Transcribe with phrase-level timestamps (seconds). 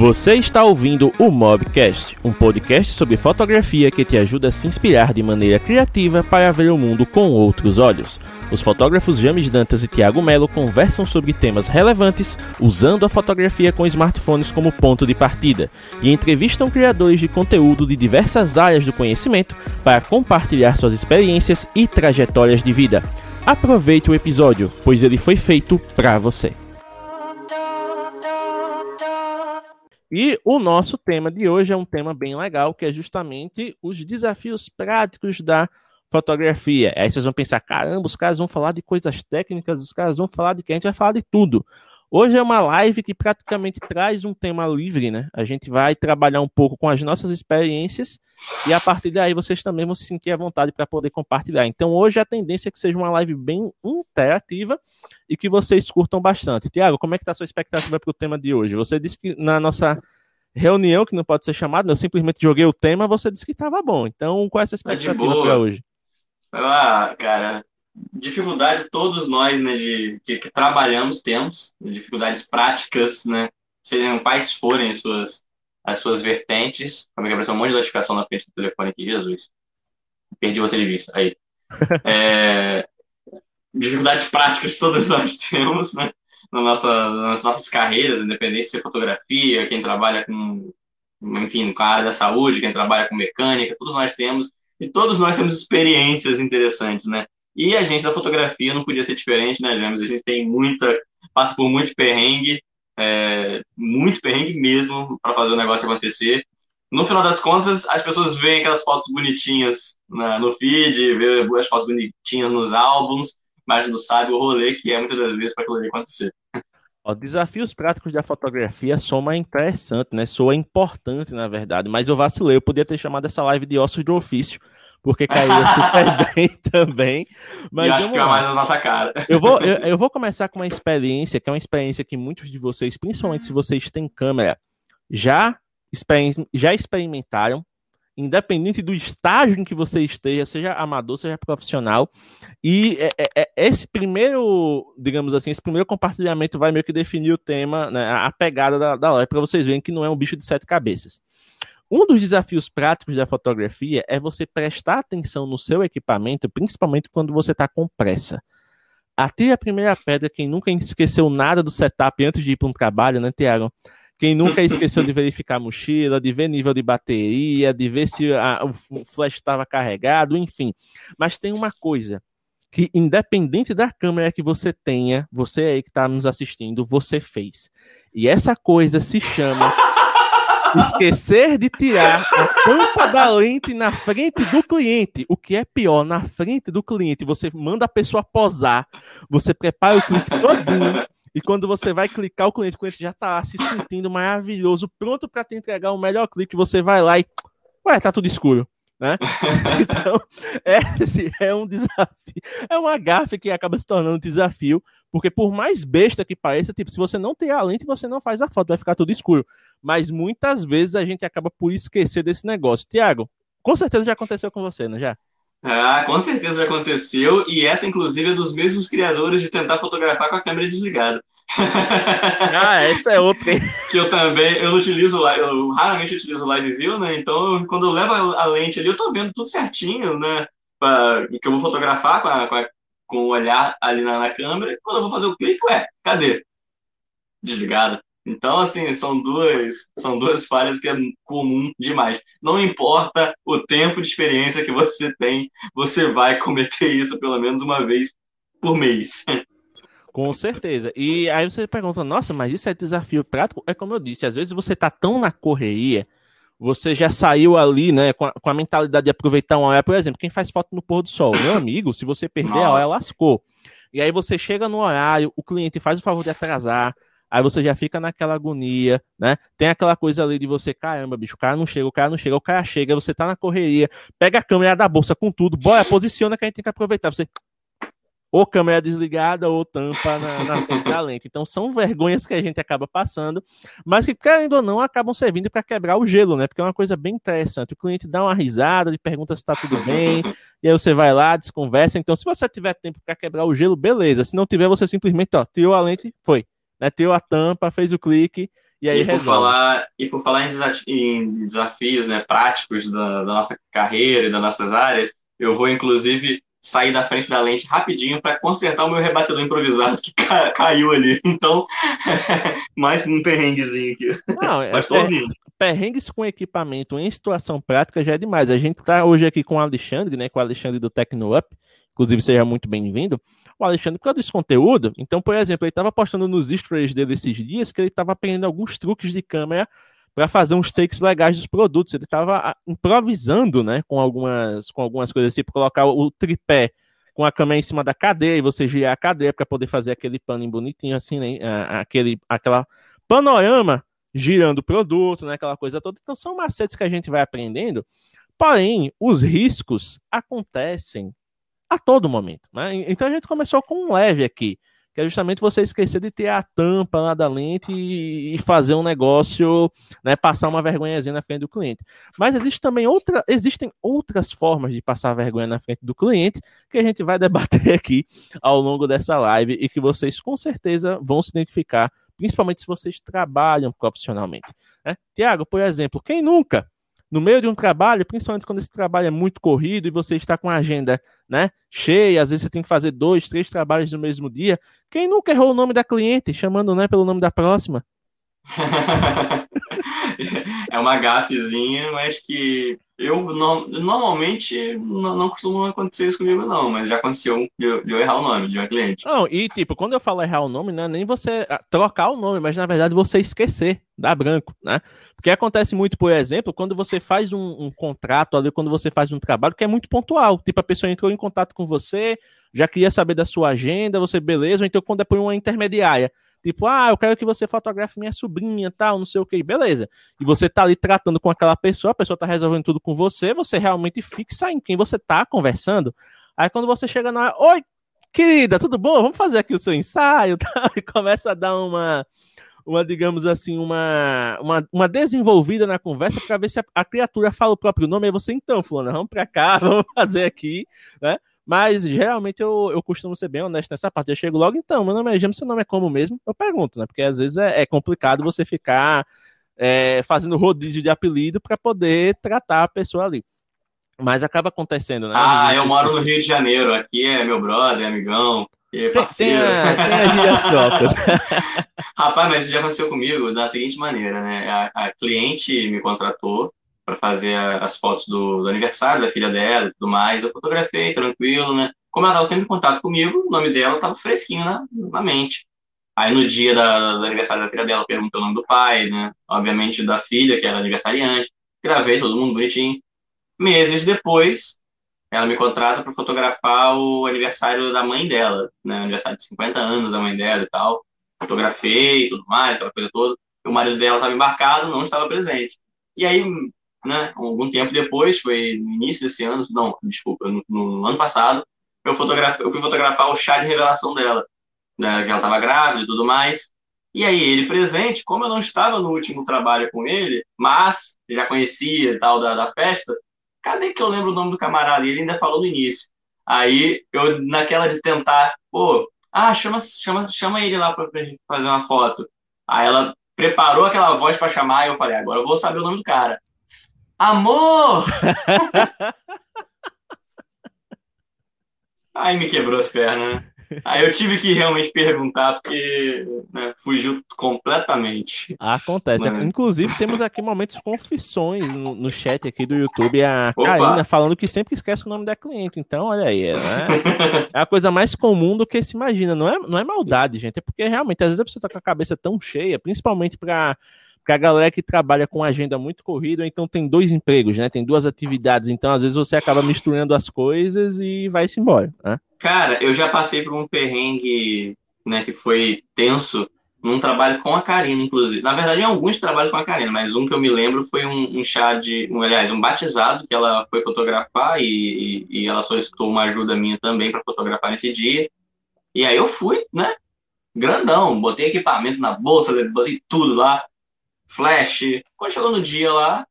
[0.00, 5.12] Você está ouvindo o Mobcast, um podcast sobre fotografia que te ajuda a se inspirar
[5.12, 8.18] de maneira criativa para ver o mundo com outros olhos.
[8.50, 13.86] Os fotógrafos James Dantas e Thiago Melo conversam sobre temas relevantes usando a fotografia com
[13.86, 19.54] smartphones como ponto de partida e entrevistam criadores de conteúdo de diversas áreas do conhecimento
[19.84, 23.02] para compartilhar suas experiências e trajetórias de vida.
[23.44, 26.54] Aproveite o episódio, pois ele foi feito para você.
[30.10, 34.04] E o nosso tema de hoje é um tema bem legal, que é justamente os
[34.04, 35.68] desafios práticos da
[36.10, 36.92] fotografia.
[36.96, 40.26] Aí vocês vão pensar, caramba, os caras vão falar de coisas técnicas, os caras vão
[40.26, 41.64] falar de que a gente vai falar de tudo.
[42.12, 45.28] Hoje é uma live que praticamente traz um tema livre, né?
[45.32, 48.18] A gente vai trabalhar um pouco com as nossas experiências
[48.66, 51.68] e a partir daí vocês também vão se sentir à vontade para poder compartilhar.
[51.68, 54.76] Então hoje a tendência é que seja uma live bem interativa
[55.28, 56.68] e que vocês curtam bastante.
[56.68, 58.74] Tiago, como é que está a sua expectativa para o tema de hoje?
[58.74, 59.96] Você disse que na nossa
[60.52, 61.92] reunião, que não pode ser chamada, né?
[61.92, 64.08] eu simplesmente joguei o tema, você disse que estava bom.
[64.08, 65.84] Então qual é essa tá expectativa para hoje?
[66.52, 67.64] Ah, cara,
[68.12, 73.48] dificuldade todos nós, né, de que, que trabalhamos temos, dificuldades práticas, né,
[73.82, 75.44] sejam quais forem as suas
[75.84, 77.08] as suas vertentes.
[77.14, 79.50] Como é que apareceu um monte de notificação na frente do telefone aqui, Jesus.
[80.38, 81.12] Perdi você de vista.
[81.14, 81.36] Aí.
[82.04, 82.88] É,
[83.72, 86.12] dificuldades práticas todos nós temos, né?
[86.52, 90.72] Na nossa, nas nossas carreiras, independente se é fotografia, quem trabalha com,
[91.22, 95.20] enfim, com a área da saúde, quem trabalha com mecânica, todos nós temos, e todos
[95.20, 97.26] nós temos experiências interessantes, né?
[97.54, 100.00] E a gente da fotografia não podia ser diferente, né, James?
[100.00, 100.98] A gente tem muita,
[101.34, 102.62] passa por muito perrengue,
[102.98, 106.44] é, muito perrengue mesmo para fazer o negócio acontecer.
[106.90, 111.68] No final das contas, as pessoas veem aquelas fotos bonitinhas na, no feed, vê as
[111.68, 115.62] fotos bonitinhas nos álbuns, mas não sabe o rolê que é muitas das vezes para
[115.62, 116.34] aquilo ali acontecer.
[117.02, 120.26] Ó, desafios práticos da fotografia soma interessante, né?
[120.26, 122.56] Soa importante, na verdade, mas eu vacilei.
[122.56, 124.60] Eu podia ter chamado essa live de ossos do ofício,
[125.02, 127.26] porque caía super bem também.
[127.70, 129.12] Mas e acho que é mais a nossa cara.
[129.28, 132.50] Eu vou, eu, eu, vou começar com uma experiência, que é uma experiência que muitos
[132.50, 134.58] de vocês, principalmente se vocês têm câmera,
[135.10, 135.56] já,
[136.52, 137.64] já experimentaram,
[138.16, 142.10] independente do estágio em que você esteja, seja amador, seja profissional.
[142.62, 147.32] E é, é, é, esse primeiro, digamos assim, esse primeiro compartilhamento vai meio que definir
[147.32, 150.16] o tema, né, a pegada da, da live, para vocês verem que não é um
[150.16, 151.20] bicho de sete cabeças.
[151.90, 157.32] Um dos desafios práticos da fotografia é você prestar atenção no seu equipamento, principalmente quando
[157.32, 158.40] você está com pressa.
[159.16, 162.72] Atire a primeira pedra quem nunca esqueceu nada do setup antes de ir para um
[162.72, 163.72] trabalho, né, Tiago?
[164.16, 168.32] Quem nunca esqueceu de verificar a mochila, de ver nível de bateria, de ver se
[168.34, 170.72] a, o flash estava carregado, enfim.
[171.18, 172.22] Mas tem uma coisa
[172.70, 177.68] que, independente da câmera que você tenha, você aí que está nos assistindo, você fez.
[178.14, 179.89] E essa coisa se chama
[180.78, 185.24] esquecer de tirar a tampa da lente na frente do cliente.
[185.28, 188.86] O que é pior, na frente do cliente, você manda a pessoa posar,
[189.28, 193.12] você prepara o cliente todinho, e quando você vai clicar, o cliente, o cliente já
[193.12, 197.18] tá lá se sentindo maravilhoso, pronto para te entregar o melhor clique, você vai lá
[197.18, 197.26] e,
[197.86, 198.66] ué, tá tudo escuro
[199.00, 199.16] né?
[199.80, 200.20] Então,
[201.00, 205.50] esse é um desafio, é uma gafe que acaba se tornando um desafio, porque por
[205.50, 208.50] mais besta que pareça, tipo, se você não tem a lente, você não faz a
[208.50, 209.46] foto, vai ficar tudo escuro.
[209.82, 212.86] Mas muitas vezes a gente acaba por esquecer desse negócio.
[212.88, 213.28] Tiago,
[213.62, 215.18] com certeza já aconteceu com você, não é já?
[215.62, 220.30] Ah, com certeza já aconteceu, e essa, inclusive, é dos mesmos criadores de tentar fotografar
[220.30, 221.22] com a câmera desligada.
[222.62, 223.52] Ah, essa é outra.
[223.90, 227.16] que eu também, eu utilizo eu raramente utilizo live view, né?
[227.16, 230.46] Então, quando eu levo a, lente ali, eu tô vendo tudo certinho, né?
[230.78, 232.68] Pra, que eu vou fotografar com, a, com, a,
[233.06, 236.44] com o olhar ali na, na câmera, quando eu vou fazer o clique, ué, cadê?
[237.42, 238.00] Desligada.
[238.24, 240.94] Então, assim, são duas, são duas falhas que é
[241.24, 242.20] comum demais.
[242.40, 247.62] Não importa o tempo de experiência que você tem, você vai cometer isso pelo menos
[247.62, 248.14] uma vez
[248.60, 249.24] por mês.
[250.12, 250.92] Com certeza.
[250.96, 253.62] E aí você pergunta, nossa, mas isso é desafio prático?
[253.66, 256.06] É como eu disse, às vezes você tá tão na correria,
[256.58, 259.82] você já saiu ali, né, com a, com a mentalidade de aproveitar uma hora.
[259.82, 262.66] Por exemplo, quem faz foto no pôr do sol, meu amigo, se você perder nossa.
[262.66, 263.42] a hora, lascou.
[263.92, 266.94] E aí você chega no horário, o cliente faz o favor de atrasar,
[267.30, 269.36] aí você já fica naquela agonia, né?
[269.56, 272.18] Tem aquela coisa ali de você, caramba, bicho, o cara não chega, o cara não
[272.18, 275.56] chega, o cara chega, você tá na correria, pega a câmera da bolsa com tudo,
[275.56, 277.10] bora, posiciona que a gente tem que aproveitar.
[277.10, 277.26] Você
[278.32, 281.26] ou câmera desligada ou tampa na, na frente da lente.
[281.26, 283.42] Então são vergonhas que a gente acaba passando,
[283.84, 286.46] mas que, querendo ou não, acabam servindo para quebrar o gelo, né?
[286.46, 287.72] Porque é uma coisa bem interessante.
[287.72, 290.22] O cliente dá uma risada, ele pergunta se está tudo bem,
[290.62, 291.98] e aí você vai lá, desconversa.
[291.98, 294.24] Então, se você tiver tempo para quebrar o gelo, beleza.
[294.24, 296.44] Se não tiver, você simplesmente ó, tirou a lente, foi.
[296.80, 296.90] Né?
[296.90, 298.50] Tirou a tampa, fez o clique
[298.80, 300.50] E aí e por falar E por falar
[300.86, 306.42] em, desafios né, práticos da, da nossa carreira e das nossas áreas, eu vou, inclusive,
[306.62, 310.92] sair da frente da lente rapidinho para consertar o meu rebatedor improvisado que ca caiu
[310.92, 311.20] ali.
[311.30, 311.66] Então,
[312.76, 314.22] mais um perrenguezinho aqui.
[314.40, 315.32] Não, é, Mas tô ouvindo.
[315.58, 318.50] Perrengues com equipamento em situação prática já é demais.
[318.50, 320.28] A gente está hoje aqui com o Alexandre, né?
[320.28, 321.46] Com o Alexandre do TecnoUp.
[321.92, 323.20] Inclusive, seja muito bem-vindo.
[323.58, 327.14] O Alexandre, por causa desse conteúdo, então, por exemplo, ele estava postando nos stories dele
[327.14, 329.68] esses dias que ele estava aprendendo alguns truques de câmera
[330.14, 331.94] para fazer uns takes legais dos produtos.
[331.94, 336.70] Ele estava ah, improvisando, né, com algumas, com algumas coisas, tipo colocar o tripé
[337.14, 339.92] com a câmera em cima da cadeia e você girar a cadeia para poder fazer
[339.92, 342.66] aquele pano bonitinho, assim, né, aquele, aquela
[343.06, 343.84] panorama
[344.14, 345.98] girando o produto, né, aquela coisa toda.
[346.02, 347.84] Então são macetes que a gente vai aprendendo.
[348.38, 351.14] Porém, os riscos acontecem
[351.68, 352.74] a todo momento, né?
[352.88, 354.58] Então a gente começou com um leve aqui
[354.94, 358.82] que é justamente você esquecer de ter a tampa lá da lente e, fazer um
[358.82, 359.70] negócio,
[360.04, 361.84] né, passar uma vergonhazinha na frente do cliente.
[362.18, 366.78] Mas existe também outra, existem outras formas de passar vergonha na frente do cliente que
[366.78, 368.04] a gente vai debater aqui
[368.42, 373.00] ao longo dessa live e que vocês com certeza vão se identificar, principalmente se vocês
[373.00, 374.48] trabalham profissionalmente.
[374.84, 374.96] Né?
[375.14, 376.66] Tiago, por exemplo, quem nunca
[377.10, 380.38] no meio de um trabalho, principalmente quando esse trabalho é muito corrido e você está
[380.38, 383.98] com a agenda né, cheia, às vezes você tem que fazer dois, três trabalhos no
[383.98, 384.58] mesmo dia.
[384.90, 387.84] Quem nunca errou o nome da cliente, chamando né, pelo nome da próxima?
[390.70, 396.70] é uma gafezinha, mas que eu no, normalmente não, não costuma acontecer isso comigo, não,
[396.70, 399.06] mas já aconteceu de eu, de eu, errar o nome de uma cliente.
[399.06, 402.10] Não, e tipo, quando eu falo errar o nome, não é nem você ah, trocar
[402.10, 404.80] o nome, mas na verdade você esquecer, dar branco, né?
[405.14, 409.12] Porque acontece muito, por exemplo, quando você faz um, um contrato ali, quando você faz
[409.12, 410.38] um trabalho que é muito pontual.
[410.38, 412.18] Tipo, a pessoa entrou em contato com você,
[412.52, 416.10] já queria saber da sua agenda, você, beleza, ou então quando é por uma intermediária
[416.42, 419.88] Tipo, ah, eu quero que você fotografe minha sobrinha, tal, não sei o que, beleza.
[420.18, 423.34] E você tá ali tratando com aquela pessoa, a pessoa tá resolvendo tudo com você,
[423.34, 425.94] você realmente fixa em quem você tá conversando.
[426.36, 427.62] Aí quando você chega na oi,
[428.10, 429.02] querida, tudo bom?
[429.02, 432.06] Vamos fazer aqui o seu ensaio, tal, e começa a dar uma
[432.64, 437.32] uma, digamos assim, uma, uma, uma desenvolvida na conversa para ver se a, a, criatura
[437.32, 438.06] fala o próprio nome.
[438.06, 440.66] Aí você, então, fulano, vamos para cá, vamos fazer aqui,
[441.00, 441.16] né?
[441.46, 444.10] Mas geralmente eu, eu costumo ser bem honesto nessa parte.
[444.10, 446.20] Eu chego logo, então, meu nome é James, seu nome é como mesmo?
[446.26, 446.86] Eu pergunto, né?
[446.86, 449.04] Porque às vezes é, é complicado você ficar
[449.56, 453.24] é, fazendo rodízio de apelido para poder tratar a pessoa ali.
[454.00, 455.14] Mas acaba acontecendo, né?
[455.16, 456.72] Ah, eu moro no Rio de Janeiro.
[456.72, 458.48] Aqui é meu brother, amigão.
[458.70, 460.92] Tem, tem, tem as próprias.
[461.98, 464.48] Rapaz, mas isso já aconteceu comigo da seguinte maneira, né?
[464.48, 469.66] A, a cliente me contratou para fazer as fotos do, do, aniversário da filha dela
[469.66, 470.22] e tudo mais.
[470.22, 471.72] Eu fotografei, tranquilo, né?
[471.90, 475.46] Como ela estava sempre em contato comigo, o nome dela estava fresquinho na, na mente.
[475.96, 479.12] Aí no dia da, do aniversário da filha dela, perguntou o nome do pai, né?
[479.28, 481.30] Obviamente da filha, que era aniversariante.
[481.62, 482.80] Gravei todo mundo bonitinho.
[483.38, 484.59] Meses depois,
[485.10, 488.78] ela me contrata para fotografar o aniversário da mãe dela, né?
[488.82, 490.84] Aniversário de 50 anos da mãe dela e tal.
[491.20, 493.16] Fotografei tudo mais, aquela coisa toda.
[493.46, 495.58] O marido dela estava embarcado, não estava presente.
[495.96, 496.24] E aí,
[496.84, 501.44] né, algum tempo depois, foi no início desse ano, não, desculpa, no, no ano passado,
[501.84, 504.24] eu, fotografei, eu fui fotografar o chá de revelação dela,
[504.78, 506.50] né, que ela estava grávida e tudo mais.
[506.94, 511.26] E aí, ele presente, como eu não estava no último trabalho com ele, mas já
[511.26, 512.94] conhecia e tal da, da festa,
[513.42, 514.86] cadê que eu lembro o nome do camarada?
[514.86, 515.88] E ele ainda falou no início.
[516.26, 521.46] Aí, eu, naquela de tentar, pô, ah, chama, chama, chama ele lá para gente fazer
[521.46, 522.08] uma foto.
[522.46, 525.62] Aí ela preparou aquela voz para chamar e eu falei, agora eu vou saber o
[525.62, 526.20] nome do cara.
[526.98, 527.84] Amor!
[531.94, 533.29] Aí me quebrou as pernas, né?
[533.64, 538.36] Aí eu tive que realmente perguntar, porque né, fugiu completamente.
[538.38, 539.06] Acontece.
[539.08, 543.02] Inclusive, temos aqui momentos confissões no, no chat aqui do YouTube.
[543.02, 543.58] A Opa.
[543.58, 545.58] Karina falando que sempre esquece o nome da cliente.
[545.58, 546.22] Então, olha aí.
[546.22, 546.40] É, né?
[547.34, 549.14] é a coisa mais comum do que se imagina.
[549.14, 550.38] Não é, não é maldade, gente.
[550.38, 553.56] É porque realmente, às vezes a pessoa tá com a cabeça tão cheia, principalmente para
[554.00, 557.50] porque a galera que trabalha com agenda muito corrida, então tem dois empregos, né?
[557.50, 562.00] Tem duas atividades, então às vezes você acaba misturando as coisas e vai-se embora, né?
[562.20, 564.54] Cara, eu já passei por um perrengue,
[564.86, 566.30] né, que foi tenso
[566.62, 568.20] num trabalho com a Karina, inclusive.
[568.20, 570.84] Na verdade, em alguns trabalhos com a Karina, mas um que eu me lembro foi
[570.84, 575.26] um, um chá de, um, aliás, um batizado que ela foi fotografar e, e, e
[575.26, 578.10] ela solicitou uma ajuda minha também para fotografar nesse dia.
[578.74, 579.74] E aí eu fui, né?
[580.36, 583.42] Grandão, botei equipamento na bolsa, botei tudo lá
[584.06, 584.82] flash.
[584.94, 586.06] Quando chegou no dia lá,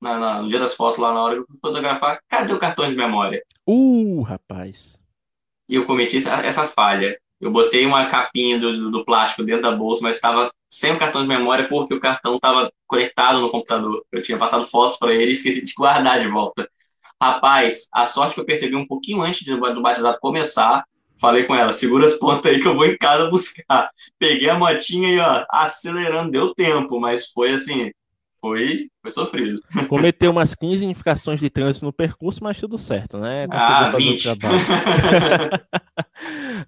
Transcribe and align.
na, 0.00 0.18
na, 0.18 0.42
no 0.42 0.48
dia 0.48 0.58
das 0.58 0.74
fotos, 0.74 0.98
lá 0.98 1.12
na 1.12 1.22
hora 1.22 1.34
que 1.34 1.40
eu 1.42 1.46
fui 1.46 1.58
fotografar, 1.60 2.18
cadê 2.26 2.54
o 2.54 2.58
cartão 2.58 2.88
de 2.88 2.96
memória? 2.96 3.42
Uh, 3.66 4.22
rapaz. 4.22 4.99
E 5.70 5.76
eu 5.76 5.86
cometi 5.86 6.16
essa, 6.16 6.66
falha. 6.66 7.16
Eu 7.40 7.50
botei 7.52 7.86
uma 7.86 8.06
capinha 8.06 8.58
do, 8.58 8.90
do, 8.90 9.04
plástico 9.04 9.44
dentro 9.44 9.62
da 9.62 9.70
bolsa, 9.70 10.02
mas 10.02 10.16
estava 10.16 10.52
sem 10.68 10.92
o 10.92 10.98
cartão 10.98 11.22
de 11.22 11.28
memória 11.28 11.68
porque 11.68 11.94
o 11.94 12.00
cartão 12.00 12.36
estava 12.36 12.70
conectado 12.88 13.40
no 13.40 13.50
computador. 13.50 14.04
Eu 14.10 14.20
tinha 14.20 14.36
passado 14.36 14.66
fotos 14.66 14.98
para 14.98 15.14
ele 15.14 15.30
e 15.30 15.34
esqueci 15.34 15.64
de 15.64 15.72
guardar 15.72 16.20
de 16.20 16.26
volta. 16.26 16.68
Rapaz, 17.22 17.88
a 17.92 18.04
sorte 18.04 18.34
que 18.34 18.40
eu 18.40 18.44
percebi 18.44 18.74
um 18.74 18.86
pouquinho 18.86 19.22
antes 19.22 19.44
do 19.44 19.80
batizado 19.80 20.18
começar, 20.20 20.84
falei 21.20 21.44
com 21.44 21.54
ela, 21.54 21.72
segura 21.72 22.06
as 22.06 22.14
pontas 22.14 22.52
aí 22.52 22.60
que 22.60 22.66
eu 22.66 22.74
vou 22.74 22.86
em 22.86 22.98
casa 22.98 23.30
buscar. 23.30 23.90
Peguei 24.18 24.50
a 24.50 24.58
motinha 24.58 25.08
e, 25.08 25.20
ó, 25.20 25.46
acelerando, 25.50 26.32
deu 26.32 26.52
tempo, 26.52 26.98
mas 26.98 27.30
foi 27.30 27.52
assim, 27.52 27.92
foi, 28.40 28.88
foi 29.02 29.10
sofrido. 29.10 29.60
Cometeu 29.88 30.30
umas 30.30 30.54
15 30.54 30.84
infrações 30.84 31.38
de 31.38 31.50
trânsito 31.50 31.84
no 31.84 31.92
percurso, 31.92 32.42
mas 32.42 32.58
tudo 32.58 32.78
certo, 32.78 33.18
né? 33.18 33.46
ah, 33.50 33.90
20. 33.90 34.28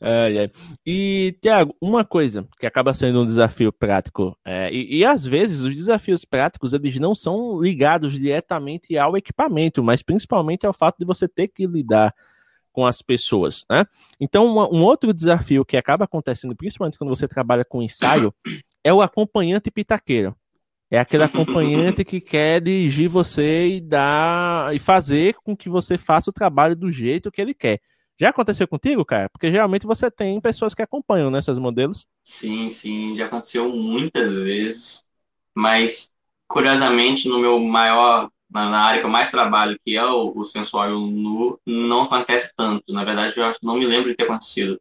é, 0.00 0.44
é. 0.44 0.50
E, 0.86 1.36
Tiago, 1.40 1.74
uma 1.80 2.04
coisa 2.04 2.46
que 2.60 2.66
acaba 2.66 2.92
sendo 2.92 3.22
um 3.22 3.26
desafio 3.26 3.72
prático, 3.72 4.36
é, 4.44 4.72
e, 4.72 4.98
e, 4.98 5.04
às 5.04 5.24
vezes 5.24 5.62
os 5.62 5.74
desafios 5.74 6.24
práticos 6.24 6.72
eles 6.72 6.98
não 7.00 7.14
são 7.14 7.60
ligados 7.60 8.12
diretamente 8.12 8.98
ao 8.98 9.16
equipamento, 9.16 9.82
mas 9.82 10.02
principalmente 10.02 10.66
ao 10.66 10.72
fato 10.72 10.98
de 10.98 11.06
você 11.06 11.26
ter 11.26 11.48
que 11.48 11.66
lidar 11.66 12.14
com 12.72 12.86
as 12.86 13.02
pessoas, 13.02 13.64
né? 13.70 13.84
Então, 14.18 14.46
uma, 14.46 14.66
um 14.72 14.82
outro 14.82 15.12
desafio 15.12 15.64
que 15.64 15.76
acaba 15.76 16.04
acontecendo, 16.04 16.56
principalmente 16.56 16.96
quando 16.96 17.10
você 17.10 17.28
trabalha 17.28 17.64
com 17.64 17.82
ensaio, 17.82 18.34
é 18.82 18.92
o 18.92 19.02
acompanhante 19.02 19.70
pitaqueiro. 19.70 20.34
É 20.92 20.98
aquele 20.98 21.24
acompanhante 21.24 22.04
que 22.04 22.20
quer 22.20 22.60
dirigir 22.60 23.08
você 23.08 23.76
e 23.76 23.80
dar 23.80 24.74
e 24.74 24.78
fazer 24.78 25.34
com 25.42 25.56
que 25.56 25.70
você 25.70 25.96
faça 25.96 26.28
o 26.28 26.32
trabalho 26.32 26.76
do 26.76 26.92
jeito 26.92 27.32
que 27.32 27.40
ele 27.40 27.54
quer. 27.54 27.80
Já 28.20 28.28
aconteceu 28.28 28.68
contigo, 28.68 29.02
cara? 29.02 29.30
Porque 29.30 29.50
geralmente 29.50 29.86
você 29.86 30.10
tem 30.10 30.38
pessoas 30.38 30.74
que 30.74 30.82
acompanham, 30.82 31.30
né, 31.30 31.40
seus 31.40 31.58
modelos? 31.58 32.06
Sim, 32.22 32.68
sim, 32.68 33.16
já 33.16 33.24
aconteceu 33.24 33.70
muitas 33.70 34.38
vezes, 34.38 35.02
mas 35.54 36.10
curiosamente 36.46 37.26
no 37.26 37.38
meu 37.38 37.58
maior 37.58 38.28
na 38.50 38.84
área 38.84 39.00
que 39.00 39.06
eu 39.06 39.10
mais 39.10 39.30
trabalho, 39.30 39.80
que 39.82 39.96
é 39.96 40.04
o, 40.04 40.30
o 40.36 40.44
sensual 40.44 40.90
e 40.90 40.92
o 40.92 41.06
nu, 41.06 41.58
não 41.66 42.02
acontece 42.02 42.52
tanto. 42.54 42.92
Na 42.92 43.02
verdade, 43.02 43.34
eu 43.38 43.54
não 43.62 43.78
me 43.78 43.86
lembro 43.86 44.10
de 44.10 44.14
ter 44.14 44.24
acontecido. 44.24 44.78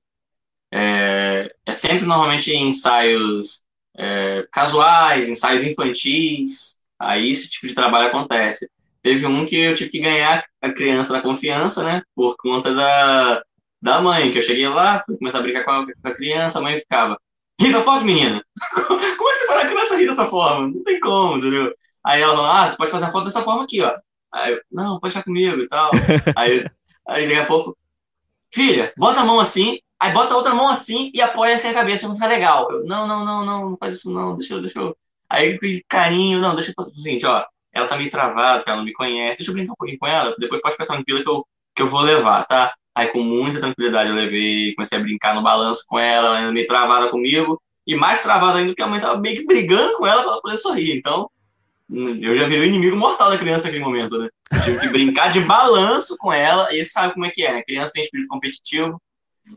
É, 0.70 1.56
é 1.66 1.74
sempre 1.74 2.06
normalmente 2.06 2.52
em 2.52 2.68
ensaios 2.68 3.62
é, 3.98 4.48
casuais, 4.52 5.28
ensaios 5.28 5.64
infantis, 5.64 6.76
aí 7.00 7.30
esse 7.30 7.50
tipo 7.50 7.68
de 7.68 7.76
trabalho 7.76 8.08
acontece. 8.08 8.70
Teve 9.02 9.26
um 9.26 9.46
que 9.46 9.56
eu 9.56 9.74
tive 9.74 9.90
que 9.90 10.00
ganhar 10.00 10.46
a 10.62 10.72
criança 10.72 11.14
da 11.14 11.22
confiança, 11.22 11.84
né, 11.84 12.04
por 12.16 12.36
conta 12.38 12.74
da, 12.74 13.44
da 13.82 14.02
mãe, 14.02 14.32
que 14.32 14.38
eu 14.38 14.44
cheguei 14.44 14.68
lá, 14.68 15.04
fui 15.06 15.18
começar 15.18 15.40
a 15.40 15.42
brincar 15.42 15.64
com 15.64 15.72
a, 15.72 15.86
com 15.86 16.08
a 16.08 16.14
criança, 16.14 16.60
a 16.60 16.62
mãe 16.62 16.80
ficava, 16.80 17.20
ri 17.60 17.72
da 17.72 17.82
foto, 17.82 18.06
menina! 18.06 18.44
como 18.88 19.02
é 19.02 19.12
que 19.12 19.18
você 19.18 19.48
faz 19.48 19.66
a 19.66 19.70
criança 19.70 19.98
rir 19.98 20.08
dessa 20.08 20.28
forma? 20.28 20.68
Não 20.68 20.84
tem 20.84 21.00
como, 21.00 21.38
entendeu? 21.38 21.74
Aí 22.06 22.22
ela 22.22 22.36
falou, 22.36 22.52
ah, 22.52 22.70
você 22.70 22.78
pode 22.78 22.92
fazer 22.92 23.06
a 23.06 23.12
foto 23.12 23.26
dessa 23.26 23.44
forma 23.44 23.64
aqui, 23.64 23.82
ó. 23.82 23.96
Aí 24.34 24.54
eu, 24.54 24.62
não, 24.72 25.00
pode 25.00 25.14
ficar 25.14 25.24
comigo 25.24 25.62
e 25.62 25.68
tal. 25.68 25.92
aí, 26.36 26.66
aí 27.08 27.28
daqui 27.28 27.40
a 27.40 27.46
pouco, 27.46 27.78
filha, 28.52 28.94
bota 28.98 29.22
a 29.22 29.26
mão 29.26 29.40
assim, 29.40 29.80
Aí 30.02 30.12
bota 30.12 30.34
a 30.34 30.38
outra 30.38 30.56
mão 30.56 30.68
assim 30.68 31.12
e 31.14 31.22
apoia 31.22 31.54
assim 31.54 31.68
a 31.68 31.76
cabeça, 31.76 32.08
vai 32.08 32.16
ficar 32.16 32.28
legal. 32.28 32.72
Eu, 32.72 32.84
não, 32.86 33.08
não, 33.08 33.24
não, 33.24 33.46
não, 33.46 33.70
não 33.70 33.78
faz 33.78 33.94
isso 33.94 34.12
não, 34.12 34.36
deixa 34.36 34.56
eu, 34.56 34.62
deixa 34.62 34.80
eu. 34.80 34.98
Aí 35.30 35.60
carinho, 35.88 36.40
não, 36.40 36.56
deixa 36.56 36.74
eu 36.76 36.90
seguinte, 36.96 37.24
ó, 37.24 37.46
ela 37.72 37.88
tá 37.88 37.96
meio 37.96 38.10
travada, 38.10 38.64
ela 38.66 38.78
não 38.78 38.84
me 38.84 38.94
conhece, 38.94 39.38
deixa 39.38 39.52
eu 39.52 39.54
brincar 39.54 39.74
um 39.74 39.76
pouquinho 39.76 40.00
com 40.00 40.08
ela, 40.08 40.36
depois 40.40 40.60
pode 40.60 40.74
ficar 40.74 40.88
tranquila 40.88 41.22
que 41.22 41.30
eu, 41.30 41.46
que 41.76 41.82
eu 41.84 41.88
vou 41.88 42.02
levar, 42.02 42.46
tá? 42.48 42.74
Aí 42.96 43.10
com 43.10 43.22
muita 43.22 43.60
tranquilidade 43.60 44.10
eu 44.10 44.16
levei, 44.16 44.74
comecei 44.74 44.98
a 44.98 45.02
brincar 45.02 45.36
no 45.36 45.44
balanço 45.44 45.84
com 45.88 46.00
ela, 46.00 46.40
ela 46.40 46.52
meio 46.52 46.66
travada 46.66 47.10
comigo, 47.10 47.62
e 47.86 47.96
mais 47.96 48.24
travada 48.24 48.58
ainda 48.58 48.72
porque 48.72 48.82
a 48.82 48.88
mãe 48.88 49.00
tava 49.00 49.20
meio 49.20 49.36
que 49.36 49.46
brigando 49.46 49.98
com 49.98 50.08
ela 50.08 50.24
pra 50.24 50.32
ela 50.32 50.42
poder 50.42 50.58
sorrir. 50.58 50.98
Então, 50.98 51.30
eu 51.90 52.36
já 52.36 52.48
virei 52.48 52.62
o 52.62 52.66
inimigo 52.66 52.98
mortal 52.98 53.30
da 53.30 53.38
criança 53.38 53.66
naquele 53.66 53.84
momento, 53.84 54.18
né? 54.18 54.30
Eu 54.52 54.62
tive 54.62 54.80
que 54.80 54.90
brincar 54.90 55.32
de 55.32 55.42
balanço 55.42 56.18
com 56.18 56.34
ela, 56.34 56.74
e 56.74 56.84
sabe 56.84 57.14
como 57.14 57.26
é 57.28 57.30
que 57.30 57.44
é, 57.46 57.54
né? 57.54 57.60
A 57.60 57.66
criança 57.66 57.92
tem 57.94 58.04
espírito 58.04 58.28
competitivo, 58.28 59.00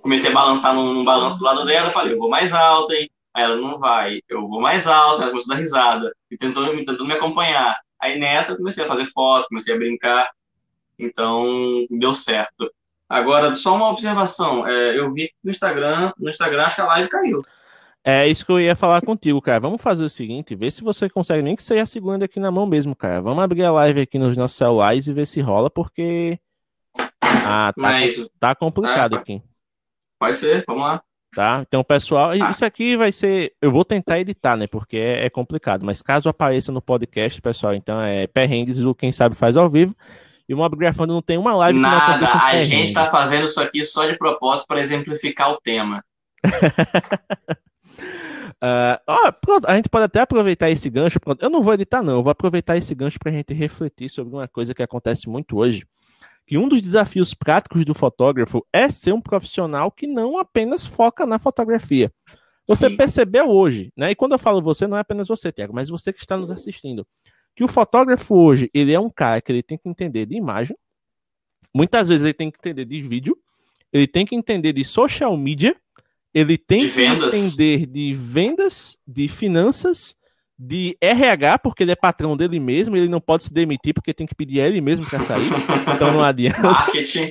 comecei 0.00 0.31
a 0.31 0.35
balançar 0.35 0.75
num, 0.75 0.93
num 0.93 1.05
balanço 1.05 1.38
do 1.38 1.45
lado 1.45 1.64
dela, 1.64 1.91
falei, 1.91 2.14
eu 2.14 2.19
vou 2.19 2.29
mais 2.29 2.53
alto, 2.53 2.93
hein? 2.93 3.11
Aí 3.35 3.43
ela 3.43 3.57
não 3.57 3.79
vai, 3.79 4.21
eu 4.29 4.47
vou 4.49 4.61
mais 4.61 4.87
alto, 4.87 5.23
ela 5.23 5.31
começou 5.31 5.53
a 5.53 5.57
dar 5.57 5.62
risada, 5.62 6.14
e 6.31 6.37
tentou, 6.37 6.64
tentou 6.85 7.07
me 7.07 7.14
acompanhar. 7.14 7.76
Aí 8.00 8.19
nessa 8.19 8.53
eu 8.53 8.57
comecei 8.57 8.85
a 8.85 8.88
fazer 8.88 9.07
foto, 9.07 9.49
comecei 9.49 9.75
a 9.75 9.79
brincar, 9.79 10.31
então 10.99 11.45
deu 11.91 12.14
certo. 12.14 12.71
Agora, 13.09 13.55
só 13.55 13.75
uma 13.75 13.91
observação, 13.91 14.67
é, 14.67 14.99
eu 14.99 15.12
vi 15.12 15.31
no 15.43 15.50
Instagram, 15.50 16.12
no 16.19 16.31
Instagram 16.31 16.64
acho 16.64 16.76
que 16.76 16.81
a 16.81 16.87
live 16.87 17.09
caiu. 17.09 17.43
É 18.07 18.29
isso 18.29 18.45
que 18.45 18.53
eu 18.53 18.61
ia 18.61 18.76
falar 18.76 19.00
contigo, 19.00 19.41
cara. 19.41 19.59
Vamos 19.59 19.81
fazer 19.81 20.05
o 20.05 20.11
seguinte, 20.11 20.55
ver 20.55 20.71
se 20.71 20.85
você 20.85 21.09
consegue, 21.09 21.43
nem 21.43 21.57
que 21.57 21.62
seja 21.62 21.85
a 21.85 21.87
segunda 21.87 22.26
aqui 22.26 22.38
na 22.38 22.50
mão 22.50 22.67
mesmo, 22.67 22.95
cara. 22.95 23.23
Vamos 23.23 23.43
abrir 23.43 23.64
a 23.64 23.73
live 23.73 24.03
aqui 24.03 24.19
nos 24.19 24.37
nossos 24.37 24.59
celulares 24.59 25.07
e 25.07 25.12
ver 25.12 25.26
se 25.26 25.41
rola, 25.41 25.71
porque 25.71 26.38
ah, 27.21 27.73
tá, 27.73 27.75
Mas, 27.76 28.29
tá 28.38 28.55
complicado 28.55 29.17
ah, 29.17 29.19
aqui. 29.19 29.43
Pode 30.18 30.38
ser, 30.38 30.64
vamos 30.66 30.83
lá. 30.83 31.02
Tá? 31.35 31.64
Então, 31.66 31.83
pessoal, 31.83 32.30
ah. 32.30 32.50
isso 32.50 32.64
aqui 32.64 32.97
vai 32.97 33.11
ser. 33.11 33.52
Eu 33.61 33.73
vou 33.73 33.85
tentar 33.85 34.21
editar, 34.21 34.56
né? 34.56 34.68
Porque 34.68 34.97
é, 34.97 35.26
é, 35.26 35.30
complicado. 35.30 35.85
Mas 35.85 36.00
caso 36.00 36.28
apareça 36.28 36.71
no 36.71 36.80
podcast, 36.80 37.42
pessoal, 37.42 37.75
então 37.75 38.00
é 38.00 38.28
perrengues 38.28 38.78
do 38.78 38.94
Quem 38.94 39.11
Sabe 39.11 39.35
Faz 39.35 39.56
ao 39.56 39.68
vivo. 39.68 39.97
E 40.49 40.54
o 40.54 40.59
Mobgrafando 40.59 41.12
não 41.12 41.23
tem 41.23 41.38
uma 41.38 41.56
live 41.56 41.78
Nada, 41.78 42.26
a 42.26 42.50
perrengue. 42.50 42.64
gente 42.66 42.88
está 42.88 43.11
fazendo 43.11 43.47
isso 43.47 43.61
aqui 43.61 43.83
só 43.83 44.06
de 44.06 44.16
propósito 44.18 44.66
para 44.66 44.80
exemplificar 44.80 45.50
o 45.50 45.59
tema. 45.61 46.04
Uh, 48.62 49.00
ó, 49.09 49.33
pronto, 49.33 49.66
a 49.66 49.75
gente 49.75 49.88
pode 49.88 50.04
até 50.04 50.21
aproveitar 50.21 50.71
esse 50.71 50.90
gancho. 50.90 51.18
Pronto, 51.18 51.42
eu 51.42 51.49
não 51.49 51.62
vou 51.62 51.73
editar, 51.73 52.02
não. 52.02 52.16
Eu 52.16 52.23
vou 52.23 52.30
aproveitar 52.30 52.76
esse 52.76 52.94
gancho 52.94 53.18
para 53.18 53.33
a 53.33 53.35
gente 53.35 53.54
refletir 53.54 54.11
sobre 54.11 54.35
uma 54.35 54.47
coisa 54.47 54.75
que 54.75 54.83
acontece 54.83 55.28
muito 55.30 55.56
hoje, 55.56 55.87
que 56.46 56.58
um 56.58 56.68
dos 56.68 56.82
desafios 56.82 57.32
práticos 57.32 57.84
do 57.84 57.94
fotógrafo 57.94 58.66
é 58.72 58.88
ser 58.90 59.12
um 59.12 59.20
profissional 59.20 59.90
que 59.90 60.06
não 60.06 60.38
apenas 60.38 60.86
foca 60.86 61.24
na 61.24 61.38
fotografia. 61.38 62.12
Você 62.66 62.88
Sim. 62.88 62.96
percebeu 62.96 63.48
hoje, 63.48 63.92
né? 63.96 64.10
E 64.10 64.14
quando 64.14 64.32
eu 64.32 64.38
falo 64.38 64.62
você, 64.62 64.86
não 64.86 64.96
é 64.96 65.00
apenas 65.00 65.28
você, 65.28 65.52
Tiago, 65.52 65.74
mas 65.74 65.88
você 65.88 66.12
que 66.12 66.20
está 66.20 66.36
nos 66.36 66.50
assistindo, 66.50 67.06
que 67.54 67.62
o 67.62 67.68
fotógrafo 67.68 68.34
hoje, 68.34 68.70
ele 68.72 68.92
é 68.92 69.00
um 69.00 69.10
cara 69.10 69.40
que 69.40 69.52
ele 69.52 69.62
tem 69.62 69.78
que 69.78 69.88
entender 69.88 70.26
de 70.26 70.34
imagem, 70.34 70.76
muitas 71.74 72.08
vezes 72.08 72.24
ele 72.24 72.34
tem 72.34 72.50
que 72.50 72.58
entender 72.58 72.84
de 72.84 73.02
vídeo, 73.02 73.36
ele 73.92 74.06
tem 74.06 74.26
que 74.26 74.34
entender 74.34 74.72
de 74.72 74.84
social 74.84 75.36
media, 75.36 75.76
ele 76.32 76.58
tem 76.58 76.90
que 76.90 77.02
entender 77.02 77.86
de 77.86 78.14
vendas, 78.14 78.98
de 79.06 79.28
finanças, 79.28 80.16
de 80.66 80.97
RH, 80.99 81.59
porque 81.59 81.83
ele 81.83 81.92
é 81.92 81.97
patrão 81.97 82.37
dele 82.37 82.59
mesmo, 82.59 82.97
ele 82.97 83.09
não 83.09 83.21
pode 83.21 83.44
se 83.44 83.52
demitir 83.52 83.92
porque 83.92 84.14
tem 84.14 84.26
que 84.26 84.35
pedir 84.35 84.61
a 84.62 84.66
ele 84.66 84.80
mesmo 84.80 85.04
para 85.06 85.21
sair, 85.21 85.50
então 85.94 86.12
não 86.12 86.23
adianta. 86.25 86.62
Marketing. 86.62 87.30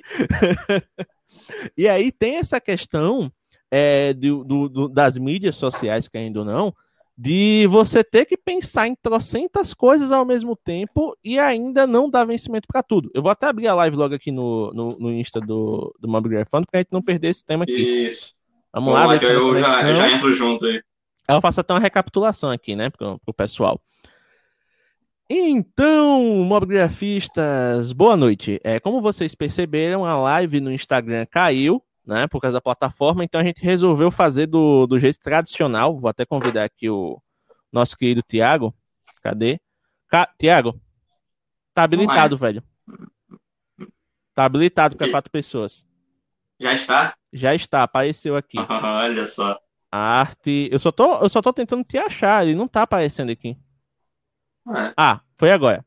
e 1.75 1.87
aí 1.87 2.11
tem 2.11 2.35
essa 2.35 2.61
questão 2.61 3.31
é, 3.71 4.13
do, 4.13 4.43
do, 4.43 4.87
das 4.87 5.17
mídias 5.17 5.55
sociais, 5.55 6.07
que 6.07 6.15
ainda 6.15 6.45
não, 6.45 6.73
de 7.17 7.65
você 7.67 8.03
ter 8.03 8.25
que 8.25 8.37
pensar 8.37 8.87
em 8.87 8.95
trocentas 8.95 9.73
coisas 9.73 10.11
ao 10.11 10.25
mesmo 10.25 10.55
tempo 10.55 11.17
e 11.23 11.39
ainda 11.39 11.87
não 11.87 12.09
dar 12.09 12.25
vencimento 12.25 12.67
para 12.67 12.83
tudo. 12.83 13.09
Eu 13.15 13.23
vou 13.23 13.31
até 13.31 13.47
abrir 13.47 13.67
a 13.67 13.75
live 13.75 13.95
logo 13.95 14.13
aqui 14.13 14.31
no, 14.31 14.71
no, 14.73 14.97
no 14.99 15.11
Insta 15.11 15.39
do, 15.39 15.91
do 15.99 16.07
Mobgrafando, 16.07 16.67
para 16.69 16.79
a 16.79 16.83
gente 16.83 16.91
não 16.91 17.01
perder 17.01 17.29
esse 17.29 17.43
tema 17.43 17.63
aqui. 17.63 18.05
Isso. 18.05 18.33
Vamos, 18.71 18.93
Vamos 18.93 19.07
lá, 19.07 19.15
lá 19.15 19.23
eu 19.23 19.59
já, 19.59 19.93
já 19.93 20.11
entro 20.11 20.33
junto 20.33 20.65
aí. 20.65 20.81
Eu 21.37 21.41
faço 21.41 21.61
até 21.61 21.73
uma 21.73 21.79
recapitulação 21.79 22.49
aqui, 22.49 22.75
né, 22.75 22.89
pro, 22.89 23.19
pro 23.19 23.33
pessoal. 23.33 23.81
Então, 25.29 26.21
mobgrafistas, 26.43 27.93
boa 27.93 28.17
noite. 28.17 28.59
É, 28.63 28.79
como 28.79 29.01
vocês 29.01 29.33
perceberam, 29.33 30.05
a 30.05 30.15
live 30.15 30.59
no 30.59 30.71
Instagram 30.71 31.25
caiu, 31.25 31.81
né, 32.05 32.27
por 32.27 32.41
causa 32.41 32.57
da 32.57 32.61
plataforma, 32.61 33.23
então 33.23 33.39
a 33.39 33.43
gente 33.43 33.63
resolveu 33.63 34.11
fazer 34.11 34.47
do, 34.47 34.85
do 34.85 34.99
jeito 34.99 35.19
tradicional. 35.19 35.99
Vou 35.99 36.09
até 36.09 36.25
convidar 36.25 36.65
aqui 36.65 36.89
o 36.89 37.21
nosso 37.71 37.97
querido 37.97 38.21
Tiago. 38.21 38.75
Cadê? 39.21 39.59
Ca... 40.07 40.29
Tiago, 40.37 40.79
tá 41.73 41.83
habilitado, 41.83 42.37
velho. 42.37 42.61
Tá 44.35 44.45
habilitado 44.45 44.97
para 44.97 45.09
quatro 45.09 45.31
pessoas. 45.31 45.87
Já 46.59 46.73
está? 46.73 47.15
Já 47.31 47.55
está, 47.55 47.83
apareceu 47.83 48.35
aqui. 48.35 48.57
Olha 48.59 49.25
só. 49.25 49.59
A 49.93 50.21
arte. 50.21 50.69
Eu 50.71 50.79
só 50.79 50.91
tô, 50.91 51.19
eu 51.21 51.29
só 51.29 51.39
tô 51.39 51.53
tentando 51.53 51.83
te 51.83 51.99
achar, 51.99 52.43
ele 52.43 52.55
não 52.55 52.67
tá 52.67 52.81
aparecendo 52.81 53.31
aqui. 53.31 53.55
É. 54.67 54.91
Ah, 54.97 55.21
foi 55.37 55.51
agora. 55.51 55.85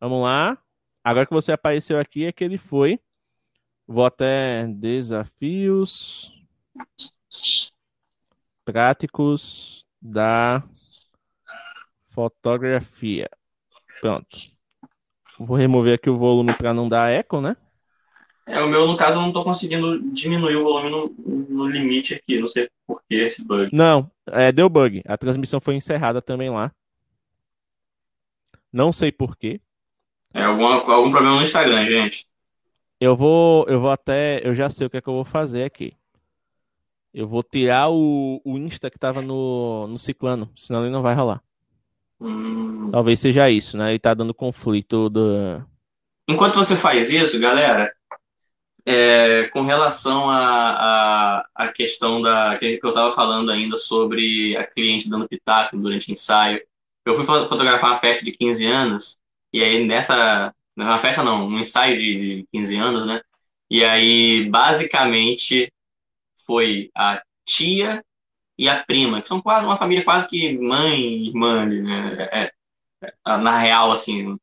Vamos 0.00 0.22
lá. 0.22 0.56
Agora 1.04 1.26
que 1.26 1.32
você 1.34 1.52
apareceu 1.52 1.98
aqui 1.98 2.24
é 2.24 2.32
que 2.32 2.42
ele 2.42 2.56
foi. 2.56 2.98
Vou 3.86 4.06
até 4.06 4.66
desafios 4.68 6.32
práticos 8.64 9.84
da 10.00 10.62
fotografia. 12.08 13.28
Pronto. 14.00 14.38
Vou 15.38 15.58
remover 15.58 15.96
aqui 15.96 16.08
o 16.08 16.16
volume 16.16 16.54
para 16.54 16.72
não 16.72 16.88
dar 16.88 17.10
eco, 17.10 17.38
né? 17.42 17.54
É, 18.50 18.60
o 18.60 18.68
meu, 18.68 18.86
no 18.86 18.96
caso, 18.96 19.16
eu 19.16 19.20
não 19.20 19.28
estou 19.28 19.44
conseguindo 19.44 20.00
diminuir 20.12 20.56
o 20.56 20.64
volume 20.64 20.90
no, 20.90 21.14
no, 21.48 21.68
limite 21.68 22.14
aqui. 22.14 22.40
Não 22.40 22.48
sei 22.48 22.68
por 22.86 23.00
que 23.08 23.14
esse 23.14 23.44
bug. 23.44 23.70
Não, 23.72 24.10
é, 24.26 24.50
deu 24.50 24.68
bug. 24.68 25.02
A 25.06 25.16
transmissão 25.16 25.60
foi 25.60 25.76
encerrada 25.76 26.20
também 26.20 26.50
lá. 26.50 26.72
Não 28.72 28.92
sei 28.92 29.12
por 29.12 29.36
quê. 29.36 29.60
É 30.34 30.42
alguma, 30.42 30.74
algum 30.92 31.10
problema 31.10 31.36
no 31.36 31.42
Instagram, 31.42 31.86
gente. 31.86 32.26
Eu 33.00 33.16
vou, 33.16 33.66
eu 33.68 33.80
vou 33.80 33.90
até, 33.90 34.46
eu 34.46 34.54
já 34.54 34.68
sei 34.68 34.86
o 34.86 34.90
que 34.90 34.96
é 34.96 35.00
que 35.00 35.08
eu 35.08 35.14
vou 35.14 35.24
fazer 35.24 35.64
aqui. 35.64 35.94
Eu 37.14 37.26
vou 37.26 37.42
tirar 37.42 37.88
o, 37.90 38.40
o 38.44 38.58
Insta 38.58 38.90
que 38.90 38.98
tava 38.98 39.22
no, 39.22 39.86
no 39.86 39.98
Ciclano, 39.98 40.50
senão 40.56 40.82
ele 40.82 40.92
não 40.92 41.02
vai 41.02 41.14
rolar. 41.14 41.42
Hum. 42.20 42.90
Talvez 42.92 43.18
seja 43.18 43.50
isso, 43.50 43.78
né? 43.78 43.90
Ele 43.90 43.98
tá 43.98 44.12
dando 44.12 44.34
conflito 44.34 45.08
do. 45.08 45.64
Enquanto 46.28 46.56
você 46.56 46.76
faz 46.76 47.10
isso, 47.10 47.40
galera, 47.40 47.92
é, 48.86 49.48
com 49.52 49.62
relação 49.62 50.30
à 50.30 50.36
a, 50.36 51.38
a, 51.38 51.66
a, 51.66 51.68
questão 51.68 52.20
da 52.20 52.58
que 52.58 52.78
eu 52.82 52.88
estava 52.88 53.12
falando 53.14 53.50
ainda 53.50 53.76
sobre 53.76 54.56
a 54.56 54.66
cliente 54.66 55.08
dando 55.08 55.28
pitaco 55.28 55.76
durante 55.76 56.10
o 56.10 56.12
ensaio, 56.12 56.62
eu 57.04 57.16
fui 57.16 57.24
fotografar 57.24 57.92
uma 57.92 58.00
festa 58.00 58.24
de 58.24 58.32
15 58.32 58.66
anos, 58.66 59.18
e 59.52 59.62
aí 59.62 59.84
nessa. 59.84 60.54
Uma 60.76 60.98
festa 60.98 61.22
não, 61.22 61.46
um 61.48 61.58
ensaio 61.58 61.96
de, 61.96 62.36
de 62.42 62.48
15 62.52 62.76
anos, 62.76 63.06
né? 63.06 63.20
E 63.70 63.84
aí, 63.84 64.48
basicamente, 64.48 65.72
foi 66.46 66.90
a 66.96 67.22
tia 67.44 68.04
e 68.58 68.68
a 68.68 68.82
prima, 68.82 69.22
que 69.22 69.28
são 69.28 69.40
quase 69.40 69.66
uma 69.66 69.78
família 69.78 70.04
quase 70.04 70.28
que 70.28 70.58
mãe 70.58 71.00
e 71.00 71.28
irmã, 71.28 71.66
né? 71.66 72.28
É, 72.32 72.52
é, 73.02 73.12
na 73.38 73.58
real, 73.58 73.92
assim. 73.92 74.38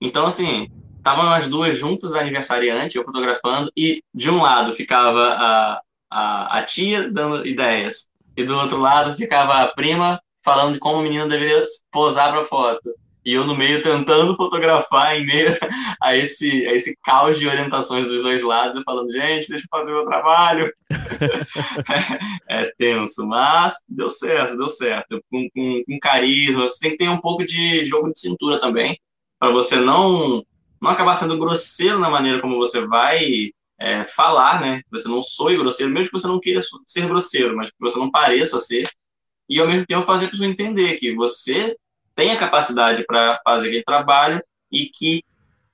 Então, 0.00 0.26
assim, 0.26 0.68
estavam 1.00 1.32
as 1.32 1.48
duas 1.48 1.78
juntas 1.78 2.12
aniversariante, 2.12 2.96
eu 2.96 3.04
fotografando, 3.04 3.72
e 3.76 4.02
de 4.14 4.30
um 4.30 4.42
lado 4.42 4.74
ficava 4.74 5.28
a, 5.28 5.80
a, 6.10 6.58
a 6.58 6.62
tia 6.62 7.10
dando 7.10 7.46
ideias, 7.46 8.08
e 8.36 8.44
do 8.44 8.56
outro 8.56 8.78
lado 8.78 9.16
ficava 9.16 9.62
a 9.62 9.68
prima 9.68 10.20
falando 10.44 10.74
de 10.74 10.78
como 10.78 10.98
o 10.98 11.02
menino 11.02 11.28
deveria 11.28 11.62
posar 11.90 12.30
para 12.30 12.44
foto. 12.44 12.94
E 13.22 13.34
eu 13.34 13.46
no 13.46 13.54
meio 13.54 13.82
tentando 13.82 14.34
fotografar 14.34 15.18
em 15.18 15.26
meio 15.26 15.56
a 16.02 16.16
esse, 16.16 16.66
a 16.66 16.72
esse 16.72 16.96
caos 17.04 17.38
de 17.38 17.46
orientações 17.46 18.06
dos 18.06 18.22
dois 18.22 18.42
lados, 18.42 18.80
e 18.80 18.84
falando, 18.84 19.12
gente, 19.12 19.48
deixa 19.48 19.64
eu 19.64 19.78
fazer 19.78 19.92
meu 19.92 20.06
trabalho. 20.06 20.72
é, 22.48 22.62
é, 22.62 22.72
tenso, 22.78 23.26
mas 23.26 23.74
deu 23.86 24.08
certo, 24.08 24.56
deu 24.56 24.68
certo. 24.68 25.22
Com, 25.30 25.48
com, 25.50 25.82
com 25.86 25.98
carisma, 26.00 26.62
você 26.62 26.78
tem 26.80 26.90
que 26.92 26.96
ter 26.98 27.10
um 27.10 27.20
pouco 27.20 27.44
de 27.44 27.84
jogo 27.84 28.12
de 28.12 28.20
cintura 28.20 28.58
também, 28.58 28.98
para 29.38 29.50
você 29.50 29.76
não, 29.76 30.42
não 30.80 30.90
acabar 30.90 31.16
sendo 31.16 31.38
grosseiro 31.38 31.98
na 31.98 32.10
maneira 32.10 32.40
como 32.40 32.56
você 32.56 32.86
vai 32.86 33.50
é, 33.78 34.04
falar, 34.04 34.60
né? 34.60 34.82
Você 34.90 35.08
não 35.08 35.22
soe 35.22 35.56
grosseiro, 35.56 35.92
mesmo 35.92 36.10
que 36.10 36.18
você 36.18 36.26
não 36.26 36.40
queira 36.40 36.60
ser 36.86 37.06
grosseiro, 37.06 37.56
mas 37.56 37.70
que 37.70 37.76
você 37.78 37.98
não 37.98 38.10
pareça 38.10 38.58
ser 38.58 38.88
e 39.48 39.58
ao 39.58 39.66
mesmo 39.66 39.84
tempo 39.84 40.06
fazer 40.06 40.26
a 40.26 40.30
pessoa 40.30 40.48
entender 40.48 40.96
que 40.96 41.12
você 41.14 41.76
tem 42.14 42.30
a 42.30 42.38
capacidade 42.38 43.04
para 43.04 43.40
fazer 43.42 43.66
aquele 43.66 43.82
trabalho 43.82 44.40
e 44.70 44.86
que 44.86 45.24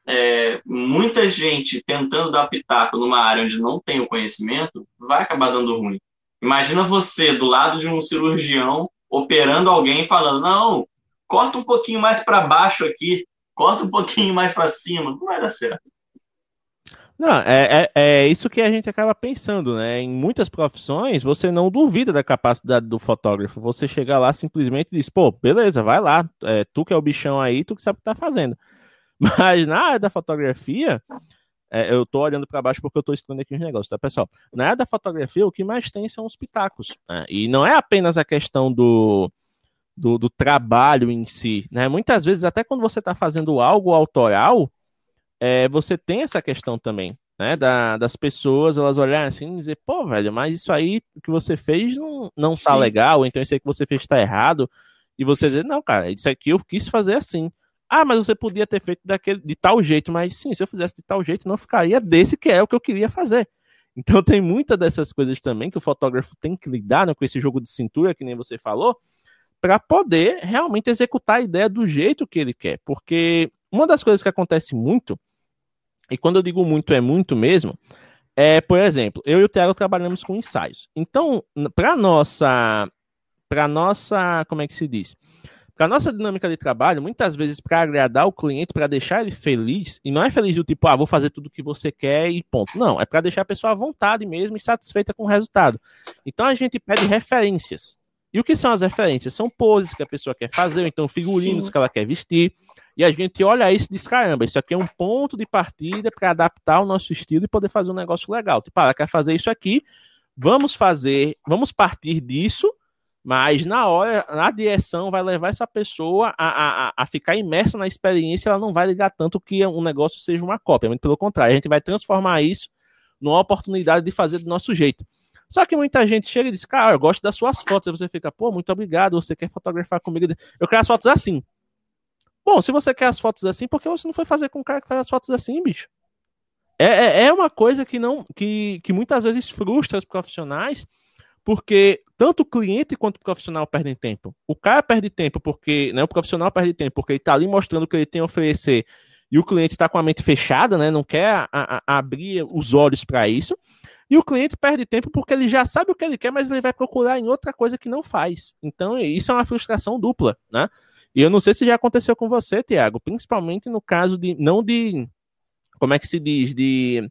é, 0.07 0.63
muita 0.65 1.29
gente 1.29 1.83
tentando 1.85 2.31
dar 2.31 2.47
pitaco 2.47 2.97
numa 2.97 3.19
área 3.19 3.45
onde 3.45 3.61
não 3.61 3.79
tem 3.79 4.01
o 4.01 4.07
conhecimento 4.07 4.87
vai 4.99 5.23
acabar 5.23 5.51
dando 5.51 5.77
ruim. 5.77 5.99
Imagina 6.41 6.85
você 6.85 7.33
do 7.33 7.45
lado 7.45 7.81
de 7.81 7.89
um 7.89 8.01
cirurgião 8.01 8.89
operando 9.11 9.69
alguém 9.69 10.07
falando: 10.07 10.41
não, 10.41 10.89
corta 11.27 11.59
um 11.59 11.65
pouquinho 11.65 12.01
mais 12.01 12.25
para 12.25 12.47
baixo 12.47 12.85
aqui, 12.85 13.27
corta 13.57 13.83
um 13.85 13.91
pouquinho 13.91 14.35
mais 14.35 14.53
para 14.53 14.69
cima, 14.69 15.11
não 15.11 15.19
vai 15.19 15.41
dar 15.41 15.49
certo. 15.49 15.91
Não, 17.19 17.39
é, 17.39 17.85
é, 17.85 17.91
é, 17.95 18.29
isso 18.29 18.51
que 18.51 18.61
a 18.61 18.71
gente 18.71 18.91
acaba 18.91 19.15
pensando, 19.15 19.75
né? 19.77 20.01
Em 20.03 20.11
muitas 20.11 20.51
profissões, 20.51 21.23
você 21.23 21.51
não 21.51 21.71
duvida 21.71 22.13
da 22.13 22.23
capacidade 22.23 22.87
do 22.87 22.99
fotógrafo. 22.99 23.59
Você 23.59 23.89
chega 23.89 24.19
lá 24.19 24.31
simplesmente 24.35 24.89
e 24.93 24.97
diz, 24.97 25.09
pô, 25.09 25.33
beleza, 25.33 25.83
vai 25.83 25.99
lá. 25.99 26.29
É, 26.43 26.65
tu 26.75 26.85
que 26.85 26.93
é 26.93 26.97
o 26.97 27.01
bichão 27.01 27.41
aí, 27.41 27.65
tu 27.65 27.75
que 27.75 27.81
sabe 27.81 27.97
o 27.97 28.01
que 28.01 28.05
tá 28.05 28.15
fazendo. 28.15 28.55
Mas 29.19 29.67
na 29.67 29.79
área 29.81 29.99
da 30.01 30.11
fotografia, 30.11 31.03
é, 31.71 31.91
eu 31.91 32.05
tô 32.05 32.21
olhando 32.21 32.47
para 32.47 32.61
baixo 32.61 32.83
porque 32.83 32.99
eu 32.99 33.03
tô 33.03 33.15
estudando 33.15 33.41
aqui 33.41 33.55
os 33.55 33.61
negócios, 33.61 33.89
tá, 33.89 33.99
pessoal? 33.99 34.29
Na 34.53 34.65
área 34.67 34.77
da 34.77 34.87
fotografia, 34.87 35.47
o 35.47 35.53
que 35.53 35.65
mais 35.65 35.91
tem 35.91 36.07
são 36.11 36.27
os 36.27 36.37
pitacos. 36.37 36.95
Né? 37.09 37.25
E 37.31 37.49
não 37.49 37.67
é 37.67 37.75
apenas 37.75 38.19
a 38.19 38.25
questão 38.27 38.71
do, 38.71 39.33
do, 39.97 40.19
do 40.19 40.29
trabalho 40.29 41.11
em 41.11 41.25
si, 41.27 41.67
né? 41.71 41.89
Muitas 41.89 42.25
vezes, 42.25 42.45
até 42.45 42.63
quando 42.63 42.81
você 42.81 42.99
está 42.99 43.15
fazendo 43.15 43.61
algo 43.61 43.93
autoral, 43.93 44.71
é, 45.41 45.69
você 45.69 45.97
tem 45.97 46.23
essa 46.23 46.43
questão 46.43 46.79
também, 46.79 47.17
né? 47.39 47.57
Da, 47.57 47.97
das 47.97 48.15
pessoas 48.17 48.77
elas 48.77 48.99
olharem 48.99 49.29
assim 49.29 49.55
e 49.55 49.57
dizer, 49.57 49.79
pô, 49.87 50.07
velho, 50.07 50.33
mas 50.33 50.61
isso 50.61 50.73
aí 50.73 51.01
que 51.23 51.31
você 51.31 51.57
fez 51.57 51.97
não, 51.97 52.31
não 52.37 52.53
tá 52.53 52.75
Sim. 52.75 52.79
legal, 52.79 53.25
então 53.25 53.41
isso 53.41 53.55
aí 53.55 53.61
que 53.61 53.67
você 53.67 53.87
fez 53.87 54.07
tá 54.07 54.21
errado. 54.21 54.71
E 55.19 55.25
você 55.25 55.49
dizer, 55.49 55.65
não, 55.65 55.81
cara, 55.81 56.11
isso 56.11 56.29
aqui 56.29 56.51
eu 56.51 56.59
quis 56.63 56.89
fazer 56.89 57.15
assim. 57.15 57.51
Ah, 57.89 58.05
mas 58.05 58.19
você 58.19 58.35
podia 58.35 58.67
ter 58.67 58.83
feito 58.83 59.01
daquele, 59.05 59.41
de 59.41 59.55
tal 59.55 59.83
jeito, 59.83 60.13
mas 60.13 60.37
sim, 60.37 60.53
se 60.55 60.63
eu 60.63 60.67
fizesse 60.67 60.97
de 60.97 61.03
tal 61.03 61.23
jeito, 61.23 61.49
não 61.49 61.57
ficaria 61.57 62.01
desse 62.01 62.37
que 62.37 62.51
é 62.51 62.63
o 62.63 62.67
que 62.67 62.75
eu 62.75 62.81
queria 62.81 63.09
fazer. 63.09 63.49
Então 63.99 64.23
tem 64.23 64.43
muitas 64.43 64.77
dessas 64.77 65.11
coisas 65.11 65.41
também 65.41 65.71
que 65.71 65.79
o 65.79 65.81
fotógrafo 65.81 66.37
tem 66.39 66.55
que 66.55 66.69
lidar 66.69 67.07
né, 67.07 67.15
com 67.15 67.25
esse 67.25 67.41
jogo 67.41 67.63
de 67.63 67.71
cintura, 67.71 68.15
que 68.15 68.25
nem 68.25 68.35
você 68.35 68.59
falou, 68.59 68.95
para 69.61 69.79
poder 69.79 70.39
realmente 70.43 70.91
executar 70.91 71.37
a 71.37 71.43
ideia 71.43 71.69
do 71.69 71.87
jeito 71.87 72.27
que 72.27 72.39
ele 72.39 72.55
quer. 72.55 72.81
Porque 72.85 73.51
uma 73.71 73.87
das 73.87 74.03
coisas 74.05 74.23
que 74.23 74.29
acontece 74.29 74.75
muito 74.75 75.19
e 76.11 76.17
quando 76.17 76.37
eu 76.37 76.43
digo 76.43 76.65
muito, 76.65 76.93
é 76.95 77.01
muito 77.01 77.35
mesmo. 77.35 77.79
É, 78.35 78.61
por 78.61 78.79
exemplo, 78.79 79.23
eu 79.25 79.41
e 79.41 79.45
o 79.45 79.49
Thiago 79.49 79.75
trabalhamos 79.75 80.23
com 80.23 80.37
ensaios. 80.37 80.89
Então, 80.95 81.43
para 81.75 81.97
nossa, 81.97 82.91
para 83.49 83.67
nossa, 83.67 84.45
como 84.49 84.63
é 84.63 84.69
que 84.69 84.75
se 84.75 84.87
diz? 84.87 85.17
Para 85.75 85.89
nossa 85.89 86.13
dinâmica 86.13 86.49
de 86.49 86.57
trabalho, 86.57 87.03
muitas 87.03 87.37
vezes 87.37 87.61
para 87.61 87.83
agradar 87.83 88.27
o 88.27 88.33
cliente, 88.33 88.73
para 88.73 88.87
deixar 88.87 89.21
ele 89.21 89.31
feliz, 89.31 90.01
e 90.05 90.11
não 90.11 90.23
é 90.23 90.31
feliz 90.31 90.55
do 90.55 90.65
tipo, 90.65 90.87
ah, 90.89 90.97
vou 90.97 91.07
fazer 91.07 91.29
tudo 91.29 91.47
o 91.47 91.51
que 91.51 91.63
você 91.63 91.93
quer 91.93 92.31
e 92.31 92.43
ponto. 92.43 92.79
Não, 92.79 93.01
é 93.01 93.05
para 93.05 93.21
deixar 93.21 93.43
a 93.43 93.47
pessoa 93.47 93.73
à 93.73 93.75
vontade 93.75 94.25
mesmo 94.25 94.57
e 94.57 94.61
satisfeita 94.61 95.13
com 95.13 95.25
o 95.25 95.27
resultado. 95.27 95.81
Então 96.25 96.47
a 96.47 96.55
gente 96.55 96.79
pede 96.79 97.07
referências. 97.07 97.99
E 98.33 98.41
o 98.41 98.45
que 98.45 98.57
são 98.57 98.73
as 98.73 98.81
referências? 98.81 99.35
São 99.35 99.49
poses 99.49 99.95
que 99.95 100.03
a 100.03 100.07
pessoa 100.07 100.35
quer 100.35 100.51
fazer, 100.51 100.81
ou 100.81 100.87
então 100.87 101.09
figurinos 101.09 101.67
Sim. 101.67 101.73
que 101.73 101.77
ela 101.77 101.89
quer 101.89 102.05
vestir. 102.05 102.53
E 102.97 103.05
a 103.05 103.11
gente 103.11 103.43
olha 103.45 103.73
isso 103.73 103.87
e 103.91 103.95
diz: 103.95 104.07
caramba, 104.07 104.45
isso 104.45 104.59
aqui 104.59 104.75
é 104.75 104.77
um 104.77 104.87
ponto 104.87 105.37
de 105.37 105.47
partida 105.47 106.11
para 106.11 106.31
adaptar 106.31 106.81
o 106.81 106.87
nosso 106.87 107.13
estilo 107.13 107.45
e 107.45 107.49
poder 107.49 107.69
fazer 107.69 107.91
um 107.91 107.95
negócio 107.95 108.33
legal. 108.33 108.63
Tipo, 108.63 108.81
ah, 108.81 108.85
ela 108.85 108.95
quer 108.95 109.09
fazer 109.09 109.35
isso 109.35 109.51
aqui, 109.51 109.83
vamos 110.37 110.75
fazer, 110.75 111.37
vamos 111.47 111.73
partir 111.73 112.21
disso, 112.21 112.73
mas 113.23 113.67
na 113.67 113.87
hora, 113.87 114.25
na 114.31 114.51
direção, 114.51 115.11
vai 115.11 115.23
levar 115.23 115.49
essa 115.49 115.67
pessoa 115.67 116.35
a, 116.39 116.89
a, 116.89 116.93
a 116.97 117.07
ficar 117.07 117.37
imersa 117.37 117.77
na 117.77 117.87
experiência, 117.87 118.49
ela 118.49 118.59
não 118.59 118.73
vai 118.73 118.87
ligar 118.87 119.11
tanto 119.11 119.41
que 119.41 119.67
um 119.67 119.83
negócio 119.83 120.21
seja 120.21 120.45
uma 120.45 120.59
cópia, 120.59 120.89
muito 120.89 121.01
pelo 121.01 121.17
contrário, 121.17 121.53
a 121.53 121.57
gente 121.57 121.69
vai 121.69 121.81
transformar 121.81 122.41
isso 122.43 122.69
numa 123.21 123.41
oportunidade 123.41 124.05
de 124.05 124.13
fazer 124.13 124.39
do 124.39 124.49
nosso 124.49 124.75
jeito. 124.75 125.05
Só 125.49 125.65
que 125.65 125.77
muita 125.77 126.07
gente 126.07 126.29
chega 126.29 126.49
e 126.49 126.53
diz, 126.53 126.65
cara, 126.65 126.95
eu 126.95 126.99
gosto 126.99 127.23
das 127.23 127.37
suas 127.37 127.61
fotos. 127.61 127.89
Aí 127.89 127.97
você 127.97 128.09
fica, 128.09 128.33
pô, 128.33 128.51
muito 128.51 128.71
obrigado, 128.71 129.21
você 129.21 129.37
quer 129.37 129.49
fotografar 129.49 130.01
comigo? 130.01 130.27
Eu 130.59 130.69
quero 130.69 130.81
as 130.81 130.87
fotos 130.87 131.07
assim. 131.07 131.43
Bom, 132.45 132.63
se 132.63 132.71
você 132.71 132.95
quer 132.95 133.07
as 133.07 133.19
fotos 133.19 133.45
assim, 133.45 133.67
por 133.67 133.81
que 133.81 133.89
você 133.89 134.07
não 134.07 134.15
foi 134.15 134.25
fazer 134.25 134.49
com 134.49 134.61
o 134.61 134.65
cara 134.65 134.81
que 134.81 134.89
faz 134.89 135.01
as 135.01 135.09
fotos 135.09 135.31
assim, 135.31 135.63
bicho? 135.63 135.89
É, 136.79 136.87
é, 136.87 137.23
é 137.25 137.33
uma 137.33 137.49
coisa 137.49 137.85
que 137.85 137.99
não 137.99 138.25
que, 138.35 138.81
que 138.85 138.93
muitas 138.93 139.25
vezes 139.25 139.49
frustra 139.49 139.99
os 139.99 140.05
profissionais, 140.05 140.87
porque 141.45 142.03
tanto 142.17 142.41
o 142.43 142.47
cliente 142.47 142.97
quanto 142.97 143.17
o 143.17 143.21
profissional 143.21 143.67
perdem 143.67 143.95
tempo. 143.95 144.35
O 144.47 144.55
cara 144.55 144.83
perde 144.83 145.11
tempo 145.11 145.41
porque, 145.41 145.93
né, 145.95 146.03
o 146.03 146.09
profissional 146.09 146.51
perde 146.51 146.75
tempo 146.75 146.95
porque 146.95 147.13
ele 147.13 147.19
está 147.19 147.35
ali 147.35 147.47
mostrando 147.47 147.85
o 147.85 147.87
que 147.87 147.97
ele 147.97 148.07
tem 148.07 148.21
a 148.21 148.25
oferecer 148.25 148.87
e 149.31 149.39
o 149.39 149.45
cliente 149.45 149.75
está 149.75 149.89
com 149.89 149.99
a 149.99 150.03
mente 150.03 150.23
fechada, 150.23 150.79
né, 150.79 150.91
não 150.91 151.03
quer 151.03 151.29
a, 151.29 151.49
a, 151.53 151.99
abrir 151.99 152.45
os 152.49 152.75
olhos 152.75 153.05
para 153.05 153.27
isso. 153.29 153.57
E 154.09 154.17
o 154.17 154.23
cliente 154.23 154.57
perde 154.57 154.87
tempo 154.87 155.11
porque 155.11 155.35
ele 155.35 155.49
já 155.49 155.67
sabe 155.67 155.91
o 155.91 155.95
que 155.95 156.05
ele 156.05 156.17
quer, 156.17 156.31
mas 156.31 156.51
ele 156.51 156.61
vai 156.61 156.73
procurar 156.73 157.19
em 157.19 157.27
outra 157.29 157.53
coisa 157.53 157.77
que 157.77 157.89
não 157.89 158.03
faz. 158.03 158.55
Então, 158.63 158.97
isso 158.97 159.33
é 159.33 159.35
uma 159.35 159.45
frustração 159.45 159.99
dupla, 159.99 160.37
né? 160.51 160.69
E 161.15 161.23
eu 161.23 161.31
não 161.31 161.41
sei 161.41 161.55
se 161.55 161.67
já 161.67 161.75
aconteceu 161.75 162.15
com 162.15 162.29
você, 162.29 162.63
Tiago, 162.63 163.01
principalmente 163.01 163.69
no 163.69 163.81
caso 163.81 164.19
de, 164.19 164.37
não 164.39 164.63
de, 164.63 165.09
como 165.79 165.95
é 165.95 165.99
que 165.99 166.07
se 166.07 166.21
diz, 166.21 166.55
de, 166.55 167.11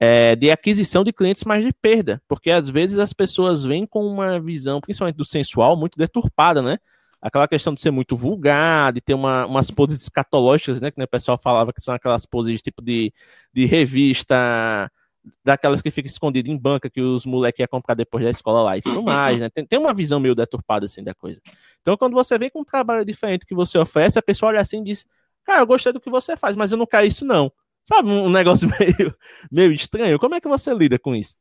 é, 0.00 0.34
de 0.34 0.50
aquisição 0.50 1.04
de 1.04 1.12
clientes, 1.12 1.44
mas 1.44 1.64
de 1.64 1.72
perda. 1.72 2.20
Porque 2.26 2.50
às 2.50 2.68
vezes 2.68 2.98
as 2.98 3.12
pessoas 3.12 3.62
vêm 3.62 3.86
com 3.86 4.04
uma 4.06 4.40
visão, 4.40 4.80
principalmente 4.80 5.16
do 5.16 5.24
sensual, 5.24 5.76
muito 5.76 5.98
deturpada, 5.98 6.62
né? 6.62 6.78
Aquela 7.20 7.46
questão 7.46 7.74
de 7.74 7.80
ser 7.80 7.90
muito 7.90 8.16
vulgar, 8.16 8.92
de 8.92 9.00
ter 9.00 9.14
uma, 9.14 9.46
umas 9.46 9.70
poses 9.70 10.02
escatológicas, 10.02 10.80
né? 10.80 10.90
Que 10.90 11.02
o 11.02 11.08
pessoal 11.08 11.38
falava 11.38 11.72
que 11.72 11.80
são 11.82 11.94
aquelas 11.94 12.26
poses 12.26 12.62
tipo 12.62 12.82
de, 12.82 13.12
de 13.52 13.64
revista 13.66 14.90
daquelas 15.44 15.82
que 15.82 15.90
fica 15.90 16.08
escondida 16.08 16.48
em 16.48 16.56
banca 16.56 16.90
que 16.90 17.00
os 17.00 17.24
moleques 17.24 17.60
iam 17.60 17.68
comprar 17.68 17.94
depois 17.94 18.24
da 18.24 18.30
escola 18.30 18.62
lá 18.62 18.78
e 18.78 18.82
tudo 18.82 19.02
mais, 19.02 19.40
né? 19.40 19.48
Tem, 19.50 19.66
tem 19.66 19.78
uma 19.78 19.94
visão 19.94 20.20
meio 20.20 20.34
deturpada 20.34 20.86
assim 20.86 21.02
da 21.02 21.14
coisa. 21.14 21.40
Então, 21.80 21.96
quando 21.96 22.14
você 22.14 22.38
vem 22.38 22.50
com 22.50 22.60
um 22.60 22.64
trabalho 22.64 23.04
diferente 23.04 23.46
que 23.46 23.54
você 23.54 23.78
oferece, 23.78 24.18
a 24.18 24.22
pessoa 24.22 24.50
olha 24.50 24.60
assim 24.60 24.80
e 24.80 24.84
diz: 24.84 25.06
Cara, 25.44 25.60
eu 25.60 25.66
gostei 25.66 25.92
do 25.92 26.00
que 26.00 26.10
você 26.10 26.36
faz, 26.36 26.56
mas 26.56 26.72
eu 26.72 26.78
não 26.78 26.86
quero 26.86 27.06
isso, 27.06 27.24
não. 27.24 27.52
Sabe, 27.84 28.10
um 28.10 28.30
negócio 28.30 28.68
meio, 28.78 29.14
meio 29.50 29.72
estranho. 29.72 30.18
Como 30.18 30.34
é 30.34 30.40
que 30.40 30.48
você 30.48 30.74
lida 30.74 30.98
com 30.98 31.14
isso? 31.14 31.34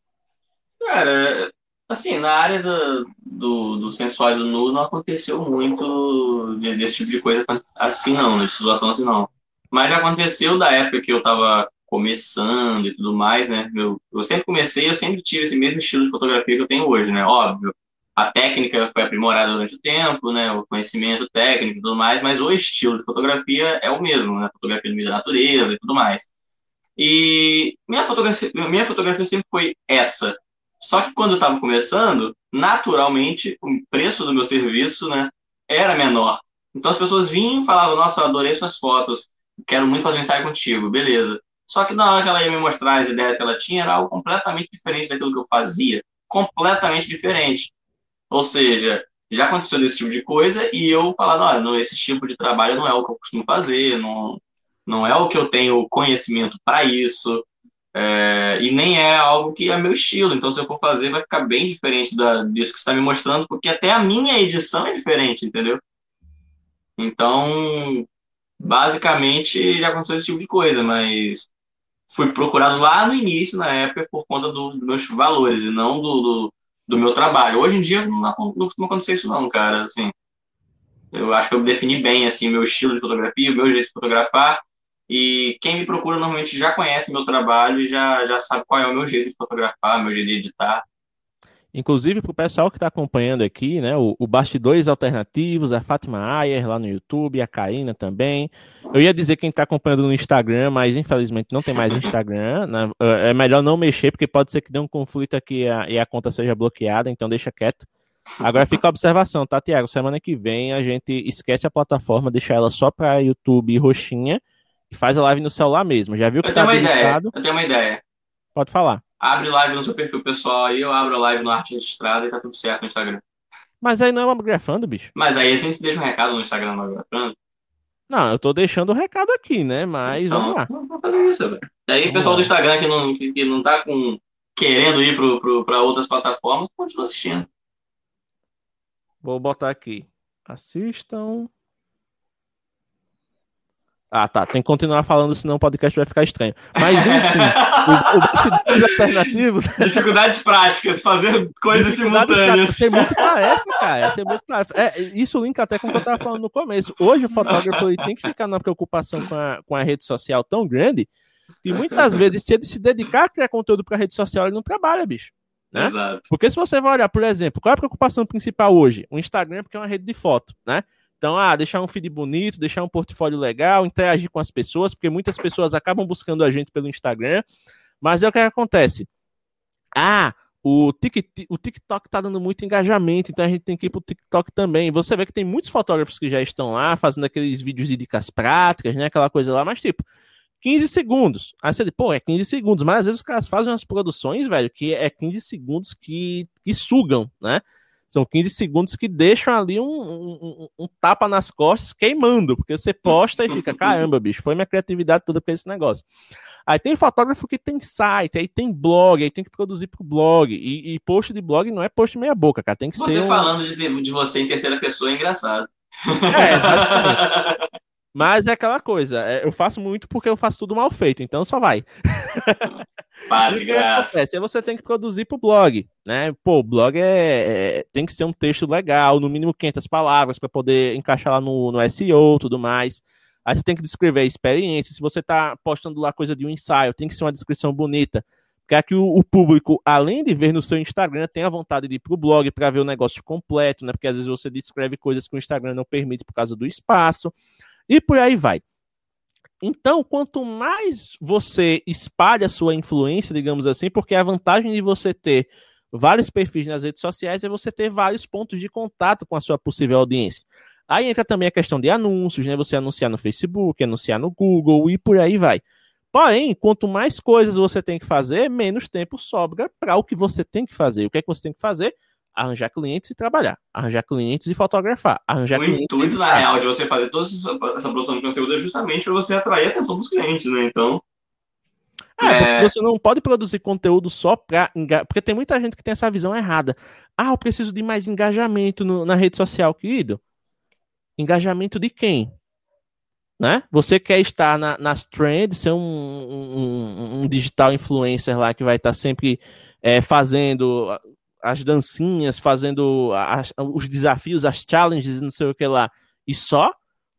Cara, 0.80 1.52
assim, 1.90 2.20
na 2.20 2.32
área 2.32 2.62
do, 2.62 3.10
do, 3.20 3.76
do 3.78 3.92
sensual 3.92 4.32
e 4.32 4.36
do 4.36 4.46
nu 4.46 4.72
não 4.72 4.84
aconteceu 4.84 5.42
muito 5.42 6.56
desse 6.58 6.98
tipo 6.98 7.12
de 7.12 7.20
coisa 7.20 7.46
assim, 7.76 8.14
não, 8.14 8.46
de 8.46 8.52
situação 8.52 8.92
assim, 8.92 9.04
não. 9.04 9.28
Mas 9.72 9.90
já 9.90 9.98
aconteceu 9.98 10.60
da 10.60 10.72
época 10.72 11.02
que 11.02 11.12
eu 11.12 11.24
tava 11.24 11.68
começando 11.96 12.88
e 12.88 12.96
tudo 12.96 13.14
mais, 13.14 13.48
né? 13.50 13.72
Eu, 13.76 14.00
eu 14.14 14.22
sempre 14.24 14.46
comecei, 14.46 14.90
eu 14.90 14.96
sempre 14.96 15.22
tive 15.22 15.44
esse 15.46 15.56
mesmo 15.56 15.80
estilo 15.80 16.06
de 16.06 16.12
fotografia 16.12 16.56
que 16.58 16.62
eu 16.62 16.68
tenho 16.68 16.88
hoje, 16.88 17.12
né? 17.12 17.26
Óbvio, 17.26 17.74
a 18.16 18.32
técnica 18.32 18.92
foi 18.94 19.04
aprimorada 19.04 19.54
durante 19.54 19.76
o 19.76 19.80
tempo, 19.80 20.32
né? 20.34 20.52
O 20.52 20.66
conhecimento 20.68 21.28
técnico 21.32 21.80
e 21.80 21.82
tudo 21.82 21.96
mais, 21.96 22.22
mas 22.22 22.42
o 22.42 22.52
estilo 22.52 22.98
de 23.00 23.06
fotografia 23.06 23.80
é 23.82 23.90
o 23.90 24.02
mesmo, 24.02 24.40
né? 24.40 24.50
Fotografia 24.54 24.92
no 24.92 24.98
meio 24.98 25.10
da 25.10 25.18
natureza 25.18 25.74
e 25.74 25.80
tudo 25.80 25.94
mais. 25.96 26.24
E 26.98 27.78
minha 27.88 28.06
fotografia, 28.06 28.52
minha 28.54 28.86
fotografia 28.86 29.26
sempre 29.26 29.48
foi 29.50 29.76
essa. 29.88 30.36
Só 30.82 31.02
que 31.02 31.14
quando 31.14 31.32
eu 31.32 31.36
estava 31.36 31.60
começando, 31.60 32.36
naturalmente, 32.52 33.58
o 33.62 33.70
preço 33.90 34.26
do 34.26 34.34
meu 34.34 34.46
serviço, 34.46 35.10
né, 35.10 35.30
era 35.68 35.96
menor. 35.96 36.40
Então 36.74 36.92
as 36.92 36.98
pessoas 36.98 37.30
vinham 37.30 37.64
e 37.64 37.66
falavam, 37.66 37.96
nossa, 37.96 38.22
eu 38.22 38.26
adorei 38.26 38.54
suas 38.56 38.78
fotos, 38.78 39.30
quero 39.68 39.88
muito 39.88 40.04
fazer 40.04 40.18
um 40.18 40.22
ensaio 40.22 40.44
contigo, 40.44 40.90
beleza. 40.90 41.42
Só 41.68 41.86
que 41.86 41.94
na 41.94 42.14
hora 42.14 42.24
que 42.24 42.30
ela 42.30 42.44
ia 42.44 42.52
me 42.52 42.58
mostrar 42.58 42.98
as 43.00 43.10
ideias 43.10 43.36
que 43.38 43.42
ela 43.42 43.58
tinha, 43.58 43.84
era 43.84 43.94
algo 43.94 44.10
completamente 44.10 44.70
diferente 44.72 45.10
daquilo 45.10 45.34
que 45.34 45.40
eu 45.40 45.48
fazia. 45.50 46.04
Completamente 46.28 47.08
diferente. 47.08 47.72
Ou 48.30 48.44
seja, 48.44 49.04
já 49.32 49.46
aconteceu 49.46 49.80
desse 49.80 49.98
tipo 49.98 50.10
de 50.10 50.22
coisa 50.22 50.70
e 50.74 50.90
eu 50.90 51.14
falando, 51.18 51.44
olha, 51.44 51.60
não, 51.60 51.80
esse 51.80 51.96
tipo 51.96 52.28
de 52.28 52.36
trabalho 52.36 52.76
não 52.76 52.88
é 52.88 52.94
o 52.94 53.04
que 53.04 53.12
eu 53.12 53.18
costumo 53.18 53.44
fazer, 53.46 53.98
não, 53.98 54.40
não 54.86 55.06
é 55.08 55.16
o 55.16 55.28
que 55.28 55.38
eu 55.38 55.48
tenho 55.50 55.88
conhecimento 55.90 56.58
para 56.64 56.84
isso, 56.84 57.44
é, 57.94 58.60
e 58.62 58.72
nem 58.72 59.00
é 59.00 59.16
algo 59.16 59.54
que 59.54 59.72
é 59.72 59.78
meu 59.78 59.94
estilo. 59.94 60.34
Então, 60.34 60.52
se 60.52 60.60
eu 60.60 60.66
for 60.66 60.80
fazer, 60.80 61.10
vai 61.10 61.22
ficar 61.22 61.42
bem 61.42 61.68
diferente 61.68 62.16
da, 62.16 62.44
disso 62.44 62.74
que 62.74 62.78
você 62.78 62.82
está 62.82 62.94
me 62.94 63.02
mostrando, 63.02 63.48
porque 63.48 63.70
até 63.70 63.92
a 63.92 64.00
minha 64.00 64.38
edição 64.40 64.86
é 64.86 64.94
diferente, 64.94 65.46
entendeu? 65.46 65.80
Então, 66.98 68.06
basicamente, 68.60 69.80
já 69.80 69.90
aconteceu 69.90 70.18
esse 70.18 70.26
tipo 70.26 70.40
de 70.40 70.48
coisa, 70.48 70.84
mas 70.84 71.50
fui 72.16 72.32
procurado 72.32 72.80
lá 72.80 73.08
no 73.08 73.14
início, 73.14 73.58
na 73.58 73.68
época, 73.68 74.08
por 74.10 74.26
conta 74.26 74.52
do, 74.52 74.72
dos 74.72 74.82
meus 74.82 75.08
valores 75.08 75.64
e 75.64 75.70
não 75.70 76.02
do, 76.02 76.22
do, 76.22 76.54
do, 76.88 76.98
meu 76.98 77.14
trabalho. 77.14 77.60
Hoje 77.60 77.76
em 77.78 77.82
dia 77.82 78.06
não, 78.08 78.22
não 78.22 78.54
costuma 78.54 78.88
acontecer 78.88 79.14
isso 79.14 79.28
não, 79.28 79.50
cara, 79.50 79.84
assim. 79.84 80.12
Eu 81.12 81.34
acho 81.34 81.50
que 81.50 81.56
eu 81.56 81.64
defini 81.64 82.02
bem, 82.02 82.26
assim, 82.26 82.50
meu 82.50 82.64
estilo 82.64 82.96
de 82.96 83.02
fotografia, 83.02 83.52
o 83.52 83.56
meu 83.56 83.72
jeito 83.72 83.88
de 83.88 83.92
fotografar, 83.92 84.60
e 85.10 85.58
quem 85.62 85.80
me 85.80 85.86
procura 85.86 86.18
normalmente 86.18 86.58
já 86.58 86.72
conhece 86.72 87.12
meu 87.12 87.24
trabalho 87.26 87.80
e 87.80 87.88
já, 87.88 88.26
já 88.26 88.40
sabe 88.40 88.64
qual 88.68 88.82
é 88.82 88.88
o 88.88 88.94
meu 88.94 89.08
jeito 89.08 89.30
de 89.30 89.36
fotografar, 89.36 90.04
meu 90.04 90.14
jeito 90.14 90.28
de 90.28 90.34
editar. 90.34 90.84
Inclusive, 91.78 92.22
para 92.22 92.32
o 92.32 92.34
pessoal 92.34 92.72
que 92.72 92.78
está 92.78 92.88
acompanhando 92.88 93.44
aqui, 93.44 93.82
né, 93.82 93.98
o, 93.98 94.16
o 94.18 94.26
Bastidores 94.26 94.88
Alternativos, 94.88 95.74
a 95.74 95.82
Fátima 95.82 96.40
Ayer 96.40 96.66
lá 96.66 96.80
no 96.80 96.88
YouTube, 96.88 97.42
a 97.42 97.48
Karina 97.48 97.94
também. 97.94 98.50
Eu 98.94 99.02
ia 99.02 99.14
dizer 99.14 99.36
quem 99.36 99.50
está 99.50 99.64
acompanhando 99.64 100.04
no 100.04 100.14
Instagram, 100.14 100.72
mas 100.72 100.96
infelizmente 100.96 101.50
não 101.52 101.62
tem 101.62 101.74
mais 101.74 101.94
Instagram. 101.94 102.66
Né? 102.66 102.90
É 103.24 103.34
melhor 103.34 103.62
não 103.62 103.76
mexer, 103.76 104.10
porque 104.10 104.26
pode 104.26 104.54
ser 104.54 104.62
que 104.62 104.72
dê 104.72 104.80
um 104.80 104.88
conflito 104.88 105.36
aqui 105.36 105.64
e 105.64 105.70
a, 105.70 105.90
e 105.90 106.00
a 106.00 106.06
conta 106.06 106.32
seja 106.32 106.56
bloqueada, 106.56 107.12
então 107.12 107.28
deixa 107.28 107.52
quieto. 107.52 107.86
Agora 108.40 108.66
fica 108.66 108.88
a 108.88 108.90
observação, 108.90 109.46
tá, 109.46 109.60
Tiago? 109.60 109.90
Semana 109.90 110.18
que 110.18 110.34
vem 110.34 110.72
a 110.72 110.82
gente 110.82 111.12
esquece 111.28 111.68
a 111.68 111.72
plataforma, 111.72 112.32
deixa 112.32 112.54
ela 112.54 112.72
só 112.72 112.90
para 112.90 113.18
YouTube 113.18 113.74
e 113.74 113.78
roxinha 113.78 114.42
e 114.90 114.96
faz 114.96 115.18
a 115.18 115.24
live 115.24 115.42
no 115.42 115.50
celular 115.50 115.84
mesmo. 115.84 116.16
Já 116.16 116.30
viu 116.30 116.42
que 116.42 116.50
eu 116.50 116.54
tá 116.54 116.66
tenho 116.66 116.82
uma 116.82 116.90
ideia. 116.90 117.22
Eu 117.22 117.32
tenho 117.32 117.52
uma 117.52 117.64
ideia. 117.64 118.02
Pode 118.54 118.72
falar. 118.72 119.05
Abre 119.20 119.50
live 119.50 119.76
no 119.76 119.84
seu 119.84 119.94
perfil 119.94 120.24
pessoal 120.24 120.66
aí, 120.66 120.82
eu 120.82 120.92
abro 120.92 121.16
a 121.16 121.20
live 121.20 121.44
no 121.44 121.50
Arte 121.50 121.74
Registrada 121.74 122.26
e 122.26 122.30
tá 122.30 122.40
tudo 122.40 122.56
certo 122.56 122.82
no 122.82 122.88
Instagram. 122.88 123.20
Mas 123.80 124.02
aí 124.02 124.12
não 124.12 124.22
é 124.22 124.26
uma 124.26 124.44
grafando, 124.44 124.88
bicho. 124.88 125.12
Mas 125.16 125.38
aí 125.38 125.54
a 125.54 125.58
gente 125.58 125.82
deixa 125.82 126.00
um 126.00 126.04
recado 126.04 126.34
no 126.34 126.42
Instagram 126.42 126.76
no 126.76 126.94
grafando. 126.94 127.36
Não, 128.10 128.32
eu 128.32 128.38
tô 128.38 128.54
deixando 128.54 128.90
o 128.90 128.94
recado 128.94 129.32
aqui, 129.32 129.64
né? 129.64 129.86
Mas 129.86 130.26
então, 130.26 130.42
vamos 130.42 130.56
lá. 130.56 130.68
Vamos 130.70 131.02
fazer 131.02 131.30
isso, 131.30 131.50
velho. 131.50 131.72
Aí 131.88 132.10
o 132.10 132.14
pessoal 132.14 132.36
do 132.36 132.42
Instagram 132.42 132.80
que 132.80 132.88
não, 132.88 133.16
que, 133.16 133.34
que 133.34 133.46
não 133.46 133.64
tá 133.64 133.84
com, 133.84 134.20
querendo 134.56 135.02
ir 135.02 135.16
pro, 135.16 135.40
pro, 135.40 135.66
pra 135.66 135.82
outras 135.82 136.08
plataformas, 136.08 136.70
continua 136.76 137.06
assistindo. 137.06 137.48
Vou 139.22 139.40
botar 139.40 139.70
aqui. 139.70 140.06
Assistam 140.46 141.50
ah, 144.12 144.28
tá. 144.28 144.46
Tem 144.46 144.62
que 144.62 144.66
continuar 144.66 145.04
falando, 145.04 145.36
senão 145.36 145.56
o 145.56 145.60
podcast 145.60 145.96
vai 145.96 146.06
ficar 146.06 146.24
estranho. 146.24 146.54
Mas, 146.80 146.98
enfim, 147.00 147.40
o, 147.88 148.80
o 148.80 148.84
alternativos. 148.84 149.66
Dificuldades 149.78 150.42
práticas, 150.42 151.02
fazer 151.02 151.50
coisas 151.62 151.96
simultâneas. 151.96 152.70
Ser 152.76 152.90
muito 152.90 153.14
tarefa, 153.14 153.66
cara. 153.80 154.12
Ser 154.12 154.24
muito 154.24 154.44
tarefa. 154.48 154.74
É, 154.76 155.02
isso 155.14 155.44
linka 155.44 155.64
até 155.64 155.80
com 155.80 155.88
o 155.88 155.92
que 155.92 155.98
eu 155.98 156.04
tava 156.04 156.24
falando 156.24 156.42
no 156.42 156.50
começo. 156.50 156.94
Hoje 157.00 157.26
o 157.26 157.30
fotógrafo 157.30 157.90
ele 157.90 157.98
tem 157.98 158.16
que 158.16 158.28
ficar 158.28 158.48
na 158.48 158.60
preocupação 158.60 159.26
com 159.26 159.36
a, 159.36 159.60
com 159.66 159.76
a 159.76 159.84
rede 159.84 160.06
social 160.06 160.44
tão 160.44 160.68
grande 160.68 161.10
que 161.62 161.74
muitas 161.74 162.16
vezes, 162.16 162.44
se 162.44 162.54
ele 162.54 162.66
se 162.66 162.80
dedicar 162.80 163.26
a 163.26 163.30
criar 163.30 163.50
conteúdo 163.50 163.84
para 163.84 163.98
rede 163.98 164.16
social, 164.16 164.46
ele 164.46 164.56
não 164.56 164.64
trabalha, 164.64 165.06
bicho. 165.06 165.32
Né? 165.72 165.88
Exato. 165.88 166.22
Porque 166.30 166.50
se 166.50 166.56
você 166.56 166.80
vai 166.80 166.94
olhar, 166.94 167.10
por 167.10 167.24
exemplo, 167.24 167.62
qual 167.62 167.72
é 167.72 167.74
a 167.74 167.78
preocupação 167.78 168.26
principal 168.26 168.74
hoje? 168.74 169.06
O 169.10 169.20
Instagram, 169.20 169.62
porque 169.64 169.76
é 169.76 169.80
uma 169.80 169.88
rede 169.88 170.06
de 170.06 170.14
foto, 170.14 170.54
né? 170.66 170.84
Então, 171.18 171.38
ah, 171.38 171.56
deixar 171.56 171.82
um 171.82 171.88
feed 171.88 172.10
bonito, 172.10 172.60
deixar 172.60 172.84
um 172.84 172.90
portfólio 172.90 173.38
legal, 173.38 173.86
interagir 173.86 174.30
com 174.30 174.40
as 174.40 174.52
pessoas, 174.52 174.94
porque 174.94 175.10
muitas 175.10 175.38
pessoas 175.38 175.74
acabam 175.74 176.06
buscando 176.06 176.44
a 176.44 176.52
gente 176.52 176.72
pelo 176.72 176.88
Instagram. 176.88 177.42
Mas 178.00 178.24
é 178.24 178.28
o 178.28 178.32
que 178.32 178.40
acontece. 178.40 179.08
Ah, 179.96 180.34
o, 180.68 180.92
TikTok, 180.92 182.10
tá 182.10 182.22
dando 182.22 182.40
muito 182.42 182.66
engajamento, 182.66 183.32
então 183.32 183.46
a 183.46 183.48
gente 183.48 183.62
tem 183.62 183.78
que 183.78 183.86
ir 183.86 183.90
pro 183.92 184.02
TikTok 184.02 184.52
também. 184.52 184.92
Você 184.92 185.16
vê 185.16 185.26
que 185.26 185.32
tem 185.32 185.46
muitos 185.46 185.70
fotógrafos 185.70 186.18
que 186.18 186.28
já 186.28 186.42
estão 186.42 186.74
lá 186.74 186.98
fazendo 186.98 187.26
aqueles 187.26 187.62
vídeos 187.62 187.88
de 187.88 187.96
dicas 187.96 188.32
práticas, 188.32 188.96
né? 188.96 189.06
Aquela 189.06 189.30
coisa 189.30 189.54
lá, 189.54 189.64
mas 189.64 189.80
tipo, 189.80 190.04
15 190.62 190.88
segundos. 190.88 191.54
Aí 191.62 191.72
você 191.72 191.84
diz, 191.84 191.94
pô, 191.96 192.12
é 192.12 192.20
15 192.20 192.46
segundos, 192.46 192.84
mas 192.84 193.02
às 193.02 193.06
vezes 193.06 193.20
os 193.20 193.24
caras 193.24 193.48
fazem 193.48 193.72
umas 193.72 193.84
produções, 193.84 194.48
velho, 194.48 194.68
que 194.68 194.92
é 194.96 195.08
15 195.08 195.40
segundos 195.42 195.94
que, 195.94 196.50
que 196.64 196.74
sugam, 196.74 197.30
né? 197.40 197.62
São 198.16 198.26
15 198.26 198.50
segundos 198.52 198.96
que 198.96 199.10
deixam 199.10 199.54
ali 199.54 199.78
um, 199.78 199.84
um, 199.84 200.70
um, 200.80 200.88
tapa 201.02 201.28
nas 201.28 201.52
costas 201.52 201.92
queimando, 201.92 202.56
porque 202.56 202.78
você 202.78 202.94
posta 202.94 203.44
e 203.44 203.50
fica, 203.50 203.74
caramba, 203.74 204.22
bicho, 204.22 204.42
foi 204.42 204.56
minha 204.56 204.66
criatividade 204.66 205.26
toda 205.26 205.42
pra 205.42 205.54
esse 205.54 205.68
negócio. 205.68 206.02
Aí 206.66 206.80
tem 206.80 206.96
fotógrafo 206.96 207.46
que 207.46 207.58
tem 207.58 207.78
site, 207.78 208.38
aí 208.38 208.48
tem 208.48 208.72
blog, 208.72 209.22
aí 209.22 209.30
tem 209.30 209.44
que 209.44 209.52
produzir 209.52 209.88
pro 209.88 210.02
blog. 210.02 210.56
E, 210.56 210.96
e 210.96 211.00
post 211.02 211.34
de 211.34 211.42
blog 211.42 211.70
não 211.70 211.84
é 211.84 211.90
post 211.90 212.18
meia 212.18 212.34
boca, 212.34 212.64
cara. 212.64 212.78
Tem 212.78 212.90
que 212.90 212.98
você 212.98 213.12
ser. 213.12 213.20
Você 213.20 213.28
falando 213.28 213.68
de, 213.68 214.02
de 214.02 214.12
você 214.12 214.40
em 214.40 214.48
terceira 214.48 214.80
pessoa 214.80 215.12
é 215.12 215.16
engraçado. 215.16 215.68
É, 216.08 217.68
Mas 218.16 218.48
é 218.48 218.54
aquela 218.54 218.80
coisa, 218.80 219.26
é, 219.26 219.46
eu 219.46 219.52
faço 219.52 219.82
muito 219.82 220.08
porque 220.08 220.30
eu 220.30 220.38
faço 220.38 220.58
tudo 220.58 220.74
mal 220.74 220.90
feito, 220.90 221.22
então 221.22 221.44
só 221.44 221.60
vai. 221.60 221.84
Para 223.28 223.58
de 223.58 223.66
graça. 223.66 224.20
Aí 224.20 224.40
você 224.40 224.62
tem 224.62 224.78
que 224.78 224.84
produzir 224.84 225.26
pro 225.26 225.38
blog, 225.38 225.88
né? 226.06 226.34
Pô, 226.44 226.60
o 226.60 226.64
blog 226.64 226.98
é, 226.98 227.80
é, 227.80 227.86
tem 227.92 228.06
que 228.06 228.14
ser 228.14 228.24
um 228.24 228.34
texto 228.34 228.70
legal, 228.70 229.20
no 229.20 229.30
mínimo 229.30 229.54
500 229.54 229.88
palavras 229.88 230.38
para 230.38 230.50
poder 230.50 230.96
encaixar 230.96 231.34
lá 231.34 231.42
no, 231.42 231.72
no 231.72 231.90
SEO, 231.90 232.38
tudo 232.40 232.60
mais. 232.60 233.02
Aí 233.44 233.56
você 233.56 233.64
tem 233.64 233.76
que 233.76 233.82
descrever 233.82 234.22
a 234.22 234.26
experiência. 234.26 234.94
Se 234.94 235.00
você 235.00 235.22
tá 235.22 235.58
postando 235.64 236.00
lá 236.00 236.12
coisa 236.12 236.36
de 236.36 236.46
um 236.46 236.50
ensaio, 236.50 236.94
tem 236.94 237.08
que 237.08 237.16
ser 237.16 237.24
uma 237.24 237.32
descrição 237.32 237.72
bonita. 237.74 238.24
Porque 238.62 238.76
aqui 238.76 238.96
o, 238.96 239.06
o 239.06 239.24
público, 239.24 239.80
além 239.86 240.24
de 240.24 240.34
ver 240.34 240.52
no 240.52 240.62
seu 240.62 240.78
Instagram, 240.78 241.28
tem 241.32 241.44
a 241.44 241.50
vontade 241.50 241.88
de 241.88 241.96
ir 241.96 242.00
pro 242.00 242.18
blog 242.18 242.50
para 242.52 242.72
ver 242.72 242.80
o 242.80 242.86
negócio 242.86 243.24
completo, 243.24 243.86
né? 243.86 243.92
Porque 243.92 244.08
às 244.08 244.16
vezes 244.16 244.28
você 244.28 244.50
descreve 244.50 244.98
coisas 244.98 245.28
que 245.28 245.36
o 245.36 245.38
Instagram 245.38 245.76
não 245.76 245.86
permite 245.86 246.26
por 246.26 246.34
causa 246.34 246.56
do 246.56 246.66
espaço. 246.66 247.32
E 247.88 248.02
por 248.02 248.18
aí 248.18 248.36
vai. 248.36 248.62
Então, 249.62 250.04
quanto 250.04 250.44
mais 250.44 251.18
você 251.20 251.82
espalha 251.88 252.48
a 252.48 252.50
sua 252.50 252.76
influência, 252.76 253.34
digamos 253.34 253.66
assim, 253.66 253.90
porque 253.90 254.14
a 254.14 254.24
vantagem 254.24 254.74
de 254.74 254.82
você 254.82 255.14
ter 255.14 255.48
vários 255.92 256.30
perfis 256.30 256.68
nas 256.68 256.84
redes 256.84 257.02
sociais 257.02 257.44
é 257.44 257.50
você 257.50 257.72
ter 257.72 257.90
vários 257.90 258.26
pontos 258.26 258.60
de 258.60 258.68
contato 258.70 259.26
com 259.26 259.36
a 259.36 259.42
sua 259.42 259.58
possível 259.58 259.98
audiência. 259.98 260.44
Aí 260.88 261.10
entra 261.10 261.26
também 261.26 261.48
a 261.48 261.52
questão 261.52 261.80
de 261.80 261.90
anúncios, 261.90 262.46
né? 262.46 262.56
Você 262.56 262.76
anunciar 262.76 263.10
no 263.10 263.18
Facebook, 263.18 263.84
anunciar 263.84 264.20
no 264.20 264.30
Google 264.30 264.90
e 264.90 264.98
por 264.98 265.18
aí 265.18 265.38
vai. 265.38 265.62
Porém, 266.12 266.54
quanto 266.54 266.88
mais 266.88 267.20
coisas 267.20 267.56
você 267.56 267.82
tem 267.82 267.98
que 267.98 268.06
fazer, 268.06 268.50
menos 268.50 268.88
tempo 268.88 269.18
sobra 269.18 269.70
para 269.80 269.98
o 269.98 270.04
que 270.04 270.16
você 270.16 270.44
tem 270.44 270.66
que 270.66 270.76
fazer. 270.76 271.06
O 271.06 271.10
que 271.10 271.18
é 271.18 271.22
que 271.22 271.28
você 271.28 271.42
tem 271.42 271.54
que 271.54 271.60
fazer? 271.60 271.96
Arranjar 272.36 272.70
clientes 272.70 273.10
e 273.10 273.16
trabalhar, 273.16 273.58
arranjar 273.74 274.04
clientes 274.04 274.48
e 274.48 274.54
fotografar, 274.54 275.22
arranjar 275.28 275.60
o 275.60 275.66
intuito, 275.66 276.18
na 276.18 276.34
real, 276.34 276.60
de 276.60 276.66
você 276.66 276.86
fazer 276.86 277.10
toda 277.10 277.26
essa 277.26 277.90
produção 277.90 278.16
de 278.16 278.22
conteúdo 278.22 278.54
é 278.54 278.58
justamente 278.58 279.04
para 279.04 279.14
você 279.14 279.36
atrair 279.36 279.68
a 279.68 279.70
atenção 279.70 279.98
dos 279.98 280.10
clientes, 280.10 280.46
né? 280.52 280.66
Então. 280.66 281.02
É, 282.22 282.58
é... 282.58 282.62
você 282.62 282.82
não 282.82 282.98
pode 282.98 283.22
produzir 283.22 283.60
conteúdo 283.60 284.10
só 284.10 284.36
para 284.36 284.70
engajar. 284.76 285.06
Porque 285.06 285.22
tem 285.22 285.36
muita 285.36 285.60
gente 285.60 285.76
que 285.76 285.84
tem 285.84 285.92
essa 285.92 286.12
visão 286.12 286.36
errada. 286.36 286.76
Ah, 287.18 287.32
eu 287.32 287.38
preciso 287.38 287.72
de 287.72 287.82
mais 287.82 288.08
engajamento 288.08 288.84
no, 288.86 289.06
na 289.06 289.16
rede 289.16 289.38
social, 289.38 289.74
querido. 289.74 290.20
Engajamento 291.18 291.80
de 291.80 291.90
quem? 291.90 292.32
né? 293.40 293.64
Você 293.72 294.00
quer 294.00 294.20
estar 294.20 294.58
na, 294.58 294.78
nas 294.78 295.06
trends, 295.06 295.60
ser 295.60 295.72
um, 295.72 295.78
um, 295.78 297.22
um, 297.22 297.28
digital 297.28 297.74
influencer 297.74 298.38
lá 298.38 298.54
que 298.54 298.64
vai 298.64 298.78
estar 298.78 298.94
sempre 298.94 299.40
é, 299.82 300.02
fazendo 300.02 300.90
as 301.46 301.64
dancinhas, 301.64 302.40
fazendo 302.40 303.12
as, 303.14 303.54
os 303.56 303.88
desafios, 303.88 304.44
as 304.44 304.66
challenges, 304.68 305.22
não 305.22 305.30
sei 305.30 305.48
o 305.48 305.54
que 305.54 305.68
lá, 305.68 305.92
e 306.28 306.34
só? 306.34 306.74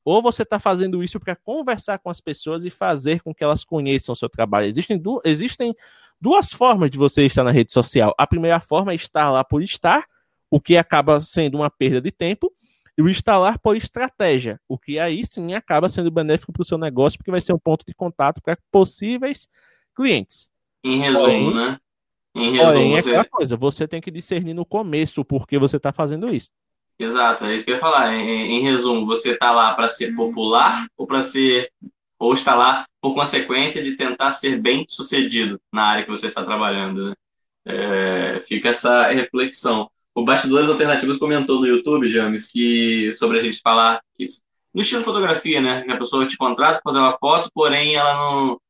Ou 0.05 0.21
você 0.21 0.43
está 0.43 0.59
fazendo 0.59 1.03
isso 1.03 1.21
para 1.21 1.37
conversar 1.37 1.99
com 1.99 2.11
as 2.11 2.21
pessoas 2.21 2.65
e 2.65 2.71
fazer 2.71 3.23
com 3.23 3.33
que 3.33 3.45
elas 3.45 3.65
conheçam 3.65 4.13
o 4.13 4.17
seu 4.17 4.29
trabalho? 4.29 4.67
Existem, 4.67 4.99
du 4.99 5.21
existem 5.25 5.75
duas 6.21 6.53
formas 6.53 6.91
de 6.91 6.99
você 6.99 7.25
estar 7.25 7.45
na 7.45 7.53
rede 7.53 7.73
social. 7.73 8.15
A 8.19 8.27
primeira 8.27 8.59
forma 8.59 8.93
é 8.93 8.97
estar 8.97 9.31
lá 9.31 9.45
por 9.45 9.63
estar, 9.63 10.05
o 10.51 10.61
que 10.61 10.77
acaba 10.77 11.21
sendo 11.21 11.59
uma 11.59 11.71
perda 11.71 12.01
de 12.01 12.11
tempo 12.11 12.53
e 12.99 13.03
o 13.03 13.09
instalar 13.09 13.59
por 13.61 13.77
estratégia, 13.77 14.61
o 14.69 14.79
que 14.79 14.99
aí 14.99 15.25
sim 15.25 15.55
acaba 15.55 15.89
sendo 15.89 16.11
benéfico 16.11 16.53
para 16.53 16.63
o 16.63 16.65
seu 16.65 16.79
negócio, 16.79 17.19
porque 17.19 17.31
vai 17.31 17.41
ser 17.41 17.53
um 17.53 17.59
ponto 17.59 17.85
de 17.87 17.95
contato 17.95 18.41
para 18.43 18.59
possíveis 18.73 19.49
clientes. 19.95 20.49
Em 20.83 20.99
resumo, 20.99 21.21
porém, 21.21 21.55
né? 21.55 21.79
Em 22.37 22.53
resumo, 22.53 22.73
porém, 22.73 22.97
é 22.97 23.03
você... 23.03 23.09
aquela 23.11 23.25
coisa, 23.25 23.57
você 23.57 23.89
tem 23.89 24.01
que 24.01 24.11
discernir 24.11 24.55
no 24.55 24.65
começo 24.65 25.21
o 25.21 25.25
porquê 25.25 25.59
você 25.59 25.79
está 25.79 25.93
fazendo 25.93 26.33
isso. 26.33 26.51
Exato, 26.99 27.45
é 27.45 27.55
isso 27.55 27.65
que 27.65 27.71
eu 27.71 27.75
ia 27.75 27.81
falar. 27.81 28.15
Em, 28.15 28.59
em 28.59 28.63
resumo, 28.63 29.07
você 29.07 29.33
está 29.33 29.53
lá 29.53 29.75
para 29.75 29.89
ser 29.89 30.15
popular 30.15 30.87
ou 30.97 31.07
para 31.07 31.23
ser 31.23 31.71
ou 32.19 32.33
está 32.33 32.55
lá 32.55 32.87
por 33.01 33.15
consequência 33.15 33.83
de 33.83 33.97
tentar 33.97 34.33
ser 34.33 34.61
bem 34.61 34.87
sucedido 34.89 35.61
na 35.73 35.83
área 35.83 36.05
que 36.05 36.11
você 36.11 36.29
está 36.29 36.43
trabalhando. 36.43 37.11
Né? 37.11 37.15
É, 37.67 38.43
fica 38.47 38.71
essa 38.71 39.09
reflexão. 39.09 39.91
O 40.15 40.25
Bastidores 40.25 40.71
Alternativos 40.71 41.19
comentou 41.19 41.61
no 41.61 41.67
YouTube, 41.67 42.09
James, 42.09 42.49
que 42.49 43.13
sobre 43.15 43.39
a 43.39 43.43
gente 43.43 43.61
falar 43.61 44.01
que, 44.17 44.27
no 44.75 44.81
estilo 44.81 45.05
fotografia, 45.05 45.61
né? 45.61 45.83
Que 45.83 45.93
a 45.93 45.99
pessoa 45.99 46.27
te 46.27 46.37
contrata 46.39 46.81
para 46.83 46.93
fazer 46.93 46.99
uma 46.99 47.19
foto, 47.19 47.51
porém 47.53 47.95
ela 47.95 48.15
não. 48.15 48.61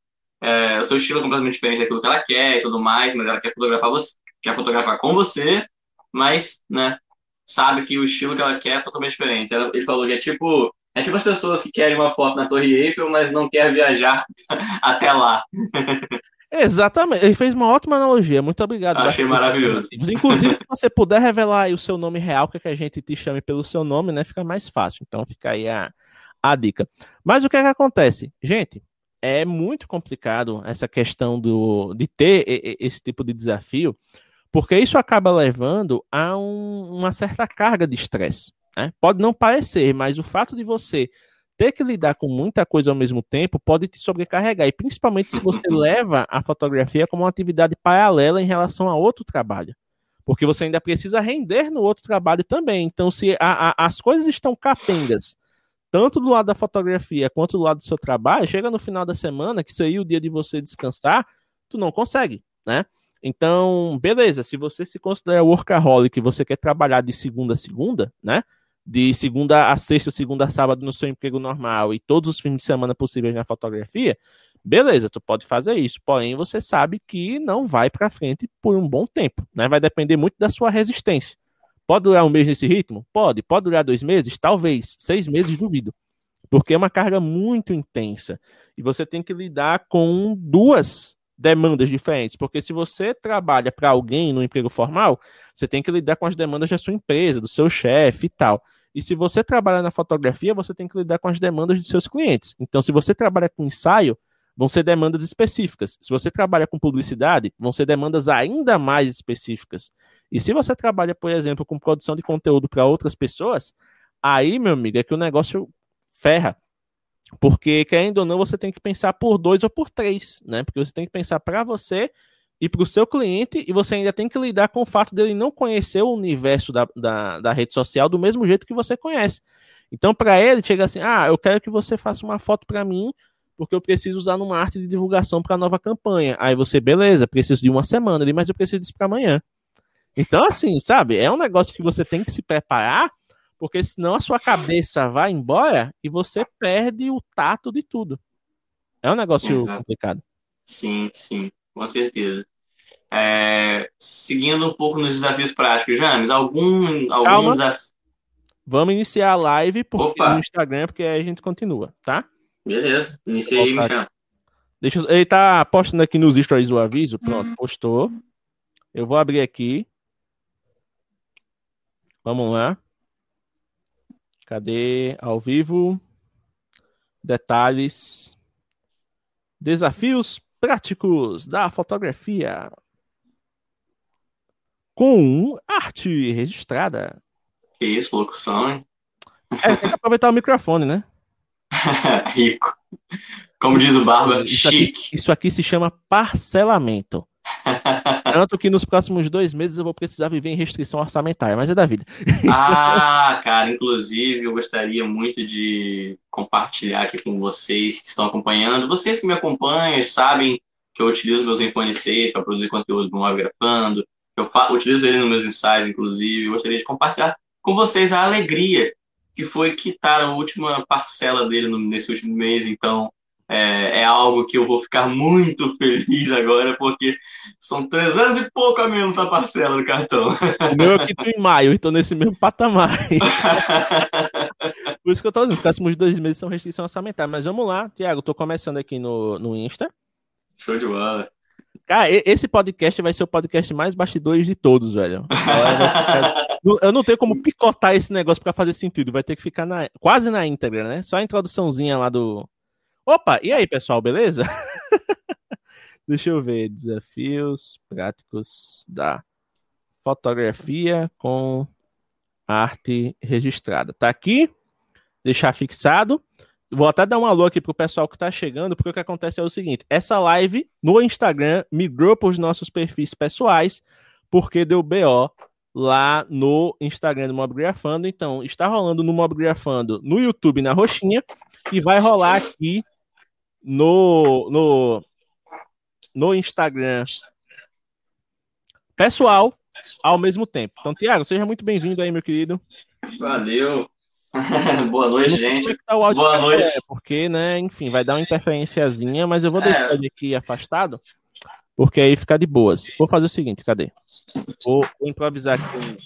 É, 0.43 0.79
o 0.79 0.85
seu 0.85 0.97
estilo 0.97 1.21
é 1.21 1.23
completamente 1.23 1.55
diferente 1.55 1.79
daquilo 1.81 2.01
que 2.01 2.07
ela 2.07 2.23
quer 2.23 2.59
e 2.59 2.63
tudo 2.63 2.81
mais, 2.81 3.15
mas 3.15 3.27
ela 3.27 3.41
quer 3.41 3.55
fotografar 3.55 3.91
você, 3.91 4.15
quer 4.43 4.55
fotografar 4.55 4.99
com 4.99 5.15
você, 5.15 5.65
mas, 6.13 6.61
né? 6.69 6.99
Sabe 7.47 7.85
que 7.85 7.99
o 7.99 8.05
estilo 8.05 8.35
que 8.35 8.43
ela 8.43 8.59
quer 8.59 8.79
é 8.79 8.81
totalmente 8.81 9.13
diferente. 9.13 9.55
Ele 9.55 9.85
falou 9.85 10.07
que 10.07 10.13
é 10.13 10.19
tipo 10.19 10.75
é 10.97 11.03
tipo 11.03 11.15
as 11.15 11.23
pessoas 11.23 11.63
que 11.63 11.71
querem 11.71 11.95
uma 11.95 12.11
foto 12.11 12.37
na 12.37 12.49
Torre 12.49 12.75
Eiffel, 12.75 13.11
mas 13.11 13.31
não 13.31 13.51
querem 13.51 13.75
viajar 13.75 14.25
até 14.83 15.13
lá. 15.13 15.45
Exatamente. 16.51 17.23
Ele 17.23 17.35
fez 17.35 17.55
uma 17.55 17.69
ótima 17.69 17.97
analogia. 17.97 18.41
Muito 18.41 18.65
obrigado. 18.65 18.97
Achei 18.99 19.27
maravilhoso. 19.27 19.89
Inclusive, 19.93 20.55
se 20.55 20.65
você 20.67 20.89
puder 20.89 21.21
revelar 21.21 21.71
o 21.71 21.77
seu 21.77 21.99
nome 21.99 22.19
real, 22.19 22.49
que, 22.49 22.57
é 22.57 22.61
que 22.61 22.69
a 22.69 22.75
gente 22.75 23.03
te 23.03 23.15
chame 23.15 23.43
pelo 23.43 23.63
seu 23.63 23.85
nome, 23.85 24.11
né? 24.11 24.25
Fica 24.25 24.43
mais 24.43 24.71
fácil. 24.71 25.05
Então 25.07 25.27
fica 25.27 25.51
aí 25.51 25.69
a, 25.69 25.93
a 26.43 26.57
dica. 26.57 26.89
Mas 27.23 27.45
o 27.45 27.51
que 27.51 27.59
é 27.59 27.63
que 27.63 27.69
acontece? 27.69 28.33
Gente, 28.43 28.83
é 29.27 29.45
muito 29.45 29.89
complicado 29.89 30.63
essa 30.65 30.87
questão 30.87 31.41
do, 31.41 31.93
de 31.95 32.07
ter 32.07 32.45
esse 32.79 33.01
tipo 33.01 33.25
de 33.25 33.33
desafio, 33.33 33.97
porque 34.53 34.79
isso 34.79 34.97
acaba 34.97 35.33
levando 35.33 36.05
a 36.13 36.37
um, 36.37 36.97
uma 36.97 37.11
certa 37.11 37.47
carga 37.47 37.89
de 37.89 37.97
estresse. 37.97 38.53
Né? 38.77 38.93
Pode 39.01 39.21
não 39.21 39.35
parecer, 39.35 39.93
mas 39.93 40.17
o 40.17 40.23
fato 40.23 40.55
de 40.55 40.63
você 40.63 41.11
ter 41.57 41.73
que 41.73 41.83
lidar 41.83 42.15
com 42.15 42.29
muita 42.29 42.65
coisa 42.65 42.93
ao 42.93 42.95
mesmo 42.95 43.21
tempo 43.21 43.59
pode 43.59 43.89
te 43.89 43.99
sobrecarregar, 43.99 44.69
e 44.69 44.73
principalmente 44.73 45.33
se 45.33 45.41
você 45.41 45.63
leva 45.69 46.25
a 46.31 46.41
fotografia 46.41 47.07
como 47.07 47.25
uma 47.25 47.29
atividade 47.29 47.75
paralela 47.83 48.41
em 48.41 48.47
relação 48.47 48.89
a 48.89 48.95
outro 48.95 49.25
trabalho. 49.25 49.75
Porque 50.25 50.47
você 50.47 50.65
ainda 50.65 50.81
precisa 50.81 51.21
render 51.21 51.69
no 51.69 51.81
outro 51.81 52.05
trabalho 52.05 52.45
também. 52.45 52.87
Então, 52.87 53.11
se 53.11 53.37
a, 53.41 53.71
a, 53.71 53.87
as 53.87 54.01
coisas 54.01 54.27
estão 54.29 54.55
capengas, 54.55 55.37
tanto 55.97 56.21
do 56.21 56.29
lado 56.29 56.45
da 56.45 56.55
fotografia 56.55 57.31
quanto 57.31 57.57
do 57.57 57.63
lado 57.63 57.79
do 57.79 57.85
seu 57.85 57.97
trabalho, 57.97 58.47
chega 58.47 58.71
no 58.71 58.79
final 58.79 59.07
da 59.07 59.15
semana, 59.15 59.65
que 59.65 59.73
seria 59.73 60.03
o 60.03 60.05
dia 60.05 60.21
de 60.21 60.29
você 60.29 60.61
descansar, 60.61 61.27
tu 61.71 61.79
não 61.79 61.91
consegue, 61.91 62.45
né? 62.67 62.85
Então, 63.23 63.99
beleza, 63.99 64.43
se 64.43 64.59
você 64.59 64.85
se 64.85 64.99
considera 64.99 65.43
workaholic, 65.43 66.21
você 66.21 66.45
quer 66.45 66.59
trabalhar 66.59 67.01
de 67.01 67.15
segunda 67.15 67.55
a 67.55 67.57
segunda, 67.57 68.13
né? 68.23 68.43
de 68.85 69.15
segunda 69.15 69.73
a 69.73 69.77
sexta, 69.79 70.11
segunda 70.11 70.45
a 70.45 70.49
sábado 70.49 70.85
no 70.85 70.93
seu 70.93 71.09
emprego 71.09 71.39
normal 71.39 71.95
e 71.95 71.99
todos 71.99 72.29
os 72.29 72.41
fins 72.41 72.59
de 72.59 72.63
semana 72.63 72.95
possíveis 72.95 73.35
na 73.35 73.43
fotografia, 73.43 74.19
beleza, 74.63 75.09
tu 75.09 75.19
pode 75.19 75.47
fazer 75.47 75.77
isso. 75.77 75.99
Porém, 76.05 76.37
você 76.37 76.61
sabe 76.61 77.01
que 77.09 77.39
não 77.39 77.67
vai 77.67 77.89
para 77.89 78.11
frente 78.11 78.51
por 78.61 78.77
um 78.77 78.87
bom 78.87 79.07
tempo, 79.07 79.49
né? 79.55 79.67
Vai 79.67 79.81
depender 79.81 80.19
muito 80.19 80.37
da 80.39 80.51
sua 80.51 80.69
resistência. 80.69 81.39
Pode 81.87 82.05
durar 82.05 82.25
um 82.25 82.31
mês 82.31 82.47
nesse 82.47 82.67
ritmo? 82.67 83.07
Pode. 83.13 83.43
Pode 83.43 83.65
durar 83.65 83.85
dois 83.85 84.03
meses? 84.03 84.39
Talvez. 84.39 84.97
Seis 84.99 85.29
meses, 85.29 85.57
duvido. 85.57 85.95
Porque 86.51 86.75
é 86.75 86.77
uma 86.77 86.91
carga 86.91 87.21
muito 87.21 87.73
intensa. 87.73 88.41
E 88.77 88.83
você 88.83 89.07
tem 89.07 89.23
que 89.23 89.33
lidar 89.33 89.87
com 89.89 90.35
duas 90.37 91.17
demandas 91.39 91.89
diferentes. 91.89 92.37
Porque 92.37 92.61
se 92.61 92.73
você 92.73 93.15
trabalha 93.15 93.71
para 93.71 93.91
alguém 93.91 94.33
no 94.33 94.43
emprego 94.43 94.69
formal, 94.69 95.21
você 95.55 95.69
tem 95.69 95.83
que 95.83 95.91
lidar 95.91 96.17
com 96.17 96.27
as 96.27 96.35
demandas 96.35 96.71
da 96.71 96.79
sua 96.79 96.93
empresa, 96.93 97.41
do 97.41 97.49
seu 97.49 97.69
chefe 97.69 98.27
e 98.27 98.31
tal. 98.31 98.63
E 98.95 99.03
se 99.03 99.15
você 99.15 99.45
trabalha 99.45 99.83
na 99.83 99.91
fotografia, 99.91 100.55
você 100.55 100.73
tem 100.73 100.89
que 100.89 100.97
lidar 100.97 101.19
com 101.19 101.29
as 101.29 101.39
demandas 101.39 101.79
de 101.79 101.87
seus 101.87 102.09
clientes. 102.09 102.55
Então, 102.59 102.81
se 102.81 102.91
você 102.91 103.15
trabalha 103.15 103.49
com 103.49 103.65
ensaio, 103.65 104.17
vão 104.57 104.69
ser 104.69 104.83
demandas 104.83 105.23
específicas. 105.23 105.99
Se 106.01 106.09
você 106.09 106.31
trabalha 106.31 106.67
com 106.67 106.79
publicidade, 106.79 107.53
vão 107.59 107.73
ser 107.73 107.85
demandas 107.85 108.27
ainda 108.27 108.79
mais 108.79 109.11
específicas. 109.11 109.93
E 110.31 110.41
se 110.41 110.53
você 110.53 110.75
trabalha, 110.75 111.15
por 111.15 111.31
exemplo, 111.31 111.65
com 111.65 111.79
produção 111.79 112.17
de 112.17 112.23
conteúdo 112.23 112.69
para 112.69 112.85
outras 112.85 113.15
pessoas, 113.15 113.73
aí, 114.23 114.59
meu 114.59 114.73
amigo, 114.73 114.99
é 114.99 115.03
que 115.03 115.15
o 115.15 115.19
negócio 115.19 115.69
ferra. 116.15 116.57
Porque, 117.41 117.85
querendo 117.85 118.19
ou 118.19 118.25
não, 118.25 118.39
você 118.39 118.57
tem 118.57 118.73
que 118.73 118.81
pensar 118.81 119.13
por 119.13 119.39
dois 119.39 119.63
ou 119.65 119.71
por 119.71 119.91
três, 119.91 120.41
né? 120.47 120.63
Porque 120.63 120.85
você 120.85 120.93
tem 120.93 121.07
que 121.07 121.13
pensar 121.13 121.41
para 121.41 121.65
você 121.65 122.11
e 122.61 122.69
para 122.69 122.83
o 122.83 122.87
seu 122.87 123.07
cliente, 123.07 123.65
e 123.69 123.73
você 123.73 123.97
ainda 123.97 124.13
tem 124.13 124.29
que 124.29 124.39
lidar 124.39 124.69
com 124.69 124.81
o 124.81 124.87
fato 124.87 125.15
dele 125.15 125.35
não 125.35 125.51
conhecer 125.51 126.03
o 126.03 126.15
universo 126.15 126.73
da, 126.73 126.89
da, 126.97 127.41
da 127.41 127.53
rede 127.53 127.75
social 127.75 128.09
do 128.09 128.19
mesmo 128.19 128.47
jeito 128.47 128.67
que 128.67 128.73
você 128.73 128.97
conhece. 128.97 129.43
Então, 129.93 130.15
para 130.15 130.41
ele, 130.41 130.63
chega 130.63 130.85
assim: 130.85 131.01
ah, 131.01 131.27
eu 131.29 131.37
quero 131.37 131.61
que 131.61 131.71
você 131.71 131.97
faça 131.97 132.25
uma 132.25 132.39
foto 132.39 132.67
para 132.67 132.85
mim, 132.85 133.13
porque 133.57 133.75
eu 133.75 133.81
preciso 133.81 134.19
usar 134.19 134.37
numa 134.39 134.59
arte 134.59 134.79
de 134.79 134.87
divulgação 134.87 135.43
para 135.43 135.55
a 135.55 135.59
nova 135.59 135.79
campanha. 135.79 136.37
Aí 136.39 136.55
você, 136.55 136.81
beleza, 136.81 137.27
preciso 137.27 137.61
de 137.63 137.71
uma 137.71 137.85
semana 137.85 138.25
ali, 138.25 138.33
mas 138.33 138.49
eu 138.49 138.55
preciso 138.55 138.81
disso 138.81 138.95
para 138.97 139.07
amanhã. 139.07 139.43
Então, 140.17 140.45
assim, 140.45 140.81
sabe, 140.81 141.17
é 141.19 141.31
um 141.31 141.37
negócio 141.37 141.75
que 141.75 141.83
você 141.83 142.05
tem 142.05 142.25
que 142.25 142.31
se 142.31 142.43
preparar, 142.43 143.11
porque 143.59 143.83
senão 143.85 144.15
a 144.15 144.21
sua 144.21 144.41
cabeça 144.41 145.09
vai 145.09 145.31
embora 145.31 145.95
e 146.03 146.09
você 146.09 146.47
perde 146.59 147.11
o 147.11 147.23
tato 147.35 147.71
de 147.71 147.83
tudo. 147.83 148.19
É 149.03 149.11
um 149.11 149.17
negócio 149.17 149.63
Exato. 149.63 149.79
complicado. 149.79 150.23
Sim, 150.65 151.11
sim 151.13 151.51
com 151.75 151.87
certeza. 151.87 152.47
É, 153.11 153.91
seguindo 153.99 154.67
um 154.67 154.73
pouco 154.73 154.99
nos 154.99 155.13
desafios 155.13 155.53
práticos, 155.53 155.99
James, 155.99 156.31
algum, 156.31 157.13
algum 157.13 157.53
desafio. 157.53 157.87
Vamos 158.67 158.95
iniciar 158.95 159.33
a 159.33 159.37
live 159.37 159.85
porque, 159.85 160.21
no 160.25 160.39
Instagram, 160.39 160.87
porque 160.87 161.05
aí 161.05 161.21
a 161.21 161.25
gente 161.25 161.41
continua, 161.41 161.95
tá? 162.03 162.25
Beleza, 162.65 163.21
iniciei 163.25 163.79
aí, 163.79 163.89
chama. 163.89 164.09
Deixa, 164.81 165.01
ele 165.09 165.25
tá 165.25 165.65
postando 165.65 166.03
aqui 166.03 166.19
nos 166.19 166.37
stories 166.37 166.71
o 166.71 166.79
aviso. 166.79 167.19
Pronto, 167.19 167.51
uhum. 167.51 167.55
postou. 167.55 168.11
Eu 168.93 169.07
vou 169.07 169.17
abrir 169.17 169.41
aqui. 169.41 169.87
Vamos 172.27 172.53
lá. 172.53 172.77
Cadê? 174.47 175.17
Ao 175.21 175.39
vivo. 175.39 176.01
Detalhes. 177.23 178.37
Desafios 179.61 180.41
práticos 180.61 181.47
da 181.47 181.71
fotografia 181.71 182.69
com 184.93 185.57
arte 185.69 186.33
registrada. 186.33 187.23
Que 187.79 187.87
isso, 187.87 188.17
locução, 188.17 188.71
hein? 188.71 188.87
É, 189.63 189.77
tem 189.77 189.89
que 189.89 189.95
aproveitar 189.95 190.29
o 190.29 190.33
microfone, 190.33 190.85
né? 190.85 191.05
Rico. 192.35 192.77
Como 193.61 193.79
diz 193.79 193.95
o 193.95 194.05
Barba, 194.05 194.43
isso 194.43 194.69
chique. 194.69 195.01
Aqui, 195.01 195.15
isso 195.17 195.31
aqui 195.31 195.49
se 195.49 195.63
chama 195.63 195.93
parcelamento. 196.09 197.25
Tanto 198.33 198.59
que 198.59 198.71
nos 198.71 198.85
próximos 198.85 199.31
dois 199.31 199.55
meses 199.55 199.79
eu 199.79 199.85
vou 199.85 199.95
precisar 199.95 200.29
viver 200.29 200.51
em 200.51 200.57
restrição 200.57 201.01
orçamentária, 201.01 201.57
mas 201.57 201.71
é 201.71 201.75
da 201.75 201.87
vida. 201.87 202.05
Ah, 202.49 203.41
cara, 203.43 203.71
inclusive 203.71 204.45
eu 204.45 204.53
gostaria 204.53 205.05
muito 205.05 205.45
de 205.45 206.19
compartilhar 206.31 207.03
aqui 207.03 207.19
com 207.23 207.39
vocês 207.39 208.01
que 208.01 208.09
estão 208.09 208.27
acompanhando. 208.27 208.89
Vocês 208.89 209.21
que 209.21 209.27
me 209.27 209.33
acompanham 209.33 210.03
sabem 210.03 210.61
que 210.95 211.03
eu 211.03 211.07
utilizo 211.07 211.45
meus 211.45 211.61
iPhone 211.61 211.93
6 211.93 212.33
para 212.33 212.43
produzir 212.43 212.69
conteúdo 212.69 213.11
do 213.11 213.35
Grafando. 213.35 214.07
Eu 214.37 214.51
utilizo 214.71 215.07
ele 215.07 215.19
nos 215.19 215.29
meus 215.29 215.45
ensaios, 215.45 215.89
inclusive. 215.89 216.47
Eu 216.47 216.53
gostaria 216.53 216.79
de 216.79 216.85
compartilhar 216.85 217.37
com 217.63 217.75
vocês 217.75 218.13
a 218.13 218.25
alegria 218.25 218.93
que 219.35 219.45
foi 219.45 219.75
quitar 219.75 220.23
a 220.23 220.33
última 220.33 220.85
parcela 220.87 221.47
dele 221.49 221.69
nesse 221.79 222.11
último 222.11 222.35
mês. 222.35 222.67
Então, 222.67 223.13
é, 223.49 224.01
é, 224.01 224.05
algo 224.05 224.45
que 224.47 224.59
eu 224.59 224.67
vou 224.67 224.81
ficar 224.81 225.09
muito 225.09 225.77
feliz 225.77 226.31
agora, 226.33 226.77
porque 226.77 227.17
são 227.61 227.89
300 227.89 228.39
e 228.39 228.51
pouco 228.51 228.81
a 228.81 228.89
menos 228.89 229.17
a 229.19 229.27
parcela 229.27 229.77
do 229.77 229.85
cartão. 229.85 230.29
O 230.73 230.77
meu 230.77 230.97
aqui 230.97 231.15
tô 231.15 231.25
em 231.25 231.39
maio, 231.39 231.73
estou 231.73 231.93
nesse 231.93 232.15
mesmo 232.15 232.37
patamar. 232.37 232.91
Por 235.03 235.13
isso 235.13 235.23
que 235.23 235.29
eu 235.29 235.33
tô 235.33 235.41
dizendo, 235.41 235.57
os 235.57 235.63
próximos 235.63 235.97
dois 235.97 236.19
meses 236.19 236.39
são 236.39 236.49
restrição 236.49 236.85
orçamentária. 236.85 237.31
Mas 237.31 237.45
vamos 237.45 237.67
lá, 237.67 237.89
Tiago, 237.91 238.23
tô 238.23 238.35
começando 238.35 238.79
aqui 238.79 238.99
no, 238.99 239.39
no 239.39 239.55
Insta. 239.57 239.89
Show 240.59 240.79
de 240.79 240.87
bola. 240.87 241.29
Cara, 241.87 242.09
esse 242.11 242.49
podcast 242.49 243.01
vai 243.01 243.13
ser 243.13 243.23
o 243.23 243.29
podcast 243.29 243.73
mais 243.73 243.95
bastidores 243.95 244.45
de 244.45 244.57
todos, 244.57 244.95
velho. 244.95 245.25
Eu 246.83 246.91
não 246.91 247.05
tenho 247.05 247.17
como 247.17 247.41
picotar 247.41 247.95
esse 247.95 248.13
negócio 248.13 248.43
para 248.43 248.53
fazer 248.53 248.73
sentido. 248.75 249.13
Vai 249.13 249.23
ter 249.23 249.37
que 249.37 249.43
ficar 249.43 249.65
na, 249.65 249.89
quase 250.01 250.31
na 250.31 250.45
íntegra, 250.45 250.89
né? 250.89 251.03
Só 251.03 251.17
a 251.17 251.23
introduçãozinha 251.23 251.97
lá 251.97 252.09
do. 252.09 252.49
Opa, 253.09 253.39
e 253.41 253.53
aí, 253.53 253.69
pessoal, 253.69 254.03
beleza? 254.03 254.43
Deixa 256.09 256.31
eu 256.31 256.43
ver. 256.43 256.69
Desafios 256.69 257.79
práticos 257.89 258.85
da 258.89 259.23
fotografia 260.03 261.09
com 261.17 261.69
arte 262.49 263.17
registrada. 263.23 263.93
Tá 263.93 264.09
aqui. 264.09 264.51
Deixar 265.25 265.53
fixado. 265.53 266.21
Vou 266.69 266.89
até 266.89 267.07
dar 267.07 267.19
um 267.19 267.27
alô 267.27 267.47
aqui 267.47 267.61
pro 267.61 267.73
pessoal 267.73 268.09
que 268.09 268.19
tá 268.19 268.29
chegando, 268.29 268.75
porque 268.75 268.91
o 268.91 268.93
que 268.93 268.99
acontece 268.99 269.39
é 269.39 269.43
o 269.43 269.49
seguinte: 269.49 269.87
essa 269.89 270.19
live 270.19 270.69
no 270.83 271.01
Instagram 271.01 271.65
migrou 271.71 272.17
para 272.17 272.29
os 272.31 272.39
nossos 272.39 272.69
perfis 272.69 273.15
pessoais, 273.15 273.85
porque 274.29 274.65
deu 274.65 274.83
BO 274.83 275.31
lá 275.73 276.27
no 276.29 276.77
Instagram 276.81 277.29
do 277.29 277.35
Mobgrafando. 277.35 278.09
Então, 278.09 278.43
está 278.43 278.67
rolando 278.67 279.05
no 279.05 279.13
Mobgrafando 279.13 280.01
no 280.03 280.19
YouTube 280.19 280.61
na 280.61 280.73
roxinha 280.73 281.23
e 281.71 281.81
vai 281.81 282.01
rolar 282.01 282.35
aqui 282.35 282.83
no, 283.67 284.49
no, 284.49 285.05
no 286.15 286.35
Instagram 286.37 287.05
pessoal 288.95 289.53
ao 290.05 290.17
mesmo 290.17 290.47
tempo. 290.47 290.75
Então, 290.79 290.95
Tiago, 290.95 291.25
seja 291.25 291.45
muito 291.45 291.65
bem-vindo 291.65 292.01
aí, 292.01 292.13
meu 292.13 292.23
querido. 292.23 292.61
Valeu. 293.19 293.91
Boa 294.91 295.09
noite, 295.09 295.37
gente. 295.37 295.77
Tá 295.85 295.97
Boa 295.97 296.39
noite. 296.39 296.77
É, 296.77 296.81
porque, 296.87 297.29
né, 297.29 297.59
enfim, 297.59 297.91
vai 297.91 298.05
dar 298.05 298.15
uma 298.15 298.21
interferenciazinha, 298.21 299.27
mas 299.27 299.43
eu 299.43 299.51
vou 299.51 299.61
deixar 299.61 299.91
é. 299.91 299.95
ele 299.95 300.07
aqui 300.07 300.35
afastado, 300.35 301.01
porque 301.75 302.01
aí 302.01 302.17
fica 302.17 302.39
de 302.39 302.47
boas. 302.47 302.87
Vou 302.97 303.09
fazer 303.09 303.27
o 303.27 303.31
seguinte, 303.31 303.65
cadê? 303.65 303.91
Vou, 304.65 304.87
vou 305.01 305.09
improvisar 305.09 305.61
aqui 305.61 305.99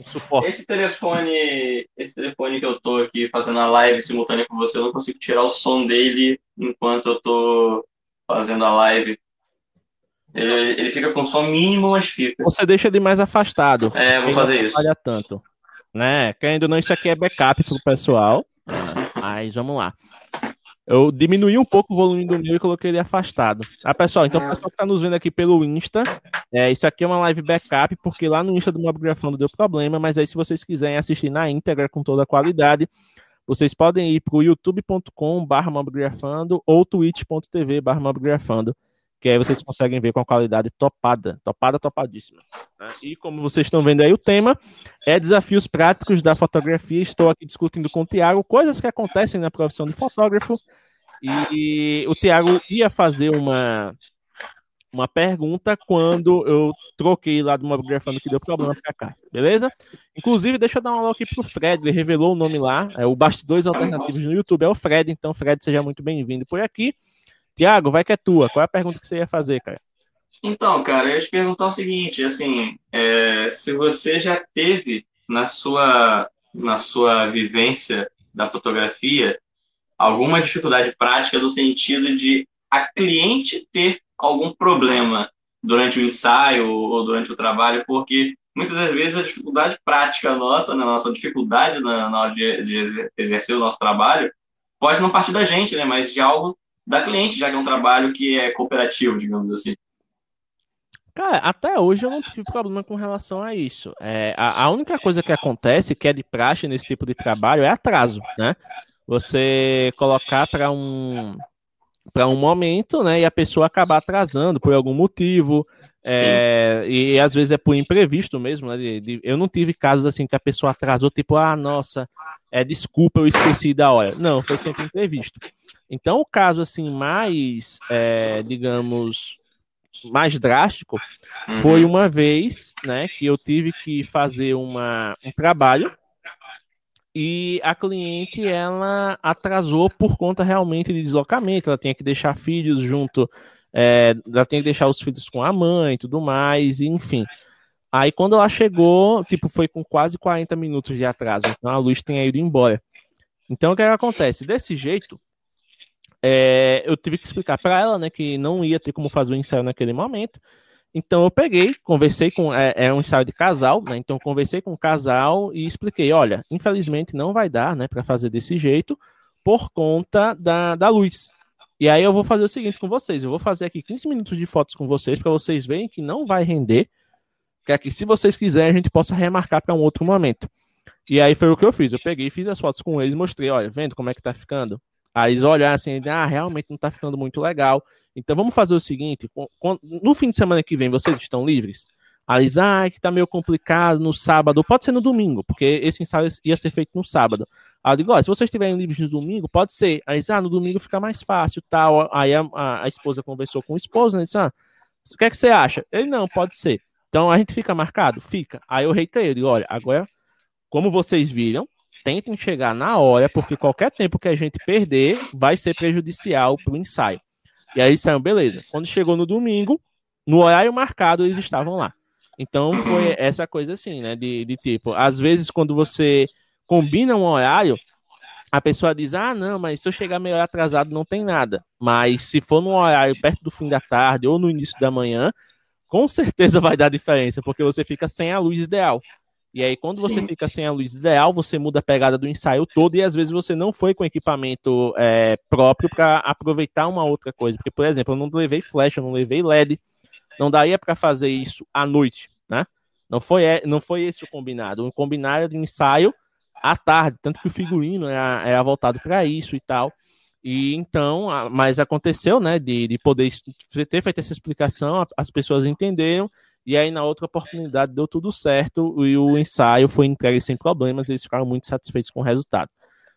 um, 0.00 0.04
suporte. 0.04 0.48
Esse 0.48 0.66
telefone, 0.66 1.86
esse 1.96 2.14
telefone 2.14 2.60
que 2.60 2.66
eu 2.66 2.80
tô 2.80 2.98
aqui 2.98 3.28
fazendo 3.28 3.58
a 3.58 3.66
live 3.66 4.02
simultânea 4.02 4.46
com 4.46 4.56
você, 4.56 4.78
eu 4.78 4.82
não 4.82 4.92
consigo 4.92 5.18
tirar 5.18 5.42
o 5.42 5.50
som 5.50 5.86
dele 5.86 6.40
enquanto 6.58 7.06
eu 7.06 7.20
tô 7.20 7.86
fazendo 8.26 8.64
a 8.64 8.74
live. 8.74 9.18
Ele, 10.34 10.80
ele 10.80 10.90
fica 10.90 11.12
com 11.12 11.24
som 11.24 11.42
mínimo, 11.42 11.90
mas 11.90 12.06
fica. 12.06 12.42
Você 12.42 12.66
deixa 12.66 12.88
ele 12.88 13.00
mais 13.00 13.20
afastado. 13.20 13.92
É, 13.94 14.20
vou 14.20 14.34
fazer 14.34 14.64
isso. 14.64 14.82
Não 14.82 14.94
tanto 15.02 15.42
né? 15.94 16.32
Querendo 16.34 16.64
ou 16.64 16.68
não, 16.68 16.78
isso 16.78 16.92
aqui 16.92 17.08
é 17.08 17.14
backup 17.14 17.62
pro 17.62 17.80
pessoal. 17.84 18.44
Mas 19.14 19.54
vamos 19.54 19.76
lá. 19.76 19.94
Eu 20.86 21.10
diminui 21.10 21.56
um 21.56 21.64
pouco 21.64 21.94
o 21.94 21.96
volume 21.96 22.26
do 22.26 22.38
meu 22.38 22.56
e 22.56 22.58
coloquei 22.58 22.90
ele 22.90 22.98
afastado. 22.98 23.66
Ah, 23.82 23.94
pessoal, 23.94 24.26
então 24.26 24.44
o 24.44 24.48
pessoal 24.48 24.70
que 24.70 24.76
tá 24.76 24.84
nos 24.84 25.00
vendo 25.00 25.14
aqui 25.14 25.30
pelo 25.30 25.64
Insta, 25.64 26.04
é, 26.52 26.70
isso 26.70 26.86
aqui 26.86 27.04
é 27.04 27.06
uma 27.06 27.18
live 27.20 27.40
backup, 27.40 27.96
porque 28.02 28.28
lá 28.28 28.42
no 28.42 28.54
Insta 28.54 28.70
do 28.70 28.78
Mobgrafando 28.78 29.38
deu 29.38 29.48
problema, 29.48 29.98
mas 29.98 30.18
aí 30.18 30.26
se 30.26 30.34
vocês 30.34 30.62
quiserem 30.62 30.98
assistir 30.98 31.30
na 31.30 31.48
íntegra 31.48 31.88
com 31.88 32.02
toda 32.02 32.24
a 32.24 32.26
qualidade, 32.26 32.86
vocês 33.46 33.72
podem 33.72 34.10
ir 34.14 34.20
pro 34.20 34.42
youtube.com 34.42 35.46
barra 35.46 35.72
ou 36.66 36.84
twitch.tv 36.84 37.80
barra 37.80 38.00
que 39.24 39.30
aí 39.30 39.38
vocês 39.38 39.62
conseguem 39.62 39.98
ver 40.00 40.12
com 40.12 40.20
a 40.20 40.24
qualidade 40.24 40.68
topada, 40.76 41.40
topada, 41.42 41.78
topadíssima. 41.78 42.42
Né? 42.78 42.92
E 43.02 43.16
como 43.16 43.40
vocês 43.40 43.66
estão 43.66 43.82
vendo 43.82 44.02
aí, 44.02 44.12
o 44.12 44.18
tema 44.18 44.54
é 45.06 45.18
desafios 45.18 45.66
práticos 45.66 46.20
da 46.20 46.34
fotografia. 46.34 47.00
Estou 47.00 47.30
aqui 47.30 47.46
discutindo 47.46 47.88
com 47.88 48.02
o 48.02 48.06
Tiago 48.06 48.44
coisas 48.44 48.78
que 48.78 48.86
acontecem 48.86 49.40
na 49.40 49.50
profissão 49.50 49.86
de 49.86 49.94
fotógrafo. 49.94 50.56
E 51.22 52.04
o 52.06 52.14
Tiago 52.14 52.60
ia 52.68 52.90
fazer 52.90 53.30
uma, 53.30 53.96
uma 54.92 55.08
pergunta 55.08 55.74
quando 55.74 56.46
eu 56.46 56.70
troquei 56.94 57.42
lá 57.42 57.56
do 57.56 57.66
Mobgrafando 57.66 58.20
que 58.20 58.28
deu 58.28 58.38
problema 58.38 58.74
para 58.74 58.92
cá, 58.92 59.16
beleza? 59.32 59.72
Inclusive, 60.14 60.58
deixa 60.58 60.80
eu 60.80 60.82
dar 60.82 60.92
um 60.92 60.98
alô 60.98 61.12
aqui 61.12 61.24
pro 61.24 61.42
Fred, 61.42 61.82
ele 61.82 61.96
revelou 61.96 62.34
o 62.34 62.36
nome 62.36 62.58
lá, 62.58 62.90
é 62.94 63.06
o 63.06 63.16
Bastidores 63.16 63.66
Alternativos 63.66 64.22
no 64.22 64.34
YouTube, 64.34 64.64
é 64.64 64.68
o 64.68 64.74
Fred, 64.74 65.10
então 65.10 65.32
Fred, 65.32 65.64
seja 65.64 65.82
muito 65.82 66.02
bem-vindo 66.02 66.44
por 66.44 66.60
aqui. 66.60 66.94
Tiago, 67.56 67.90
vai 67.90 68.04
que 68.04 68.12
é 68.12 68.16
tua. 68.16 68.48
Qual 68.48 68.62
é 68.62 68.64
a 68.64 68.68
pergunta 68.68 68.98
que 68.98 69.06
você 69.06 69.16
ia 69.16 69.26
fazer, 69.26 69.60
cara? 69.60 69.80
Então, 70.42 70.82
cara, 70.82 71.08
eu 71.08 71.14
ia 71.14 71.20
te 71.20 71.30
perguntar 71.30 71.66
o 71.66 71.70
seguinte, 71.70 72.22
assim, 72.22 72.78
é, 72.92 73.48
se 73.48 73.72
você 73.72 74.20
já 74.20 74.42
teve 74.52 75.06
na 75.28 75.46
sua, 75.46 76.28
na 76.54 76.78
sua 76.78 77.26
vivência 77.26 78.10
da 78.34 78.50
fotografia 78.50 79.38
alguma 79.96 80.42
dificuldade 80.42 80.94
prática 80.98 81.38
no 81.38 81.48
sentido 81.48 82.14
de 82.16 82.46
a 82.70 82.86
cliente 82.86 83.66
ter 83.72 84.00
algum 84.18 84.52
problema 84.52 85.30
durante 85.62 85.98
o 85.98 86.02
ensaio 86.02 86.68
ou 86.68 87.04
durante 87.04 87.32
o 87.32 87.36
trabalho, 87.36 87.84
porque 87.86 88.34
muitas 88.54 88.76
das 88.76 88.92
vezes 88.92 89.16
a 89.16 89.22
dificuldade 89.22 89.78
prática 89.82 90.34
nossa, 90.34 90.72
na 90.74 90.84
né, 90.84 90.84
nossa 90.84 91.10
dificuldade 91.12 91.80
na, 91.80 92.10
na 92.10 92.20
hora 92.20 92.34
de, 92.34 92.64
de 92.64 93.10
exercer 93.16 93.56
o 93.56 93.60
nosso 93.60 93.78
trabalho, 93.78 94.30
pode 94.78 95.00
não 95.00 95.08
partir 95.08 95.32
da 95.32 95.44
gente, 95.44 95.74
né, 95.74 95.84
mas 95.84 96.12
de 96.12 96.20
algo 96.20 96.58
da 96.86 97.02
cliente, 97.02 97.38
já 97.38 97.50
que 97.50 97.56
é 97.56 97.58
um 97.58 97.64
trabalho 97.64 98.12
que 98.12 98.38
é 98.38 98.50
cooperativo, 98.50 99.18
digamos 99.18 99.52
assim. 99.52 99.74
Cara, 101.14 101.38
até 101.38 101.78
hoje 101.78 102.04
eu 102.04 102.10
não 102.10 102.20
tive 102.20 102.42
problema 102.42 102.82
com 102.82 102.96
relação 102.96 103.40
a 103.40 103.54
isso. 103.54 103.94
É, 104.00 104.34
a, 104.36 104.64
a, 104.64 104.70
única 104.70 104.98
coisa 104.98 105.22
que 105.22 105.30
acontece, 105.30 105.94
que 105.94 106.08
é 106.08 106.12
de 106.12 106.24
praxe 106.24 106.66
nesse 106.66 106.86
tipo 106.86 107.06
de 107.06 107.14
trabalho, 107.14 107.62
é 107.62 107.68
atraso, 107.68 108.20
né? 108.36 108.56
Você 109.06 109.92
colocar 109.96 110.46
para 110.48 110.70
um 110.70 111.36
para 112.12 112.28
um 112.28 112.36
momento, 112.36 113.02
né, 113.02 113.20
e 113.20 113.24
a 113.24 113.30
pessoa 113.30 113.66
acabar 113.66 113.96
atrasando 113.96 114.60
por 114.60 114.74
algum 114.74 114.92
motivo, 114.92 115.66
é, 116.04 116.84
e 116.86 117.18
às 117.18 117.32
vezes 117.32 117.50
é 117.50 117.56
por 117.56 117.74
imprevisto 117.74 118.38
mesmo, 118.38 118.68
né? 118.68 118.76
De, 118.76 119.00
de, 119.00 119.20
eu 119.22 119.38
não 119.38 119.48
tive 119.48 119.72
casos 119.72 120.04
assim 120.04 120.26
que 120.26 120.36
a 120.36 120.40
pessoa 120.40 120.72
atrasou, 120.72 121.10
tipo, 121.10 121.34
ah, 121.34 121.56
nossa, 121.56 122.08
é 122.52 122.62
desculpa, 122.62 123.20
eu 123.20 123.26
esqueci 123.26 123.72
da 123.72 123.90
hora. 123.90 124.14
Não, 124.16 124.42
foi 124.42 124.58
sempre 124.58 124.84
imprevisto. 124.84 125.40
Então, 125.90 126.20
o 126.20 126.26
caso 126.26 126.60
assim 126.60 126.90
mais, 126.90 127.78
é, 127.90 128.42
digamos, 128.42 129.38
mais 130.10 130.38
drástico 130.38 130.98
uhum. 131.48 131.62
foi 131.62 131.84
uma 131.84 132.08
vez, 132.08 132.74
né, 132.84 133.08
que 133.08 133.26
eu 133.26 133.36
tive 133.36 133.72
que 133.84 134.04
fazer 134.04 134.54
uma, 134.54 135.14
um 135.24 135.30
trabalho 135.32 135.92
e 137.14 137.60
a 137.62 137.74
cliente 137.74 138.44
ela 138.44 139.16
atrasou 139.22 139.88
por 139.88 140.16
conta 140.16 140.42
realmente 140.42 140.92
de 140.92 141.00
deslocamento, 141.00 141.70
ela 141.70 141.78
tinha 141.78 141.94
que 141.94 142.02
deixar 142.02 142.36
filhos 142.36 142.80
junto, 142.80 143.30
é, 143.72 144.14
ela 144.26 144.44
tinha 144.44 144.60
que 144.60 144.64
deixar 144.64 144.88
os 144.88 145.00
filhos 145.00 145.28
com 145.28 145.42
a 145.42 145.52
mãe 145.52 145.94
e 145.94 145.98
tudo 145.98 146.20
mais, 146.20 146.80
enfim. 146.80 147.24
Aí 147.92 148.10
quando 148.10 148.34
ela 148.34 148.48
chegou, 148.48 149.24
tipo, 149.24 149.48
foi 149.48 149.68
com 149.68 149.84
quase 149.84 150.18
40 150.18 150.56
minutos 150.56 150.96
de 150.96 151.04
atraso, 151.04 151.44
então 151.46 151.70
a 151.70 151.78
luz 151.78 152.02
tinha 152.02 152.24
ido 152.24 152.36
embora. 152.36 152.82
Então 153.48 153.72
o 153.72 153.76
que, 153.76 153.82
é 153.82 153.86
que 153.86 153.92
acontece? 153.92 154.44
Desse 154.44 154.76
jeito, 154.76 155.20
é, 156.26 156.82
eu 156.86 156.96
tive 156.96 157.18
que 157.18 157.26
explicar 157.26 157.58
para 157.58 157.78
ela, 157.78 157.98
né, 157.98 158.08
que 158.08 158.38
não 158.38 158.64
ia 158.64 158.80
ter 158.80 158.94
como 158.94 159.10
fazer 159.10 159.34
o 159.34 159.36
ensaio 159.36 159.62
naquele 159.62 159.92
momento. 159.92 160.40
Então 160.94 161.22
eu 161.24 161.30
peguei, 161.30 161.74
conversei 161.84 162.30
com, 162.30 162.54
é, 162.54 162.72
é 162.74 162.94
um 162.94 163.00
ensaio 163.00 163.26
de 163.26 163.32
casal, 163.32 163.82
né? 163.82 163.98
Então 163.98 164.18
conversei 164.18 164.62
com 164.62 164.72
o 164.72 164.78
casal 164.78 165.52
e 165.52 165.66
expliquei, 165.66 166.10
olha, 166.12 166.42
infelizmente 166.50 167.14
não 167.14 167.34
vai 167.34 167.50
dar, 167.50 167.76
né, 167.76 167.86
para 167.86 168.02
fazer 168.02 168.30
desse 168.30 168.56
jeito 168.56 168.98
por 169.44 169.68
conta 169.68 170.32
da, 170.32 170.74
da 170.74 170.88
luz. 170.88 171.28
E 171.78 171.90
aí 171.90 172.02
eu 172.02 172.12
vou 172.12 172.24
fazer 172.24 172.44
o 172.44 172.48
seguinte 172.48 172.78
com 172.78 172.88
vocês, 172.88 173.22
eu 173.22 173.28
vou 173.28 173.38
fazer 173.38 173.66
aqui 173.66 173.82
15 173.82 174.08
minutos 174.08 174.38
de 174.38 174.46
fotos 174.46 174.74
com 174.74 174.86
vocês 174.86 175.18
para 175.18 175.30
vocês 175.30 175.66
verem 175.66 175.88
que 175.88 176.00
não 176.00 176.24
vai 176.24 176.42
render, 176.42 176.88
que 177.66 177.72
aqui 177.72 177.90
se 177.90 178.06
vocês 178.06 178.34
quiserem 178.34 178.70
a 178.70 178.76
gente 178.76 178.90
possa 178.90 179.14
remarcar 179.14 179.60
para 179.60 179.74
um 179.74 179.80
outro 179.80 180.06
momento. 180.06 180.48
E 181.06 181.20
aí 181.20 181.34
foi 181.34 181.50
o 181.50 181.56
que 181.56 181.66
eu 181.66 181.72
fiz, 181.72 181.92
eu 181.92 181.98
peguei, 182.02 182.30
fiz 182.30 182.46
as 182.46 182.58
fotos 182.58 182.80
com 182.80 183.02
eles, 183.02 183.14
mostrei, 183.14 183.50
olha, 183.50 183.68
vendo 183.68 183.94
como 183.94 184.08
é 184.08 184.14
que 184.14 184.22
tá 184.22 184.32
ficando? 184.32 184.80
Aí 185.14 185.34
eles 185.34 185.44
assim, 185.44 186.02
ah, 186.08 186.26
realmente 186.26 186.66
não 186.68 186.76
tá 186.76 186.90
ficando 186.90 187.16
muito 187.16 187.40
legal. 187.40 187.82
Então 188.16 188.34
vamos 188.34 188.54
fazer 188.54 188.74
o 188.74 188.80
seguinte: 188.80 189.30
no 189.82 190.14
fim 190.14 190.30
de 190.30 190.36
semana 190.36 190.62
que 190.62 190.76
vem 190.76 190.90
vocês 190.90 191.20
estão 191.20 191.46
livres? 191.46 191.86
Aí 192.26 192.44
eles, 192.44 192.56
ah, 192.56 192.88
que 192.90 193.00
tá 193.00 193.10
meio 193.10 193.26
complicado 193.26 194.00
no 194.00 194.12
sábado, 194.14 194.64
pode 194.64 194.84
ser 194.84 194.92
no 194.92 195.00
domingo, 195.00 195.44
porque 195.44 195.80
esse 195.82 196.02
ensaio 196.02 196.28
ia 196.44 196.56
ser 196.56 196.70
feito 196.70 196.90
no 196.94 197.04
sábado. 197.04 197.46
Aí 197.82 197.92
eu 197.92 197.96
digo, 197.98 198.12
ó, 198.12 198.20
se 198.20 198.28
vocês 198.28 198.48
estiverem 198.48 198.76
livres 198.76 198.98
no 198.98 199.08
domingo, 199.08 199.48
pode 199.48 199.74
ser. 199.74 200.00
Aí 200.06 200.16
eles, 200.16 200.30
ah, 200.30 200.40
no 200.40 200.48
domingo 200.48 200.80
fica 200.80 200.98
mais 200.98 201.22
fácil, 201.22 201.62
tal. 201.68 202.08
Aí 202.12 202.34
a, 202.34 202.40
a, 202.54 202.84
a 202.84 202.88
esposa 202.88 203.22
conversou 203.22 203.62
com 203.62 203.74
o 203.74 203.76
esposo, 203.76 204.16
né? 204.16 204.22
Disse, 204.24 204.38
ah, 204.38 204.50
o 205.12 205.18
que 205.18 205.24
é 205.24 205.30
que 205.30 205.36
você 205.36 205.48
acha? 205.48 205.84
Ele, 205.92 206.08
não, 206.08 206.26
pode 206.26 206.56
ser. 206.56 206.80
Então 207.08 207.30
a 207.30 207.38
gente 207.38 207.52
fica 207.52 207.74
marcado? 207.74 208.20
Fica. 208.20 208.60
Aí 208.66 208.84
eu 208.86 208.92
reitei, 208.92 209.26
ele, 209.26 209.42
olha, 209.44 209.66
agora, 209.68 210.08
como 210.70 210.90
vocês 210.90 211.30
viram, 211.30 211.68
tentem 212.04 212.36
chegar 212.36 212.74
na 212.74 212.98
hora, 212.98 213.28
porque 213.28 213.56
qualquer 213.56 213.90
tempo 213.90 214.18
que 214.18 214.28
a 214.28 214.36
gente 214.36 214.58
perder 214.64 215.18
vai 215.32 215.56
ser 215.56 215.74
prejudicial 215.74 216.56
para 216.62 216.74
o 216.74 216.76
ensaio. 216.76 217.20
E 217.74 217.80
aí 217.80 217.96
saiu, 217.96 218.20
beleza. 218.20 218.60
Quando 218.70 218.86
chegou 218.86 219.16
no 219.16 219.26
domingo, 219.26 219.80
no 220.26 220.42
horário 220.42 220.72
marcado, 220.72 221.24
eles 221.24 221.38
estavam 221.38 221.76
lá. 221.76 221.92
Então 222.38 222.80
foi 222.82 223.14
essa 223.18 223.46
coisa 223.46 223.72
assim, 223.72 224.02
né? 224.02 224.14
De, 224.14 224.44
de 224.44 224.56
tipo, 224.56 224.92
às 224.92 225.18
vezes 225.18 225.50
quando 225.50 225.74
você 225.74 226.26
combina 226.66 227.16
um 227.16 227.22
horário, 227.22 227.76
a 228.52 228.60
pessoa 228.60 228.94
diz: 228.94 229.14
ah, 229.14 229.34
não, 229.34 229.58
mas 229.58 229.80
se 229.80 229.88
eu 229.88 229.92
chegar 229.92 230.18
meio 230.18 230.36
atrasado 230.36 230.92
não 230.92 231.04
tem 231.04 231.24
nada. 231.24 231.64
Mas 231.80 232.22
se 232.22 232.40
for 232.40 232.60
num 232.60 232.74
horário 232.74 233.18
perto 233.20 233.42
do 233.42 233.50
fim 233.50 233.68
da 233.68 233.80
tarde 233.80 234.26
ou 234.26 234.38
no 234.38 234.50
início 234.50 234.78
da 234.78 234.90
manhã, 234.90 235.32
com 235.88 236.06
certeza 236.06 236.60
vai 236.60 236.76
dar 236.76 236.88
diferença, 236.88 237.40
porque 237.42 237.62
você 237.62 237.84
fica 237.84 238.08
sem 238.08 238.32
a 238.32 238.38
luz 238.38 238.60
ideal. 238.60 239.00
E 239.54 239.62
aí, 239.62 239.76
quando 239.76 240.00
você 240.00 240.14
Sim. 240.14 240.26
fica 240.26 240.48
sem 240.48 240.66
a 240.66 240.72
luz 240.72 240.96
ideal, 240.96 241.32
você 241.32 241.60
muda 241.60 241.78
a 241.78 241.82
pegada 241.82 242.18
do 242.18 242.26
ensaio 242.26 242.66
todo 242.66 242.96
e 242.96 243.02
às 243.02 243.14
vezes 243.14 243.30
você 243.30 243.54
não 243.54 243.72
foi 243.72 243.94
com 243.94 244.04
equipamento 244.04 244.92
é, 244.98 245.38
próprio 245.48 245.88
para 245.88 246.16
aproveitar 246.18 246.88
uma 246.88 247.04
outra 247.04 247.32
coisa. 247.32 247.56
Porque, 247.56 247.70
por 247.70 247.86
exemplo, 247.86 248.14
eu 248.14 248.18
não 248.18 248.28
levei 248.32 248.60
flash, 248.60 248.96
eu 248.96 249.04
não 249.04 249.12
levei 249.12 249.44
LED, 249.44 249.80
não 250.40 250.50
daria 250.50 250.76
para 250.76 250.96
fazer 250.96 251.28
isso 251.28 251.64
à 251.72 251.86
noite, 251.86 252.28
né? 252.48 252.66
Não 253.08 253.20
foi, 253.20 253.44
é, 253.44 253.62
não 253.64 253.80
foi 253.80 254.02
esse 254.02 254.24
o 254.24 254.28
combinado. 254.28 254.84
O 254.88 254.92
combinado 254.92 255.48
de 255.48 255.56
ensaio 255.56 256.12
à 256.60 256.76
tarde, 256.76 257.16
tanto 257.22 257.40
que 257.40 257.46
o 257.46 257.50
figurino 257.50 258.08
era, 258.08 258.42
era 258.44 258.60
voltado 258.60 258.98
para 258.98 259.24
isso 259.24 259.54
e 259.54 259.60
tal. 259.60 259.92
E 260.42 260.74
então, 260.74 261.28
mas 261.48 261.78
aconteceu, 261.78 262.40
né, 262.40 262.58
de, 262.58 262.88
de 262.88 262.98
poder 262.98 263.32
ter 263.88 264.02
feito 264.02 264.18
essa 264.18 264.32
explicação, 264.32 265.06
as 265.16 265.30
pessoas 265.30 265.64
entenderam, 265.64 266.28
e 266.66 266.76
aí 266.76 266.90
na 266.90 267.04
outra 267.04 267.26
oportunidade 267.26 267.92
deu 267.92 268.08
tudo 268.08 268.32
certo 268.32 269.04
e 269.04 269.16
o 269.16 269.36
ensaio 269.36 269.88
foi 269.88 270.06
entregue 270.06 270.40
sem 270.40 270.56
problemas, 270.56 271.08
eles 271.08 271.22
ficaram 271.22 271.44
muito 271.44 271.66
satisfeitos 271.66 272.10
com 272.10 272.20
o 272.20 272.22
resultado. 272.22 272.70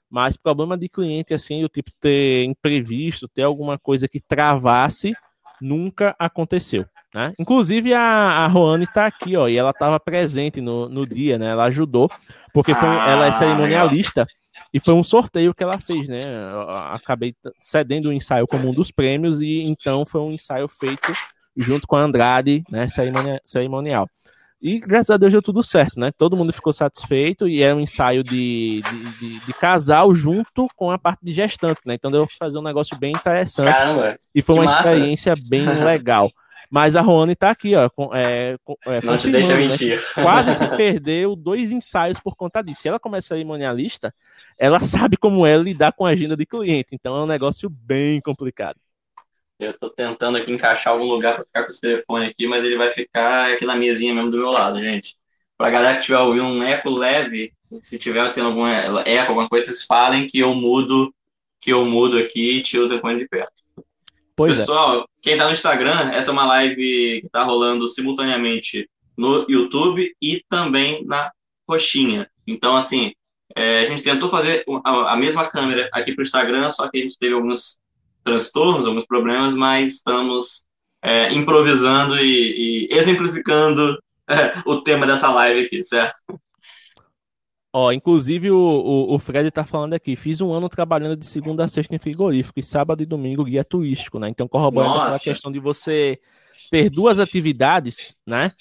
Mas 0.10 0.38
problema 0.38 0.78
de 0.78 0.88
cliente, 0.88 1.34
assim, 1.34 1.64
o 1.64 1.70
tipo 1.70 1.92
ter 2.00 2.44
imprevisto, 2.46 3.28
ter 3.28 3.44
alguma 3.44 3.78
coisa 3.78 4.08
que 4.08 4.22
travasse, 4.22 5.14
nunca 5.62 6.16
aconteceu. 6.18 6.86
Né? 7.14 7.34
Inclusive 7.40 7.94
a, 7.94 8.02
a 8.02 8.48
Roane 8.48 8.84
está 8.84 9.06
aqui, 9.06 9.36
ó, 9.36 9.48
e 9.48 9.58
ela 9.58 9.72
estava 9.72 10.00
presente 10.00 10.62
no, 10.62 10.88
no 10.88 11.06
dia, 11.06 11.38
né? 11.38 11.52
Ela 11.52 11.66
ajudou, 11.66 12.10
porque 12.54 12.74
foi, 12.74 12.88
ah, 12.88 13.10
ela 13.10 13.26
é 13.28 13.32
cerimonialista. 13.32 14.28
E 14.74 14.80
foi 14.80 14.94
um 14.94 15.04
sorteio 15.04 15.54
que 15.54 15.64
ela 15.64 15.80
fez, 15.80 16.10
né? 16.10 16.26
Eu 16.52 16.70
acabei 16.70 17.34
cedendo 17.60 18.10
o 18.10 18.14
ensaio 18.14 18.46
como 18.46 18.70
um 18.70 18.74
dos 18.74 18.92
prêmios, 18.92 19.42
e 19.42 19.64
então 19.64 20.06
foi 20.06 20.22
um 20.22 20.32
ensaio 20.32 20.68
feito 20.68 21.12
junto 21.58 21.88
com 21.88 21.96
a 21.96 22.02
Andrade, 22.02 22.64
né? 22.70 22.88
Cerimonial. 23.46 24.10
E 24.62 24.80
graças 24.80 25.12
a 25.12 25.18
Deus 25.18 25.32
deu 25.32 25.42
tudo 25.42 25.62
certo, 25.62 26.00
né? 26.00 26.12
Todo 26.12 26.36
mundo 26.36 26.52
ficou 26.52 26.74
satisfeito 26.74 27.48
e 27.48 27.62
é 27.62 27.74
um 27.74 27.80
ensaio 27.80 28.24
de, 28.24 28.82
de, 28.82 29.20
de, 29.20 29.46
de 29.46 29.54
casal 29.54 30.14
junto 30.16 30.68
com 30.76 30.90
a 30.90 30.98
parte 30.98 31.24
de 31.24 31.32
gestante, 31.32 31.82
né? 31.86 31.94
Então 31.94 32.10
deu 32.10 32.26
para 32.26 32.36
fazer 32.40 32.58
um 32.58 32.64
negócio 32.64 32.98
bem 32.98 33.14
interessante. 33.14 33.72
Caramba, 33.72 34.18
e 34.34 34.42
foi 34.42 34.56
uma 34.56 34.66
massa. 34.66 34.80
experiência 34.80 35.36
bem 35.48 35.66
legal. 35.84 36.32
Mas 36.70 36.96
a 36.96 37.02
Roane 37.02 37.36
tá 37.36 37.52
aqui, 37.52 37.76
ó. 37.76 37.90
Com, 37.90 38.14
é, 38.14 38.58
é, 38.88 39.02
não 39.02 39.18
te 39.18 39.32
deixa 39.32 39.54
né? 39.54 39.68
mentir. 39.68 40.02
Quase 40.14 40.54
se 40.56 40.68
perdeu 40.76 41.36
dois 41.36 41.72
ensaios 41.72 42.20
por 42.20 42.36
conta 42.36 42.62
disso. 42.62 42.82
Se 42.82 42.90
ela 42.90 43.00
começa 43.00 43.28
cerimonialista, 43.28 44.14
ela 44.58 44.80
sabe 44.82 45.18
como 45.18 45.46
é 45.46 45.56
lidar 45.56 45.94
com 45.94 46.06
a 46.06 46.10
agenda 46.10 46.36
de 46.36 46.46
cliente. 46.46 46.90
Então 46.92 47.16
é 47.16 47.22
um 47.22 47.28
negócio 47.28 47.70
bem 47.70 48.20
complicado. 48.20 48.78
Eu 49.60 49.74
tô 49.78 49.90
tentando 49.90 50.38
aqui 50.38 50.52
encaixar 50.52 50.94
algum 50.94 51.06
lugar 51.06 51.36
para 51.36 51.46
ficar 51.46 51.64
com 51.64 51.72
esse 51.72 51.82
telefone 51.82 52.28
aqui, 52.28 52.48
mas 52.48 52.64
ele 52.64 52.78
vai 52.78 52.92
ficar 52.94 53.54
aqui 53.54 53.66
na 53.66 53.76
mesinha 53.76 54.14
mesmo 54.14 54.30
do 54.30 54.38
meu 54.38 54.50
lado, 54.50 54.80
gente. 54.80 55.18
Pra 55.58 55.72
galera 55.72 55.98
que 55.98 56.06
tiver 56.06 56.20
ouvindo 56.20 56.46
um 56.46 56.62
eco 56.62 56.90
leve, 56.90 57.52
se 57.82 57.98
tiver 57.98 58.32
tendo 58.34 58.48
algum 58.48 58.68
eco, 58.68 59.30
alguma 59.30 59.50
coisa, 59.50 59.66
vocês 59.66 59.84
falem 59.84 60.28
que 60.28 60.40
eu 60.40 60.54
mudo, 60.54 61.14
que 61.60 61.74
eu 61.74 61.84
mudo 61.86 62.18
aqui 62.20 62.58
e 62.58 62.62
tiro 62.62 62.86
o 62.86 62.88
telefone 62.88 63.18
de 63.18 63.28
perto. 63.28 63.64
Pois 64.36 64.58
é. 64.58 64.60
Pessoal, 64.60 65.02
é. 65.02 65.06
quem 65.24 65.34
está 65.34 65.46
no 65.46 65.54
Instagram, 65.54 66.12
essa 66.12 66.30
é 66.30 66.34
uma 66.34 66.46
live 66.46 66.76
que 66.76 67.22
está 67.26 67.44
rolando 67.44 67.88
simultaneamente 67.88 68.88
no 69.18 69.50
YouTube 69.50 70.16
e 70.22 70.44
também 70.48 71.04
na 71.04 71.32
coxinha. 71.66 72.30
Então, 72.46 72.76
assim, 72.76 73.14
é, 73.56 73.80
a 73.80 73.86
gente 73.86 74.04
tentou 74.04 74.30
fazer 74.30 74.64
a, 74.86 75.14
a 75.14 75.18
mesma 75.18 75.50
câmera 75.50 75.90
aqui 75.92 76.14
para 76.14 76.22
o 76.22 76.26
Instagram, 76.26 76.72
só 76.72 76.88
que 76.88 77.00
a 77.00 77.02
gente 77.02 77.18
teve 77.18 77.34
alguns 77.34 77.80
transtornos, 78.28 78.86
alguns 78.86 79.06
problemas, 79.06 79.54
mas 79.54 79.96
estamos 79.96 80.66
é, 81.02 81.34
improvisando 81.34 82.20
e, 82.20 82.90
e 82.90 82.94
exemplificando 82.94 83.98
é, 84.30 84.62
o 84.66 84.82
tema 84.82 85.08
dessa 85.08 85.32
live 85.32 85.66
aqui, 85.66 85.84
certo? 85.84 86.20
Ó, 87.74 87.92
inclusive 87.92 88.50
o, 88.52 88.58
o, 88.58 89.16
o, 89.16 89.20
Fred 89.20 89.50
tá 89.52 89.64
falando 89.64 89.94
aqui, 89.94 90.16
fiz 90.16 90.42
um 90.42 90.52
ano 90.52 90.68
trabalhando 90.68 91.16
de 91.16 91.26
segunda 91.26 91.64
a 91.64 91.68
sexta 91.68 91.96
em 91.96 92.00
frigorífico 92.00 92.60
e 92.60 92.64
sábado 92.64 93.04
e 93.04 93.06
domingo 93.06 93.46
guia 93.46 93.64
turístico, 93.64 94.20
né? 94.20 94.30
Então 94.30 94.48
corroborando 94.48 95.16
a 95.16 95.20
questão 95.20 95.52
de 95.52 95.60
você 95.60 96.20
ter 96.72 96.90
duas 96.90 97.20
atividades, 97.20 98.16
né? 98.26 98.52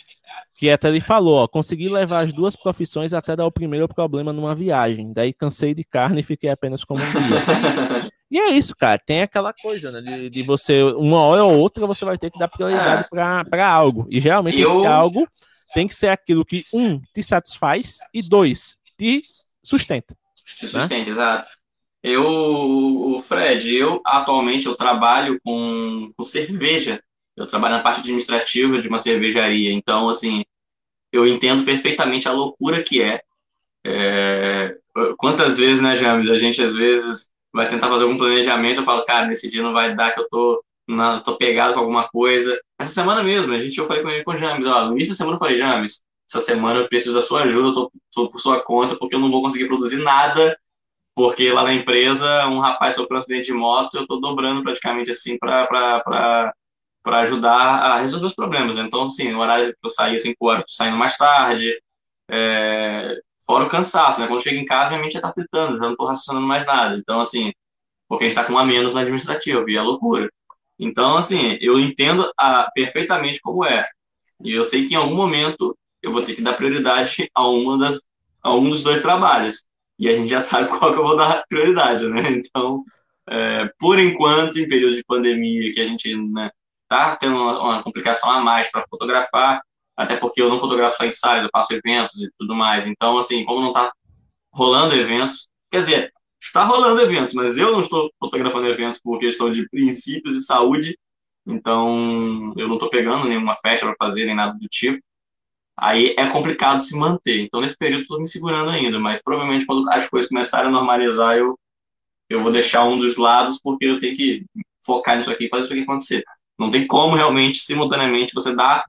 Que 0.54 0.70
até 0.70 0.88
ele 0.88 1.00
falou, 1.00 1.36
ó, 1.36 1.48
consegui 1.48 1.88
levar 1.88 2.20
as 2.20 2.32
duas 2.32 2.54
profissões 2.54 3.12
até 3.14 3.34
dar 3.34 3.46
o 3.46 3.52
primeiro 3.52 3.88
problema 3.88 4.32
numa 4.32 4.54
viagem. 4.54 5.12
Daí 5.12 5.32
cansei 5.32 5.74
de 5.74 5.84
carne 5.84 6.20
e 6.20 6.24
fiquei 6.24 6.50
apenas 6.50 6.84
como 6.84 7.02
um 7.02 7.12
guia. 7.12 8.10
e 8.30 8.38
é 8.38 8.50
isso, 8.50 8.74
cara. 8.74 8.98
Tem 8.98 9.22
aquela 9.22 9.52
coisa, 9.52 9.92
né? 9.92 10.00
De, 10.00 10.30
de, 10.30 10.42
você, 10.42 10.82
uma 10.82 11.20
hora 11.20 11.44
ou 11.44 11.58
outra, 11.58 11.86
você 11.86 12.04
vai 12.04 12.18
ter 12.18 12.30
que 12.30 12.38
dar 12.38 12.48
prioridade 12.48 13.06
é. 13.12 13.44
para 13.44 13.68
algo. 13.68 14.06
E 14.10 14.20
geralmente 14.20 14.60
Eu... 14.60 14.78
esse 14.78 14.86
algo 14.86 15.28
tem 15.74 15.86
que 15.86 15.94
ser 15.94 16.08
aquilo 16.08 16.44
que, 16.44 16.64
um, 16.72 17.00
te 17.14 17.22
satisfaz 17.22 17.98
e 18.12 18.22
dois, 18.22 18.78
te 18.98 19.22
sustenta. 19.62 20.16
Te 20.44 20.64
né? 20.64 20.68
sustenta, 20.70 21.04
né? 21.04 21.10
exato. 21.10 21.50
Eu, 22.02 22.24
o 22.24 23.20
Fred, 23.20 23.74
eu 23.74 24.00
atualmente 24.04 24.66
eu 24.66 24.76
trabalho 24.76 25.40
com, 25.44 26.12
com 26.16 26.24
cerveja. 26.24 27.02
Eu 27.36 27.46
trabalho 27.46 27.76
na 27.76 27.82
parte 27.82 28.00
administrativa 28.00 28.80
de 28.80 28.88
uma 28.88 28.98
cervejaria. 28.98 29.72
Então, 29.72 30.08
assim, 30.08 30.44
eu 31.12 31.26
entendo 31.26 31.64
perfeitamente 31.64 32.28
a 32.28 32.32
loucura 32.32 32.82
que 32.82 33.02
é. 33.02 33.22
é 33.84 34.76
quantas 35.18 35.58
vezes, 35.58 35.82
né, 35.82 35.96
James, 35.96 36.30
a 36.30 36.38
gente 36.38 36.62
às 36.62 36.74
vezes 36.74 37.28
vai 37.56 37.68
tentar 37.68 37.88
fazer 37.88 38.04
algum 38.04 38.18
planejamento, 38.18 38.80
eu 38.80 38.84
falo, 38.84 39.04
cara, 39.04 39.26
nesse 39.26 39.50
dia 39.50 39.62
não 39.62 39.72
vai 39.72 39.94
dar 39.96 40.12
que 40.12 40.20
eu 40.20 40.28
tô, 40.28 40.62
na, 40.86 41.20
tô 41.20 41.36
pegado 41.36 41.74
com 41.74 41.80
alguma 41.80 42.06
coisa. 42.08 42.60
Essa 42.78 42.92
semana 42.92 43.22
mesmo, 43.22 43.52
a 43.54 43.58
gente, 43.58 43.78
eu 43.78 43.86
falei 43.88 44.02
com 44.02 44.10
ele 44.10 44.24
com 44.24 44.32
o 44.32 44.38
James, 44.38 44.66
ó, 44.66 44.84
no 44.86 44.92
início 44.92 45.12
da 45.12 45.16
semana 45.16 45.36
eu 45.36 45.40
falei, 45.40 45.58
James, 45.58 46.02
essa 46.30 46.40
semana 46.40 46.80
eu 46.80 46.88
preciso 46.88 47.14
da 47.14 47.22
sua 47.22 47.44
ajuda, 47.44 47.68
eu 47.68 47.74
tô, 47.74 47.92
tô 48.12 48.30
por 48.30 48.40
sua 48.40 48.60
conta, 48.62 48.96
porque 48.96 49.14
eu 49.14 49.20
não 49.20 49.30
vou 49.30 49.42
conseguir 49.42 49.68
produzir 49.68 49.96
nada, 49.96 50.56
porque 51.14 51.50
lá 51.50 51.62
na 51.62 51.72
empresa 51.72 52.46
um 52.46 52.58
rapaz 52.58 52.94
sofreu 52.94 53.16
um 53.16 53.20
acidente 53.20 53.46
de 53.46 53.54
moto, 53.54 53.96
eu 53.96 54.06
tô 54.06 54.16
dobrando 54.16 54.62
praticamente 54.62 55.10
assim 55.10 55.38
para 55.38 56.52
ajudar 57.06 57.52
a 57.52 58.00
resolver 58.00 58.26
os 58.26 58.34
problemas. 58.34 58.76
Né? 58.76 58.82
Então, 58.82 59.06
assim, 59.06 59.32
o 59.34 59.38
horário 59.38 59.72
que 59.72 59.78
eu 59.82 59.88
saía 59.90 60.18
5 60.18 60.36
horas, 60.46 60.64
saindo 60.68 60.96
mais 60.96 61.16
tarde, 61.16 61.72
é... 62.30 63.18
fora 63.46 63.64
o 63.64 63.70
cansaço, 63.70 64.20
né? 64.20 64.26
Quando 64.26 64.42
chego 64.42 64.58
em 64.58 64.66
casa, 64.66 64.90
minha 64.90 65.02
mente 65.02 65.14
já 65.14 65.20
tá 65.20 65.32
fritando, 65.32 65.78
já 65.78 65.88
não 65.88 65.96
tô 65.96 66.06
raciocinando 66.06 66.46
mais 66.46 66.66
nada. 66.66 66.96
Então, 66.96 67.20
assim, 67.20 67.52
porque 68.08 68.24
a 68.24 68.28
gente 68.28 68.36
tá 68.36 68.44
com 68.44 68.54
um 68.54 68.58
a 68.58 68.64
menos 68.64 68.92
no 68.92 69.00
administrativo, 69.00 69.68
e 69.70 69.76
é 69.76 69.82
loucura. 69.82 70.30
Então, 70.78 71.16
assim, 71.16 71.56
eu 71.60 71.78
entendo 71.78 72.30
a, 72.36 72.70
perfeitamente 72.74 73.40
como 73.40 73.64
é. 73.64 73.88
E 74.42 74.52
eu 74.52 74.64
sei 74.64 74.86
que 74.86 74.94
em 74.94 74.96
algum 74.96 75.14
momento 75.16 75.76
eu 76.02 76.12
vou 76.12 76.22
ter 76.22 76.34
que 76.34 76.42
dar 76.42 76.54
prioridade 76.54 77.30
a 77.34 77.48
uma 77.48 77.78
das 77.78 78.00
a 78.42 78.54
um 78.54 78.70
dos 78.70 78.82
dois 78.82 79.02
trabalhos. 79.02 79.64
E 79.98 80.08
a 80.08 80.12
gente 80.12 80.28
já 80.28 80.40
sabe 80.40 80.68
qual 80.78 80.92
que 80.92 80.98
eu 80.98 81.04
vou 81.04 81.16
dar 81.16 81.44
prioridade, 81.48 82.06
né? 82.08 82.30
Então, 82.30 82.84
é, 83.28 83.70
por 83.78 83.98
enquanto, 83.98 84.58
em 84.58 84.68
período 84.68 84.96
de 84.96 85.04
pandemia, 85.04 85.72
que 85.72 85.80
a 85.80 85.86
gente 85.86 86.14
né, 86.16 86.50
tá 86.88 87.16
tendo 87.16 87.36
uma, 87.36 87.60
uma 87.60 87.82
complicação 87.82 88.30
a 88.30 88.40
mais 88.40 88.70
para 88.70 88.86
fotografar, 88.88 89.62
até 89.96 90.16
porque 90.16 90.42
eu 90.42 90.48
não 90.48 90.60
fotografo 90.60 90.96
só 90.96 91.06
ensaios, 91.06 91.44
eu 91.44 91.50
faço 91.52 91.72
eventos 91.72 92.20
e 92.22 92.30
tudo 92.38 92.54
mais. 92.54 92.86
Então, 92.86 93.18
assim, 93.18 93.44
como 93.44 93.60
não 93.60 93.68
está 93.68 93.92
rolando 94.52 94.94
eventos, 94.94 95.48
quer 95.70 95.80
dizer, 95.80 96.12
está 96.40 96.64
rolando 96.64 97.00
eventos, 97.00 97.34
mas 97.34 97.56
eu 97.56 97.72
não 97.72 97.80
estou 97.80 98.10
fotografando 98.18 98.66
eventos 98.68 99.00
por 99.00 99.18
questão 99.18 99.50
de 99.50 99.68
princípios 99.68 100.34
e 100.34 100.42
saúde, 100.42 100.98
então 101.46 102.52
eu 102.56 102.68
não 102.68 102.74
estou 102.74 102.90
pegando 102.90 103.26
nenhuma 103.28 103.56
festa 103.56 103.86
para 103.86 103.96
fazer, 103.98 104.26
nem 104.26 104.34
nada 104.34 104.56
do 104.58 104.68
tipo 104.68 105.00
aí 105.76 106.14
é 106.16 106.28
complicado 106.28 106.80
se 106.80 106.96
manter. 106.96 107.40
Então, 107.40 107.60
nesse 107.60 107.76
período, 107.76 108.02
estou 108.02 108.18
me 108.18 108.26
segurando 108.26 108.70
ainda, 108.70 108.98
mas 108.98 109.20
provavelmente 109.22 109.66
quando 109.66 109.88
as 109.90 110.08
coisas 110.08 110.28
começarem 110.28 110.68
a 110.68 110.72
normalizar, 110.72 111.36
eu, 111.36 111.58
eu 112.30 112.42
vou 112.42 112.50
deixar 112.50 112.84
um 112.84 112.98
dos 112.98 113.16
lados, 113.16 113.60
porque 113.62 113.84
eu 113.84 114.00
tenho 114.00 114.16
que 114.16 114.44
focar 114.84 115.16
nisso 115.16 115.30
aqui 115.30 115.44
e 115.44 115.48
fazer 115.48 115.64
isso 115.64 115.72
aqui 115.74 115.82
acontecer. 115.82 116.24
Não 116.58 116.70
tem 116.70 116.86
como 116.86 117.16
realmente, 117.16 117.60
simultaneamente, 117.60 118.32
você 118.34 118.54
dar 118.54 118.84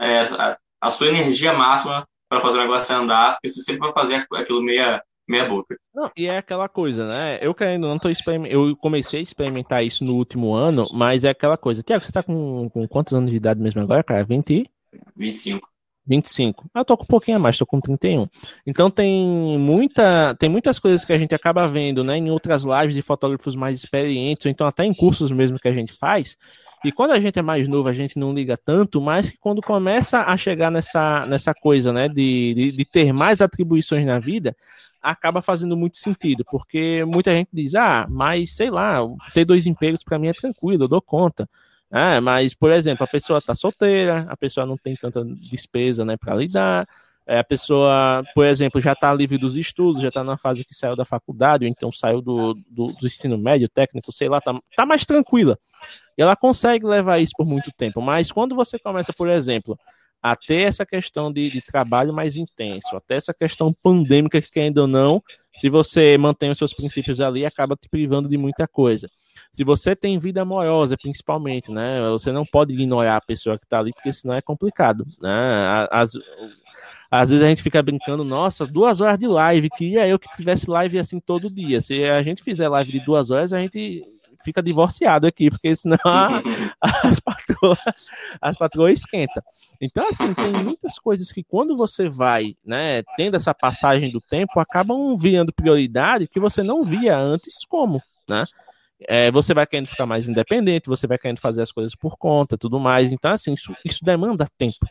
é, 0.00 0.20
a, 0.20 0.58
a, 0.80 0.90
sua 0.90 1.08
energia 1.08 1.52
máxima 1.52 2.06
para 2.28 2.40
fazer 2.40 2.58
o 2.58 2.60
negócio 2.60 2.94
andar, 2.94 3.32
porque 3.34 3.50
você 3.50 3.62
sempre 3.62 3.80
vai 3.80 3.92
fazer 3.92 4.26
aquilo 4.32 4.62
meia, 4.62 5.02
meia 5.26 5.48
boca. 5.48 5.76
Não, 5.94 6.10
e 6.16 6.26
é 6.26 6.38
aquela 6.38 6.68
coisa, 6.68 7.06
né? 7.06 7.38
Eu 7.40 7.54
querendo, 7.54 7.88
não 7.88 7.98
tô 7.98 8.08
eu 8.48 8.76
comecei 8.76 9.20
a 9.20 9.22
experimentar 9.22 9.84
isso 9.84 10.04
no 10.04 10.14
último 10.14 10.54
ano, 10.54 10.86
mas 10.92 11.24
é 11.24 11.30
aquela 11.30 11.56
coisa. 11.56 11.82
Tiago, 11.82 12.04
você 12.04 12.12
tá 12.12 12.22
com, 12.22 12.68
com 12.70 12.86
quantos 12.86 13.14
anos 13.14 13.30
de 13.30 13.36
idade 13.36 13.60
mesmo 13.60 13.80
agora, 13.80 14.02
cara? 14.02 14.24
20? 14.24 14.70
25. 15.16 15.68
25. 16.08 16.70
Eu 16.74 16.84
tô 16.84 16.96
com 16.96 17.04
um 17.04 17.06
pouquinho 17.06 17.36
a 17.36 17.40
mais, 17.40 17.58
tô 17.58 17.66
com 17.66 17.80
31. 17.80 18.26
Então 18.66 18.90
tem 18.90 19.58
muita, 19.58 20.34
tem 20.36 20.48
muitas 20.48 20.78
coisas 20.78 21.04
que 21.04 21.12
a 21.12 21.18
gente 21.18 21.34
acaba 21.34 21.68
vendo, 21.68 22.02
né, 22.02 22.16
em 22.16 22.30
outras 22.30 22.64
lives 22.64 22.94
de 22.94 23.02
fotógrafos 23.02 23.54
mais 23.54 23.74
experientes, 23.74 24.46
ou 24.46 24.50
então 24.50 24.66
até 24.66 24.84
em 24.84 24.94
cursos 24.94 25.30
mesmo 25.30 25.58
que 25.58 25.68
a 25.68 25.72
gente 25.72 25.92
faz. 25.92 26.36
E 26.84 26.92
quando 26.92 27.10
a 27.10 27.20
gente 27.20 27.38
é 27.38 27.42
mais 27.42 27.66
novo, 27.66 27.88
a 27.88 27.92
gente 27.92 28.18
não 28.18 28.32
liga 28.32 28.56
tanto, 28.56 29.00
mas 29.00 29.30
que 29.30 29.38
quando 29.38 29.60
começa 29.60 30.22
a 30.22 30.36
chegar 30.36 30.70
nessa, 30.70 31.26
nessa 31.26 31.52
coisa, 31.52 31.92
né, 31.92 32.08
de, 32.08 32.54
de, 32.54 32.72
de 32.72 32.84
ter 32.84 33.12
mais 33.12 33.40
atribuições 33.40 34.06
na 34.06 34.18
vida, 34.18 34.56
acaba 35.02 35.42
fazendo 35.42 35.76
muito 35.76 35.96
sentido, 35.96 36.44
porque 36.44 37.04
muita 37.04 37.32
gente 37.32 37.48
diz, 37.52 37.74
ah, 37.74 38.06
mas 38.08 38.52
sei 38.52 38.70
lá, 38.70 39.00
ter 39.34 39.44
dois 39.44 39.66
empregos 39.66 40.02
para 40.04 40.18
mim 40.18 40.28
é 40.28 40.32
tranquilo, 40.32 40.84
eu 40.84 40.88
dou 40.88 41.02
conta. 41.02 41.48
Ah, 41.90 42.20
mas, 42.20 42.54
por 42.54 42.70
exemplo, 42.70 43.04
a 43.04 43.08
pessoa 43.08 43.38
está 43.38 43.54
solteira, 43.54 44.26
a 44.28 44.36
pessoa 44.36 44.66
não 44.66 44.76
tem 44.76 44.94
tanta 44.94 45.24
despesa 45.24 46.04
né, 46.04 46.16
para 46.16 46.34
lidar, 46.34 46.86
é, 47.28 47.38
a 47.38 47.44
pessoa, 47.44 48.24
por 48.34 48.46
exemplo, 48.46 48.80
já 48.80 48.94
está 48.94 49.12
livre 49.12 49.36
dos 49.36 49.54
estudos, 49.54 50.00
já 50.00 50.08
está 50.08 50.24
na 50.24 50.38
fase 50.38 50.64
que 50.64 50.74
saiu 50.74 50.96
da 50.96 51.04
faculdade, 51.04 51.66
ou 51.66 51.70
então 51.70 51.92
saiu 51.92 52.22
do, 52.22 52.54
do, 52.70 52.86
do 52.86 53.06
ensino 53.06 53.36
médio, 53.36 53.68
técnico, 53.68 54.10
sei 54.10 54.30
lá, 54.30 54.38
está 54.38 54.58
tá 54.74 54.86
mais 54.86 55.04
tranquila. 55.04 55.58
E 56.16 56.22
ela 56.22 56.36
consegue 56.36 56.86
levar 56.86 57.18
isso 57.18 57.32
por 57.36 57.46
muito 57.46 57.70
tempo. 57.72 58.00
Mas 58.00 58.32
quando 58.32 58.54
você 58.54 58.78
começa, 58.78 59.12
por 59.12 59.28
exemplo, 59.28 59.78
a 60.22 60.34
ter 60.34 60.62
essa 60.62 60.84
questão 60.84 61.32
de, 61.32 61.50
de 61.50 61.62
trabalho 61.62 62.12
mais 62.12 62.36
intenso, 62.36 62.96
até 62.96 63.14
essa 63.14 63.32
questão 63.32 63.72
pandêmica 63.82 64.40
que 64.40 64.58
ainda 64.58 64.86
não, 64.86 65.22
se 65.56 65.68
você 65.68 66.16
mantém 66.18 66.50
os 66.50 66.58
seus 66.58 66.74
princípios 66.74 67.20
ali, 67.20 67.44
acaba 67.44 67.76
te 67.76 67.88
privando 67.88 68.28
de 68.28 68.36
muita 68.36 68.66
coisa. 68.66 69.08
Se 69.52 69.62
você 69.64 69.94
tem 69.94 70.18
vida 70.18 70.42
amorosa, 70.42 70.96
principalmente, 70.96 71.70
né? 71.70 72.00
Você 72.10 72.32
não 72.32 72.44
pode 72.44 72.72
ignorar 72.72 73.16
a 73.16 73.20
pessoa 73.20 73.58
que 73.58 73.64
está 73.64 73.78
ali, 73.78 73.92
porque 73.92 74.12
senão 74.12 74.34
é 74.34 74.42
complicado, 74.42 75.04
né? 75.20 75.86
As, 75.90 76.12
às 77.10 77.30
vezes 77.30 77.44
a 77.44 77.48
gente 77.48 77.62
fica 77.62 77.82
brincando, 77.82 78.22
nossa, 78.22 78.66
duas 78.66 79.00
horas 79.00 79.18
de 79.18 79.26
live, 79.26 79.70
queria 79.70 80.06
eu 80.06 80.18
que 80.18 80.28
tivesse 80.36 80.68
live 80.68 80.98
assim 80.98 81.18
todo 81.18 81.52
dia. 81.52 81.80
Se 81.80 82.04
a 82.04 82.22
gente 82.22 82.42
fizer 82.42 82.68
live 82.68 82.92
de 82.92 83.00
duas 83.00 83.30
horas, 83.30 83.52
a 83.52 83.60
gente 83.60 84.04
fica 84.42 84.62
divorciado 84.62 85.26
aqui, 85.26 85.50
porque 85.50 85.74
senão 85.74 85.98
as 86.80 87.20
patroas, 87.20 87.78
as 88.40 88.56
patroas 88.56 89.00
esquentam. 89.00 89.42
Então, 89.80 90.06
assim, 90.08 90.32
tem 90.34 90.52
muitas 90.52 90.98
coisas 90.98 91.30
que 91.32 91.42
quando 91.42 91.76
você 91.76 92.08
vai, 92.08 92.56
né, 92.64 93.02
tendo 93.16 93.36
essa 93.36 93.54
passagem 93.54 94.10
do 94.10 94.20
tempo, 94.20 94.58
acabam 94.60 95.16
virando 95.16 95.52
prioridade 95.52 96.28
que 96.28 96.40
você 96.40 96.62
não 96.62 96.82
via 96.82 97.16
antes 97.16 97.64
como, 97.66 98.02
né? 98.28 98.44
É, 99.06 99.30
você 99.30 99.54
vai 99.54 99.64
querendo 99.64 99.86
ficar 99.86 100.06
mais 100.06 100.28
independente, 100.28 100.88
você 100.88 101.06
vai 101.06 101.18
querendo 101.18 101.38
fazer 101.38 101.62
as 101.62 101.70
coisas 101.70 101.94
por 101.94 102.16
conta, 102.16 102.58
tudo 102.58 102.80
mais. 102.80 103.12
Então, 103.12 103.30
assim, 103.30 103.54
isso, 103.54 103.72
isso 103.84 104.04
demanda 104.04 104.48
tempo. 104.58 104.86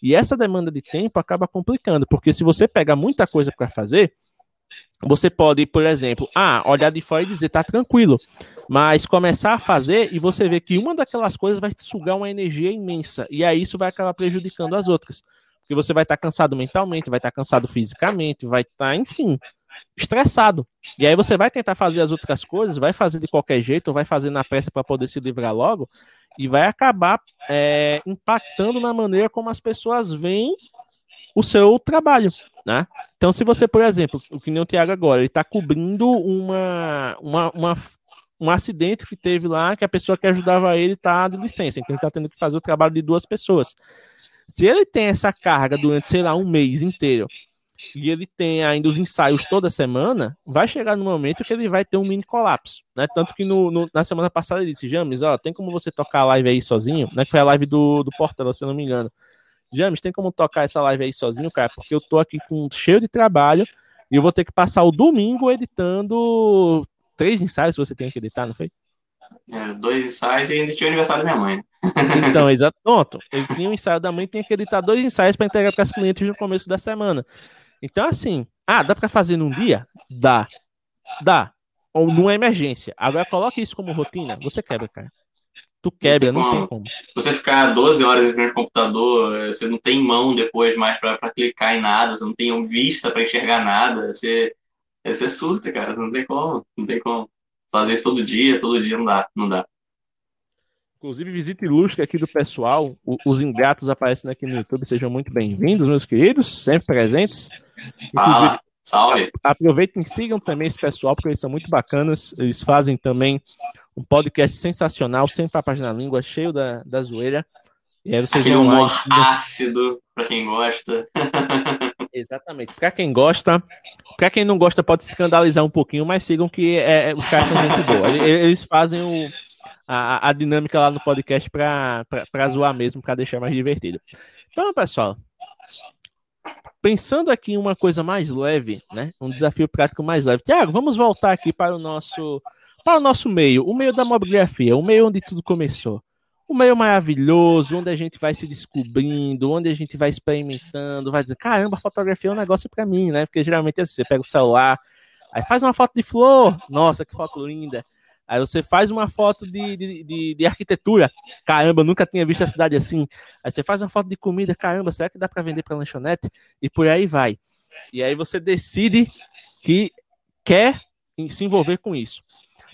E 0.00 0.14
essa 0.14 0.36
demanda 0.36 0.70
de 0.70 0.80
tempo 0.80 1.18
acaba 1.18 1.48
complicando, 1.48 2.06
porque 2.06 2.32
se 2.32 2.44
você 2.44 2.68
pega 2.68 2.94
muita 2.94 3.26
coisa 3.26 3.52
para 3.56 3.68
fazer, 3.68 4.12
você 5.02 5.28
pode, 5.30 5.66
por 5.66 5.84
exemplo, 5.84 6.28
ah, 6.34 6.62
olhar 6.66 6.90
de 6.90 7.00
fora 7.00 7.22
e 7.22 7.26
dizer 7.26 7.48
tá 7.48 7.62
tranquilo, 7.62 8.16
mas 8.68 9.06
começar 9.06 9.54
a 9.54 9.58
fazer 9.58 10.12
e 10.12 10.18
você 10.18 10.48
vê 10.48 10.60
que 10.60 10.78
uma 10.78 10.94
daquelas 10.94 11.36
coisas 11.36 11.60
vai 11.60 11.72
te 11.72 11.84
sugar 11.84 12.16
uma 12.16 12.28
energia 12.28 12.70
imensa 12.70 13.26
e 13.30 13.44
aí 13.44 13.62
isso 13.62 13.78
vai 13.78 13.88
acabar 13.88 14.12
prejudicando 14.14 14.74
as 14.74 14.88
outras, 14.88 15.22
porque 15.60 15.74
você 15.74 15.92
vai 15.92 16.02
estar 16.02 16.16
tá 16.16 16.20
cansado 16.20 16.56
mentalmente, 16.56 17.10
vai 17.10 17.18
estar 17.18 17.30
tá 17.30 17.34
cansado 17.34 17.68
fisicamente, 17.68 18.46
vai 18.46 18.62
estar, 18.62 18.72
tá, 18.76 18.96
enfim, 18.96 19.38
estressado. 19.96 20.66
E 20.98 21.06
aí 21.06 21.14
você 21.14 21.36
vai 21.36 21.50
tentar 21.50 21.74
fazer 21.74 22.00
as 22.00 22.10
outras 22.10 22.44
coisas, 22.44 22.78
vai 22.78 22.92
fazer 22.92 23.18
de 23.18 23.28
qualquer 23.28 23.60
jeito, 23.60 23.92
vai 23.92 24.04
fazer 24.04 24.30
na 24.30 24.44
pressa 24.44 24.70
para 24.70 24.84
poder 24.84 25.08
se 25.08 25.20
livrar 25.20 25.54
logo, 25.54 25.88
e 26.38 26.46
vai 26.46 26.62
acabar 26.62 27.20
é, 27.48 28.00
impactando 28.06 28.80
na 28.80 28.94
maneira 28.94 29.28
como 29.28 29.50
as 29.50 29.60
pessoas 29.60 30.12
veem 30.12 30.54
o 31.34 31.42
seu 31.42 31.78
trabalho, 31.78 32.30
né? 32.64 32.86
Então, 33.16 33.32
se 33.32 33.44
você, 33.44 33.66
por 33.66 33.82
exemplo, 33.82 34.20
o 34.30 34.38
que 34.38 34.50
nem 34.50 34.62
o 34.62 34.66
Thiago 34.66 34.92
agora, 34.92 35.20
ele 35.20 35.26
está 35.26 35.42
cobrindo 35.42 36.08
uma, 36.08 37.16
uma, 37.20 37.50
uma, 37.50 37.76
um 38.40 38.50
acidente 38.50 39.06
que 39.06 39.16
teve 39.16 39.48
lá, 39.48 39.76
que 39.76 39.84
a 39.84 39.88
pessoa 39.88 40.16
que 40.16 40.26
ajudava 40.26 40.76
ele 40.76 40.94
está 40.94 41.28
de 41.28 41.36
licença, 41.36 41.80
então 41.80 41.94
ele 41.94 41.98
está 41.98 42.10
tendo 42.10 42.28
que 42.28 42.38
fazer 42.38 42.56
o 42.56 42.60
trabalho 42.60 42.94
de 42.94 43.02
duas 43.02 43.26
pessoas. 43.26 43.74
Se 44.48 44.66
ele 44.66 44.86
tem 44.86 45.06
essa 45.06 45.32
carga 45.32 45.76
durante, 45.76 46.08
sei 46.08 46.22
lá, 46.22 46.34
um 46.34 46.48
mês 46.48 46.80
inteiro, 46.80 47.26
e 47.94 48.10
ele 48.10 48.26
tem 48.26 48.64
ainda 48.64 48.88
os 48.88 48.98
ensaios 48.98 49.44
toda 49.44 49.70
semana, 49.70 50.36
vai 50.44 50.66
chegar 50.66 50.96
no 50.96 51.04
momento 51.04 51.44
que 51.44 51.52
ele 51.52 51.68
vai 51.68 51.84
ter 51.84 51.96
um 51.96 52.04
mini 52.04 52.22
colapso, 52.22 52.82
né? 52.94 53.06
Tanto 53.14 53.34
que 53.34 53.44
no, 53.44 53.70
no, 53.70 53.90
na 53.92 54.04
semana 54.04 54.28
passada 54.28 54.62
ele 54.62 54.72
disse, 54.72 54.88
James, 54.88 55.22
ó, 55.22 55.36
tem 55.38 55.52
como 55.52 55.70
você 55.70 55.90
tocar 55.90 56.20
a 56.20 56.24
live 56.24 56.48
aí 56.48 56.62
sozinho, 56.62 57.08
né? 57.12 57.24
Que 57.24 57.30
foi 57.30 57.40
a 57.40 57.44
live 57.44 57.66
do, 57.66 58.02
do 58.02 58.10
Portela, 58.16 58.52
se 58.52 58.64
eu 58.64 58.68
não 58.68 58.74
me 58.74 58.84
engano. 58.84 59.10
James, 59.72 60.00
tem 60.00 60.12
como 60.12 60.32
tocar 60.32 60.64
essa 60.64 60.80
live 60.80 61.04
aí 61.04 61.12
sozinho, 61.12 61.50
cara? 61.50 61.70
Porque 61.74 61.94
eu 61.94 62.00
tô 62.00 62.18
aqui 62.18 62.38
com 62.48 62.68
cheio 62.72 63.00
de 63.00 63.08
trabalho 63.08 63.66
e 64.10 64.16
eu 64.16 64.22
vou 64.22 64.32
ter 64.32 64.44
que 64.44 64.52
passar 64.52 64.82
o 64.82 64.90
domingo 64.90 65.50
editando 65.50 66.86
três 67.18 67.42
ensaios 67.42 67.74
que 67.74 67.84
você 67.84 67.94
tem 67.94 68.10
que 68.10 68.18
editar, 68.18 68.46
não 68.46 68.54
foi? 68.54 68.70
É, 69.50 69.74
dois 69.74 70.06
ensaios 70.06 70.48
e 70.48 70.54
ainda 70.54 70.74
tinha 70.74 70.88
o 70.88 70.92
aniversário 70.92 71.24
da 71.24 71.30
minha 71.30 71.44
mãe. 71.44 71.64
Então, 72.30 72.48
exato. 72.50 72.76
Pronto. 72.82 73.18
Ele 73.32 73.46
tinha 73.54 73.68
um 73.68 73.72
ensaio 73.72 74.00
da 74.00 74.10
mãe 74.10 74.24
e 74.24 74.28
tinha 74.28 74.44
que 74.44 74.54
editar 74.54 74.80
dois 74.80 75.00
ensaios 75.00 75.36
para 75.36 75.46
entregar 75.46 75.72
para 75.72 75.82
as 75.82 75.92
clientes 75.92 76.26
no 76.26 76.34
começo 76.34 76.68
da 76.68 76.78
semana. 76.78 77.24
Então, 77.82 78.06
assim, 78.06 78.46
ah, 78.66 78.82
dá 78.82 78.94
para 78.94 79.08
fazer 79.08 79.36
num 79.36 79.50
dia? 79.50 79.86
Dá. 80.10 80.46
Dá. 81.22 81.52
Ou 81.92 82.06
numa 82.06 82.34
emergência. 82.34 82.94
Agora 82.96 83.24
coloque 83.24 83.60
isso 83.60 83.76
como 83.76 83.92
rotina, 83.92 84.38
você 84.40 84.62
quebra, 84.62 84.88
cara. 84.88 85.10
Tu 85.80 85.92
quebra, 85.92 86.32
não 86.32 86.42
tem, 86.42 86.50
não 86.50 86.58
tem 86.58 86.66
como. 86.66 86.84
Você 87.14 87.32
ficar 87.32 87.72
12 87.72 88.02
horas 88.04 88.24
em 88.24 88.32
frente 88.32 88.48
ao 88.48 88.54
computador, 88.54 89.46
você 89.46 89.68
não 89.68 89.78
tem 89.78 90.02
mão 90.02 90.34
depois 90.34 90.76
mais 90.76 90.98
para 90.98 91.30
clicar 91.30 91.76
em 91.76 91.80
nada, 91.80 92.16
você 92.16 92.24
não 92.24 92.34
tem 92.34 92.66
vista 92.66 93.10
para 93.10 93.22
enxergar 93.22 93.64
nada, 93.64 94.12
você, 94.12 94.52
você 95.04 95.28
surta, 95.28 95.72
cara, 95.72 95.94
não 95.94 96.10
tem 96.10 96.24
como, 96.24 96.66
não 96.76 96.86
tem 96.86 97.00
como. 97.00 97.28
Fazer 97.70 97.92
isso 97.94 98.02
todo 98.02 98.24
dia, 98.24 98.60
todo 98.60 98.82
dia 98.82 98.96
não 98.96 99.04
dá, 99.04 99.28
não 99.34 99.48
dá. 99.48 99.66
Inclusive, 100.98 101.30
visita 101.30 101.64
ilustre 101.64 102.02
aqui 102.02 102.18
do 102.18 102.26
pessoal. 102.26 102.96
O, 103.04 103.16
os 103.24 103.40
ingratos 103.40 103.88
aparecendo 103.88 104.32
aqui 104.32 104.44
no 104.46 104.56
YouTube. 104.56 104.86
Sejam 104.86 105.08
muito 105.08 105.32
bem-vindos, 105.32 105.86
meus 105.86 106.04
queridos, 106.04 106.64
sempre 106.64 106.86
presentes. 106.86 107.48
Fala, 108.12 108.60
salve. 108.82 109.30
Aproveitem 109.44 110.02
e 110.02 110.08
sigam 110.08 110.40
também 110.40 110.66
esse 110.66 110.78
pessoal, 110.78 111.14
porque 111.14 111.28
eles 111.28 111.40
são 111.40 111.48
muito 111.48 111.70
bacanas. 111.70 112.34
Eles 112.36 112.62
fazem 112.62 112.96
também 112.96 113.40
um 113.96 114.02
podcast 114.02 114.56
sensacional, 114.56 115.28
sempre 115.28 115.58
a 115.58 115.62
página 115.62 115.92
língua, 115.92 116.20
cheio 116.20 116.52
da, 116.52 116.82
da 116.84 117.00
zoeira. 117.00 117.46
E 118.04 118.16
aí 118.16 118.26
vocês 118.26 118.40
Aquele 118.40 118.56
vão 118.56 118.66
humor 118.66 118.90
ácido, 119.08 120.00
para 120.14 120.24
quem 120.26 120.46
gosta. 120.46 121.06
Exatamente. 122.12 122.74
Para 122.74 122.90
quem 122.90 123.12
gosta, 123.12 123.62
para 124.16 124.30
quem 124.30 124.44
não 124.44 124.58
gosta 124.58 124.82
pode 124.82 125.04
se 125.04 125.10
escandalizar 125.10 125.64
um 125.64 125.70
pouquinho, 125.70 126.06
mas 126.06 126.24
sigam 126.24 126.48
que 126.48 126.76
é, 126.76 127.10
é 127.10 127.14
os 127.14 127.26
caras 127.28 127.48
são 127.48 127.56
muito 127.56 127.84
bons. 127.84 128.14
Eles 128.22 128.64
fazem 128.64 129.02
o, 129.02 129.30
a, 129.86 130.28
a 130.28 130.32
dinâmica 130.32 130.78
lá 130.78 130.90
no 130.90 131.00
podcast 131.00 131.48
para 131.50 132.48
zoar 132.50 132.74
mesmo, 132.74 133.00
para 133.00 133.14
deixar 133.14 133.40
mais 133.40 133.54
divertido. 133.54 134.00
Então, 134.50 134.72
pessoal, 134.74 135.16
pensando 136.82 137.30
aqui 137.30 137.52
em 137.52 137.56
uma 137.56 137.76
coisa 137.76 138.02
mais 138.02 138.28
leve, 138.28 138.82
né? 138.92 139.12
Um 139.20 139.30
desafio 139.30 139.68
prático 139.68 140.02
mais 140.02 140.24
leve. 140.24 140.42
Tiago, 140.42 140.72
vamos 140.72 140.96
voltar 140.96 141.32
aqui 141.32 141.52
para 141.52 141.74
o 141.74 141.78
nosso 141.78 142.42
para 142.84 142.98
o 142.98 143.00
nosso 143.00 143.28
meio, 143.28 143.64
o 143.64 143.74
meio 143.74 143.92
da 143.92 144.04
mobigrafia, 144.04 144.76
o 144.76 144.82
meio 144.82 145.08
onde 145.08 145.20
tudo 145.20 145.42
começou. 145.42 146.02
O 146.48 146.54
meio 146.54 146.74
maravilhoso, 146.74 147.76
onde 147.76 147.90
a 147.90 147.96
gente 147.96 148.18
vai 148.18 148.34
se 148.34 148.46
descobrindo, 148.46 149.52
onde 149.52 149.68
a 149.68 149.74
gente 149.74 149.98
vai 149.98 150.08
experimentando, 150.08 151.12
vai 151.12 151.22
dizer, 151.22 151.36
caramba, 151.36 151.76
fotografia 151.76 152.30
é 152.30 152.32
um 152.32 152.36
negócio 152.36 152.70
para 152.70 152.86
mim, 152.86 153.10
né? 153.10 153.26
Porque 153.26 153.44
geralmente 153.44 153.78
é 153.78 153.82
assim, 153.82 153.94
você 153.96 154.04
pega 154.04 154.22
o 154.22 154.24
celular, 154.24 154.78
aí 155.30 155.44
faz 155.44 155.62
uma 155.62 155.74
foto 155.74 155.92
de 155.94 156.02
flor, 156.02 156.56
nossa, 156.70 157.04
que 157.04 157.12
foto 157.12 157.46
linda. 157.46 157.84
Aí 158.26 158.38
você 158.38 158.62
faz 158.62 158.90
uma 158.90 159.08
foto 159.08 159.46
de, 159.46 159.76
de, 159.76 160.04
de, 160.04 160.34
de, 160.34 160.46
arquitetura. 160.46 161.10
Caramba, 161.46 161.82
nunca 161.82 162.04
tinha 162.04 162.26
visto 162.26 162.44
a 162.44 162.46
cidade 162.46 162.76
assim. 162.76 163.06
Aí 163.42 163.50
você 163.50 163.62
faz 163.62 163.80
uma 163.80 163.88
foto 163.88 164.06
de 164.06 164.16
comida. 164.18 164.54
Caramba, 164.54 164.92
será 164.92 165.08
que 165.08 165.18
dá 165.18 165.26
para 165.26 165.42
vender 165.42 165.62
para 165.62 165.76
lanchonete? 165.76 166.30
E 166.60 166.68
por 166.68 166.86
aí 166.88 167.06
vai. 167.06 167.38
E 167.90 168.02
aí 168.02 168.14
você 168.14 168.38
decide 168.38 169.08
que 169.62 169.90
quer 170.44 170.78
se 171.30 171.42
envolver 171.42 171.78
com 171.78 171.96
isso. 171.96 172.22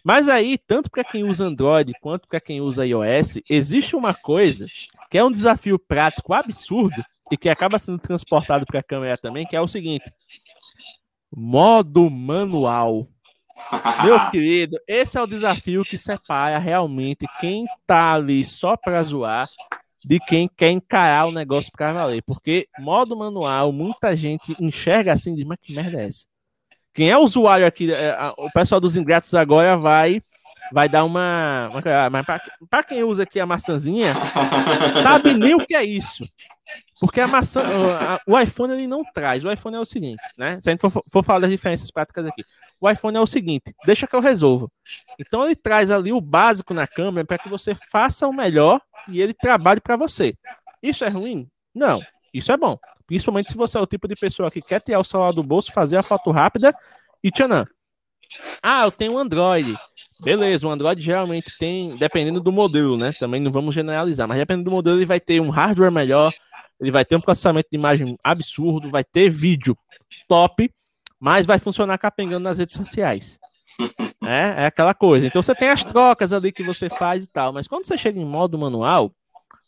Mas 0.04 0.28
aí, 0.28 0.58
tanto 0.58 0.90
para 0.90 1.02
quem 1.02 1.24
usa 1.24 1.46
Android 1.46 1.90
quanto 1.98 2.28
para 2.28 2.38
quem 2.38 2.60
usa 2.60 2.86
iOS, 2.86 3.38
existe 3.48 3.96
uma 3.96 4.12
coisa 4.12 4.66
que 5.10 5.16
é 5.16 5.24
um 5.24 5.32
desafio 5.32 5.78
prático 5.78 6.34
absurdo 6.34 7.02
e 7.32 7.38
que 7.38 7.48
acaba 7.48 7.78
sendo 7.78 7.98
transportado 7.98 8.66
para 8.66 8.80
a 8.80 8.82
câmera 8.82 9.16
também, 9.16 9.46
que 9.46 9.56
é 9.56 9.60
o 9.60 9.66
seguinte: 9.66 10.04
modo 11.34 12.10
manual. 12.10 13.08
Meu 14.04 14.18
querido, 14.30 14.76
esse 14.86 15.16
é 15.16 15.22
o 15.22 15.26
desafio 15.26 15.84
que 15.84 15.96
separa 15.96 16.58
realmente 16.58 17.24
quem 17.40 17.64
tá 17.86 18.12
ali 18.12 18.44
só 18.44 18.76
para 18.76 19.02
zoar 19.02 19.48
de 20.04 20.20
quem 20.20 20.50
quer 20.54 20.70
encarar 20.70 21.26
o 21.26 21.32
negócio 21.32 21.72
para 21.72 21.94
valer. 21.94 22.22
Porque 22.22 22.68
modo 22.78 23.16
manual, 23.16 23.72
muita 23.72 24.14
gente 24.14 24.54
enxerga 24.60 25.14
assim 25.14 25.32
e 25.32 25.36
diz, 25.36 25.44
mas 25.44 25.58
que 25.62 25.74
merda 25.74 26.02
é 26.02 26.06
essa? 26.08 26.26
Quem 26.94 27.10
é 27.10 27.18
usuário 27.18 27.66
aqui, 27.66 27.92
é, 27.92 28.16
o 28.38 28.50
pessoal 28.52 28.80
dos 28.80 28.96
ingratos 28.96 29.34
agora 29.34 29.76
vai 29.76 30.20
vai 30.72 30.88
dar 30.88 31.04
uma. 31.04 31.70
mas 32.10 32.26
para 32.70 32.82
quem 32.82 33.02
usa 33.02 33.24
aqui 33.24 33.38
a 33.38 33.46
maçãzinha, 33.46 34.14
sabe 35.02 35.34
nem 35.34 35.54
o 35.54 35.66
que 35.66 35.74
é 35.74 35.84
isso. 35.84 36.24
Porque 36.98 37.20
a 37.20 37.26
maçã, 37.26 37.62
o 38.26 38.38
iPhone 38.38 38.72
ele 38.72 38.86
não 38.86 39.04
traz. 39.04 39.44
O 39.44 39.52
iPhone 39.52 39.76
é 39.76 39.80
o 39.80 39.84
seguinte, 39.84 40.22
né? 40.38 40.58
Se 40.60 40.70
a 40.70 40.72
gente 40.72 40.80
for, 40.80 41.02
for 41.12 41.22
falar 41.22 41.40
das 41.40 41.50
diferenças 41.50 41.90
práticas 41.90 42.26
aqui, 42.26 42.42
o 42.80 42.88
iPhone 42.90 43.16
é 43.16 43.20
o 43.20 43.26
seguinte: 43.26 43.74
deixa 43.84 44.06
que 44.06 44.16
eu 44.16 44.20
resolvo. 44.20 44.70
Então 45.18 45.44
ele 45.44 45.54
traz 45.54 45.90
ali 45.90 46.12
o 46.12 46.20
básico 46.20 46.72
na 46.72 46.86
câmera 46.86 47.26
para 47.26 47.38
que 47.38 47.48
você 47.48 47.74
faça 47.74 48.26
o 48.26 48.32
melhor 48.32 48.80
e 49.08 49.20
ele 49.20 49.34
trabalhe 49.34 49.80
para 49.80 49.96
você. 49.96 50.34
Isso 50.82 51.04
é 51.04 51.08
ruim? 51.08 51.48
Não. 51.74 52.00
Isso 52.32 52.50
é 52.50 52.56
bom, 52.56 52.78
Principalmente 53.06 53.50
se 53.50 53.56
você 53.56 53.78
é 53.78 53.80
o 53.80 53.86
tipo 53.86 54.08
de 54.08 54.14
pessoa 54.14 54.50
que 54.50 54.62
quer 54.62 54.80
tirar 54.80 55.00
o 55.00 55.04
celular 55.04 55.32
do 55.32 55.42
bolso, 55.42 55.72
fazer 55.72 55.96
a 55.96 56.02
foto 56.02 56.30
rápida 56.30 56.74
e 57.22 57.30
tchanã. 57.30 57.66
Ah, 58.62 58.84
eu 58.84 58.92
tenho 58.92 59.12
um 59.12 59.18
Android. 59.18 59.74
Beleza, 60.20 60.66
o 60.66 60.70
Android 60.70 61.02
geralmente 61.02 61.52
tem, 61.58 61.96
dependendo 61.96 62.40
do 62.40 62.52
modelo, 62.52 62.96
né? 62.96 63.12
Também 63.18 63.40
não 63.40 63.50
vamos 63.50 63.74
generalizar, 63.74 64.26
mas 64.26 64.38
dependendo 64.38 64.64
do 64.64 64.70
modelo, 64.70 64.98
ele 64.98 65.06
vai 65.06 65.20
ter 65.20 65.40
um 65.40 65.50
hardware 65.50 65.92
melhor, 65.92 66.32
ele 66.80 66.90
vai 66.90 67.04
ter 67.04 67.16
um 67.16 67.20
processamento 67.20 67.68
de 67.70 67.76
imagem 67.76 68.16
absurdo, 68.22 68.90
vai 68.90 69.04
ter 69.04 69.28
vídeo 69.28 69.76
top, 70.26 70.70
mas 71.20 71.46
vai 71.46 71.58
funcionar 71.58 71.98
capengando 71.98 72.44
nas 72.44 72.58
redes 72.58 72.76
sociais. 72.76 73.38
É, 74.22 74.62
é 74.62 74.66
aquela 74.66 74.94
coisa. 74.94 75.26
Então 75.26 75.42
você 75.42 75.54
tem 75.54 75.68
as 75.68 75.84
trocas 75.84 76.32
ali 76.32 76.52
que 76.52 76.62
você 76.62 76.88
faz 76.88 77.24
e 77.24 77.26
tal, 77.26 77.52
mas 77.52 77.68
quando 77.68 77.86
você 77.86 77.98
chega 77.98 78.18
em 78.18 78.24
modo 78.24 78.58
manual, 78.58 79.12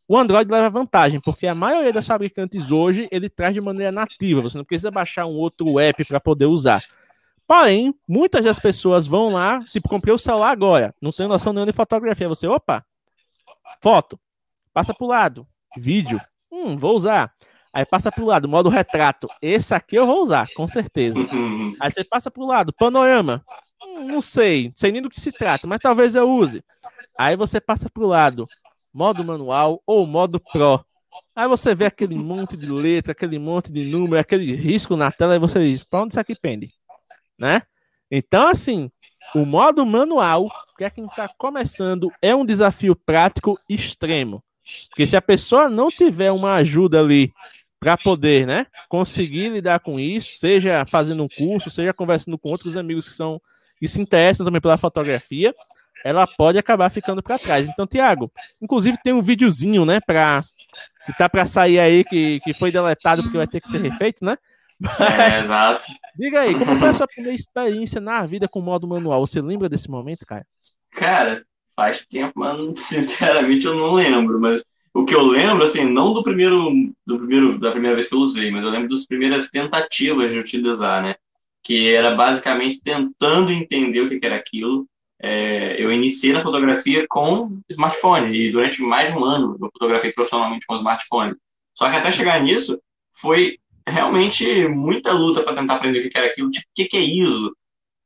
o 0.09 0.17
Android 0.17 0.51
leva 0.51 0.71
vantagem, 0.71 1.21
porque 1.21 1.47
a 1.47 1.55
maioria 1.55 1.93
das 1.93 2.07
fabricantes 2.07 2.71
hoje 2.71 3.09
ele 3.11 3.29
traz 3.29 3.55
de 3.55 3.61
maneira 3.61 3.91
nativa. 3.91 4.43
Você 4.43 4.57
não 4.57 4.65
precisa 4.65 4.91
baixar 4.91 5.27
um 5.27 5.35
outro 5.35 5.81
app 5.81 6.05
para 6.05 6.21
poder 6.21 6.47
usar. 6.47 6.83
Porém, 7.47 7.95
muitas 8.09 8.45
das 8.45 8.59
pessoas 8.59 9.07
vão 9.07 9.33
lá, 9.33 9.63
tipo, 9.65 9.89
comprei 9.89 10.13
o 10.13 10.19
celular 10.19 10.51
agora, 10.51 10.95
não 11.01 11.13
tem 11.13 11.29
noção 11.29 11.53
nenhuma 11.53 11.71
de 11.71 11.77
fotografia. 11.77 12.29
Você, 12.29 12.47
opa, 12.47 12.85
foto, 13.81 14.19
passa 14.73 14.93
para 14.93 15.05
o 15.05 15.09
lado, 15.09 15.47
vídeo, 15.77 16.21
hum, 16.51 16.77
vou 16.77 16.95
usar. 16.95 17.33
Aí 17.73 17.85
passa 17.85 18.11
para 18.11 18.25
o 18.25 18.27
lado, 18.27 18.49
modo 18.49 18.69
retrato, 18.69 19.29
esse 19.41 19.75
aqui 19.75 19.97
eu 19.97 20.07
vou 20.07 20.23
usar, 20.23 20.49
com 20.57 20.67
certeza. 20.67 21.19
Aí 21.81 21.93
você 21.93 22.03
passa 22.03 22.31
para 22.31 22.43
o 22.43 22.47
lado, 22.47 22.73
panorama, 22.73 23.45
hum, 23.85 24.07
não 24.07 24.21
sei, 24.21 24.73
sei 24.75 24.91
nem 24.91 25.03
do 25.03 25.11
que 25.11 25.21
se 25.21 25.31
trata, 25.31 25.67
mas 25.69 25.79
talvez 25.81 26.15
eu 26.15 26.29
use. 26.29 26.65
Aí 27.19 27.37
você 27.37 27.61
passa 27.61 27.89
para 27.89 28.03
o 28.03 28.07
lado, 28.07 28.47
modo 28.97 29.23
manual 29.23 29.83
ou 29.87 30.07
modo 30.07 30.41
pro. 30.41 30.83
Aí 31.35 31.47
você 31.47 31.75
vê 31.75 31.85
aquele 31.85 32.15
monte 32.15 32.57
de 32.57 32.67
letra, 32.67 33.13
aquele 33.13 33.39
monte 33.39 33.71
de 33.71 33.85
número, 33.85 34.19
aquele 34.19 34.57
risco 34.57 34.97
na 34.97 35.13
tela, 35.13 35.37
e 35.37 35.39
você 35.39 35.61
diz, 35.61 35.85
para 35.85 36.03
onde 36.03 36.15
isso 36.15 36.21
aqui 36.21 36.35
pende? 36.35 36.71
né? 37.39 37.63
Então, 38.11 38.49
assim, 38.49 38.91
o 39.35 39.45
modo 39.45 39.85
manual, 39.85 40.49
que 40.79 40.85
é 40.85 40.91
quem 40.91 41.05
está 41.05 41.29
começando, 41.37 42.11
é 42.23 42.35
um 42.35 42.45
desafio 42.45 42.97
prático 42.97 43.59
extremo. 43.69 44.43
Porque 44.89 45.07
se 45.07 45.17
a 45.17 45.23
pessoa 45.23 45.69
não 45.69 45.91
tiver 45.91 46.33
uma 46.33 46.55
ajuda 46.55 47.01
ali 47.01 47.33
para 47.79 47.97
poder, 47.97 48.47
né, 48.47 48.67
conseguir 48.89 49.51
lidar 49.51 49.81
com 49.81 50.01
isso, 50.01 50.39
seja 50.39 50.85
fazendo 50.87 51.23
um 51.23 51.29
curso, 51.29 51.71
seja 51.71 51.93
conversando 51.93 52.39
com 52.39 52.49
outros 52.49 52.77
amigos 52.77 53.09
que 53.09 53.15
são 53.15 53.41
que 53.79 53.87
se 53.87 54.01
interessam 54.01 54.47
também 54.47 54.61
pela 54.61 54.79
fotografia, 54.79 55.55
ela 56.07 56.27
pode 56.27 56.59
acabar 56.59 56.91
ficando 56.91 57.23
para 57.23 57.39
trás. 57.39 57.69
Então, 57.69 57.87
Tiago, 57.87 58.31
inclusive 58.61 58.99
tem 59.03 59.13
um 59.13 59.23
videozinho, 59.23 59.85
né, 59.85 60.01
para 60.01 60.43
que 61.07 61.17
tá 61.17 61.29
para 61.29 61.47
sair 61.47 61.79
aí 61.79 62.05
que, 62.05 62.41
que 62.41 62.55
foi 62.55 62.73
deletado 62.73 63.23
porque 63.23 63.37
vai 63.37 63.47
ter 63.47 63.61
que 63.61 63.69
ser 63.69 63.81
refeito, 63.81 64.25
né? 64.25 64.37
É, 65.01 65.39
exato. 65.39 65.83
Diga 66.19 66.41
aí, 66.41 66.55
como 66.55 66.77
foi 66.77 66.89
a 66.89 66.95
sua 66.95 67.07
primeira 67.07 67.35
experiência 67.35 68.01
na 68.01 68.25
vida 68.27 68.49
com 68.49 68.61
modo 68.61 68.89
manual? 68.89 69.27
Você 69.27 69.41
lembra 69.41 69.69
desse 69.69 69.91
momento, 69.91 70.27
cara? 70.27 70.47
Cara, 70.93 71.45
faz 71.75 72.05
tempo, 72.07 72.33
mas 72.37 72.59
sinceramente 72.81 73.67
eu 73.67 73.75
não 73.75 73.95
lembro. 73.95 74.41
Mas 74.41 74.65
o 74.93 75.05
que 75.05 75.15
eu 75.15 75.23
lembro, 75.23 75.63
assim, 75.63 75.85
não 75.85 76.13
do 76.13 76.23
primeiro, 76.23 76.73
do 77.07 77.19
primeiro, 77.19 77.59
da 77.59 77.71
primeira 77.71 77.97
vez 77.97 78.09
que 78.09 78.15
eu 78.15 78.21
usei, 78.21 78.51
mas 78.51 78.65
eu 78.65 78.71
lembro 78.71 78.89
das 78.89 79.07
primeiras 79.07 79.49
tentativas 79.51 80.33
de 80.33 80.39
utilizar, 80.39 81.03
né? 81.03 81.15
Que 81.63 81.93
era 81.93 82.15
basicamente 82.15 82.81
tentando 82.81 83.53
entender 83.53 84.01
o 84.01 84.09
que 84.09 84.25
era 84.25 84.37
aquilo. 84.37 84.87
É, 85.23 85.83
eu 85.83 85.91
iniciei 85.91 86.33
na 86.33 86.43
fotografia 86.43 87.07
com 87.09 87.61
smartphone 87.71 88.37
e 88.37 88.53
durante 88.53 88.83
mais 88.83 89.11
de 89.11 89.19
um 89.19 89.25
ano 89.25 89.57
eu 89.61 89.71
fotografei 89.73 90.13
profissionalmente 90.13 90.67
com 90.67 90.77
smartphone. 90.77 91.35
Só 91.75 91.91
que 91.91 91.97
até 91.97 92.11
chegar 92.11 92.41
nisso 92.41 92.79
foi 93.21 93.59
realmente 93.87 94.67
muita 94.69 95.13
luta 95.13 95.43
para 95.43 95.55
tentar 95.55 95.77
aprender 95.77 96.07
o 96.07 96.11
que 96.11 96.19
era 96.19 96.27
aquilo, 96.27 96.51
tipo, 96.51 96.67
o 96.67 96.75
que, 96.75 96.85
que 96.87 96.97
é 96.97 97.01
ISO? 97.01 97.49
O 97.49 97.55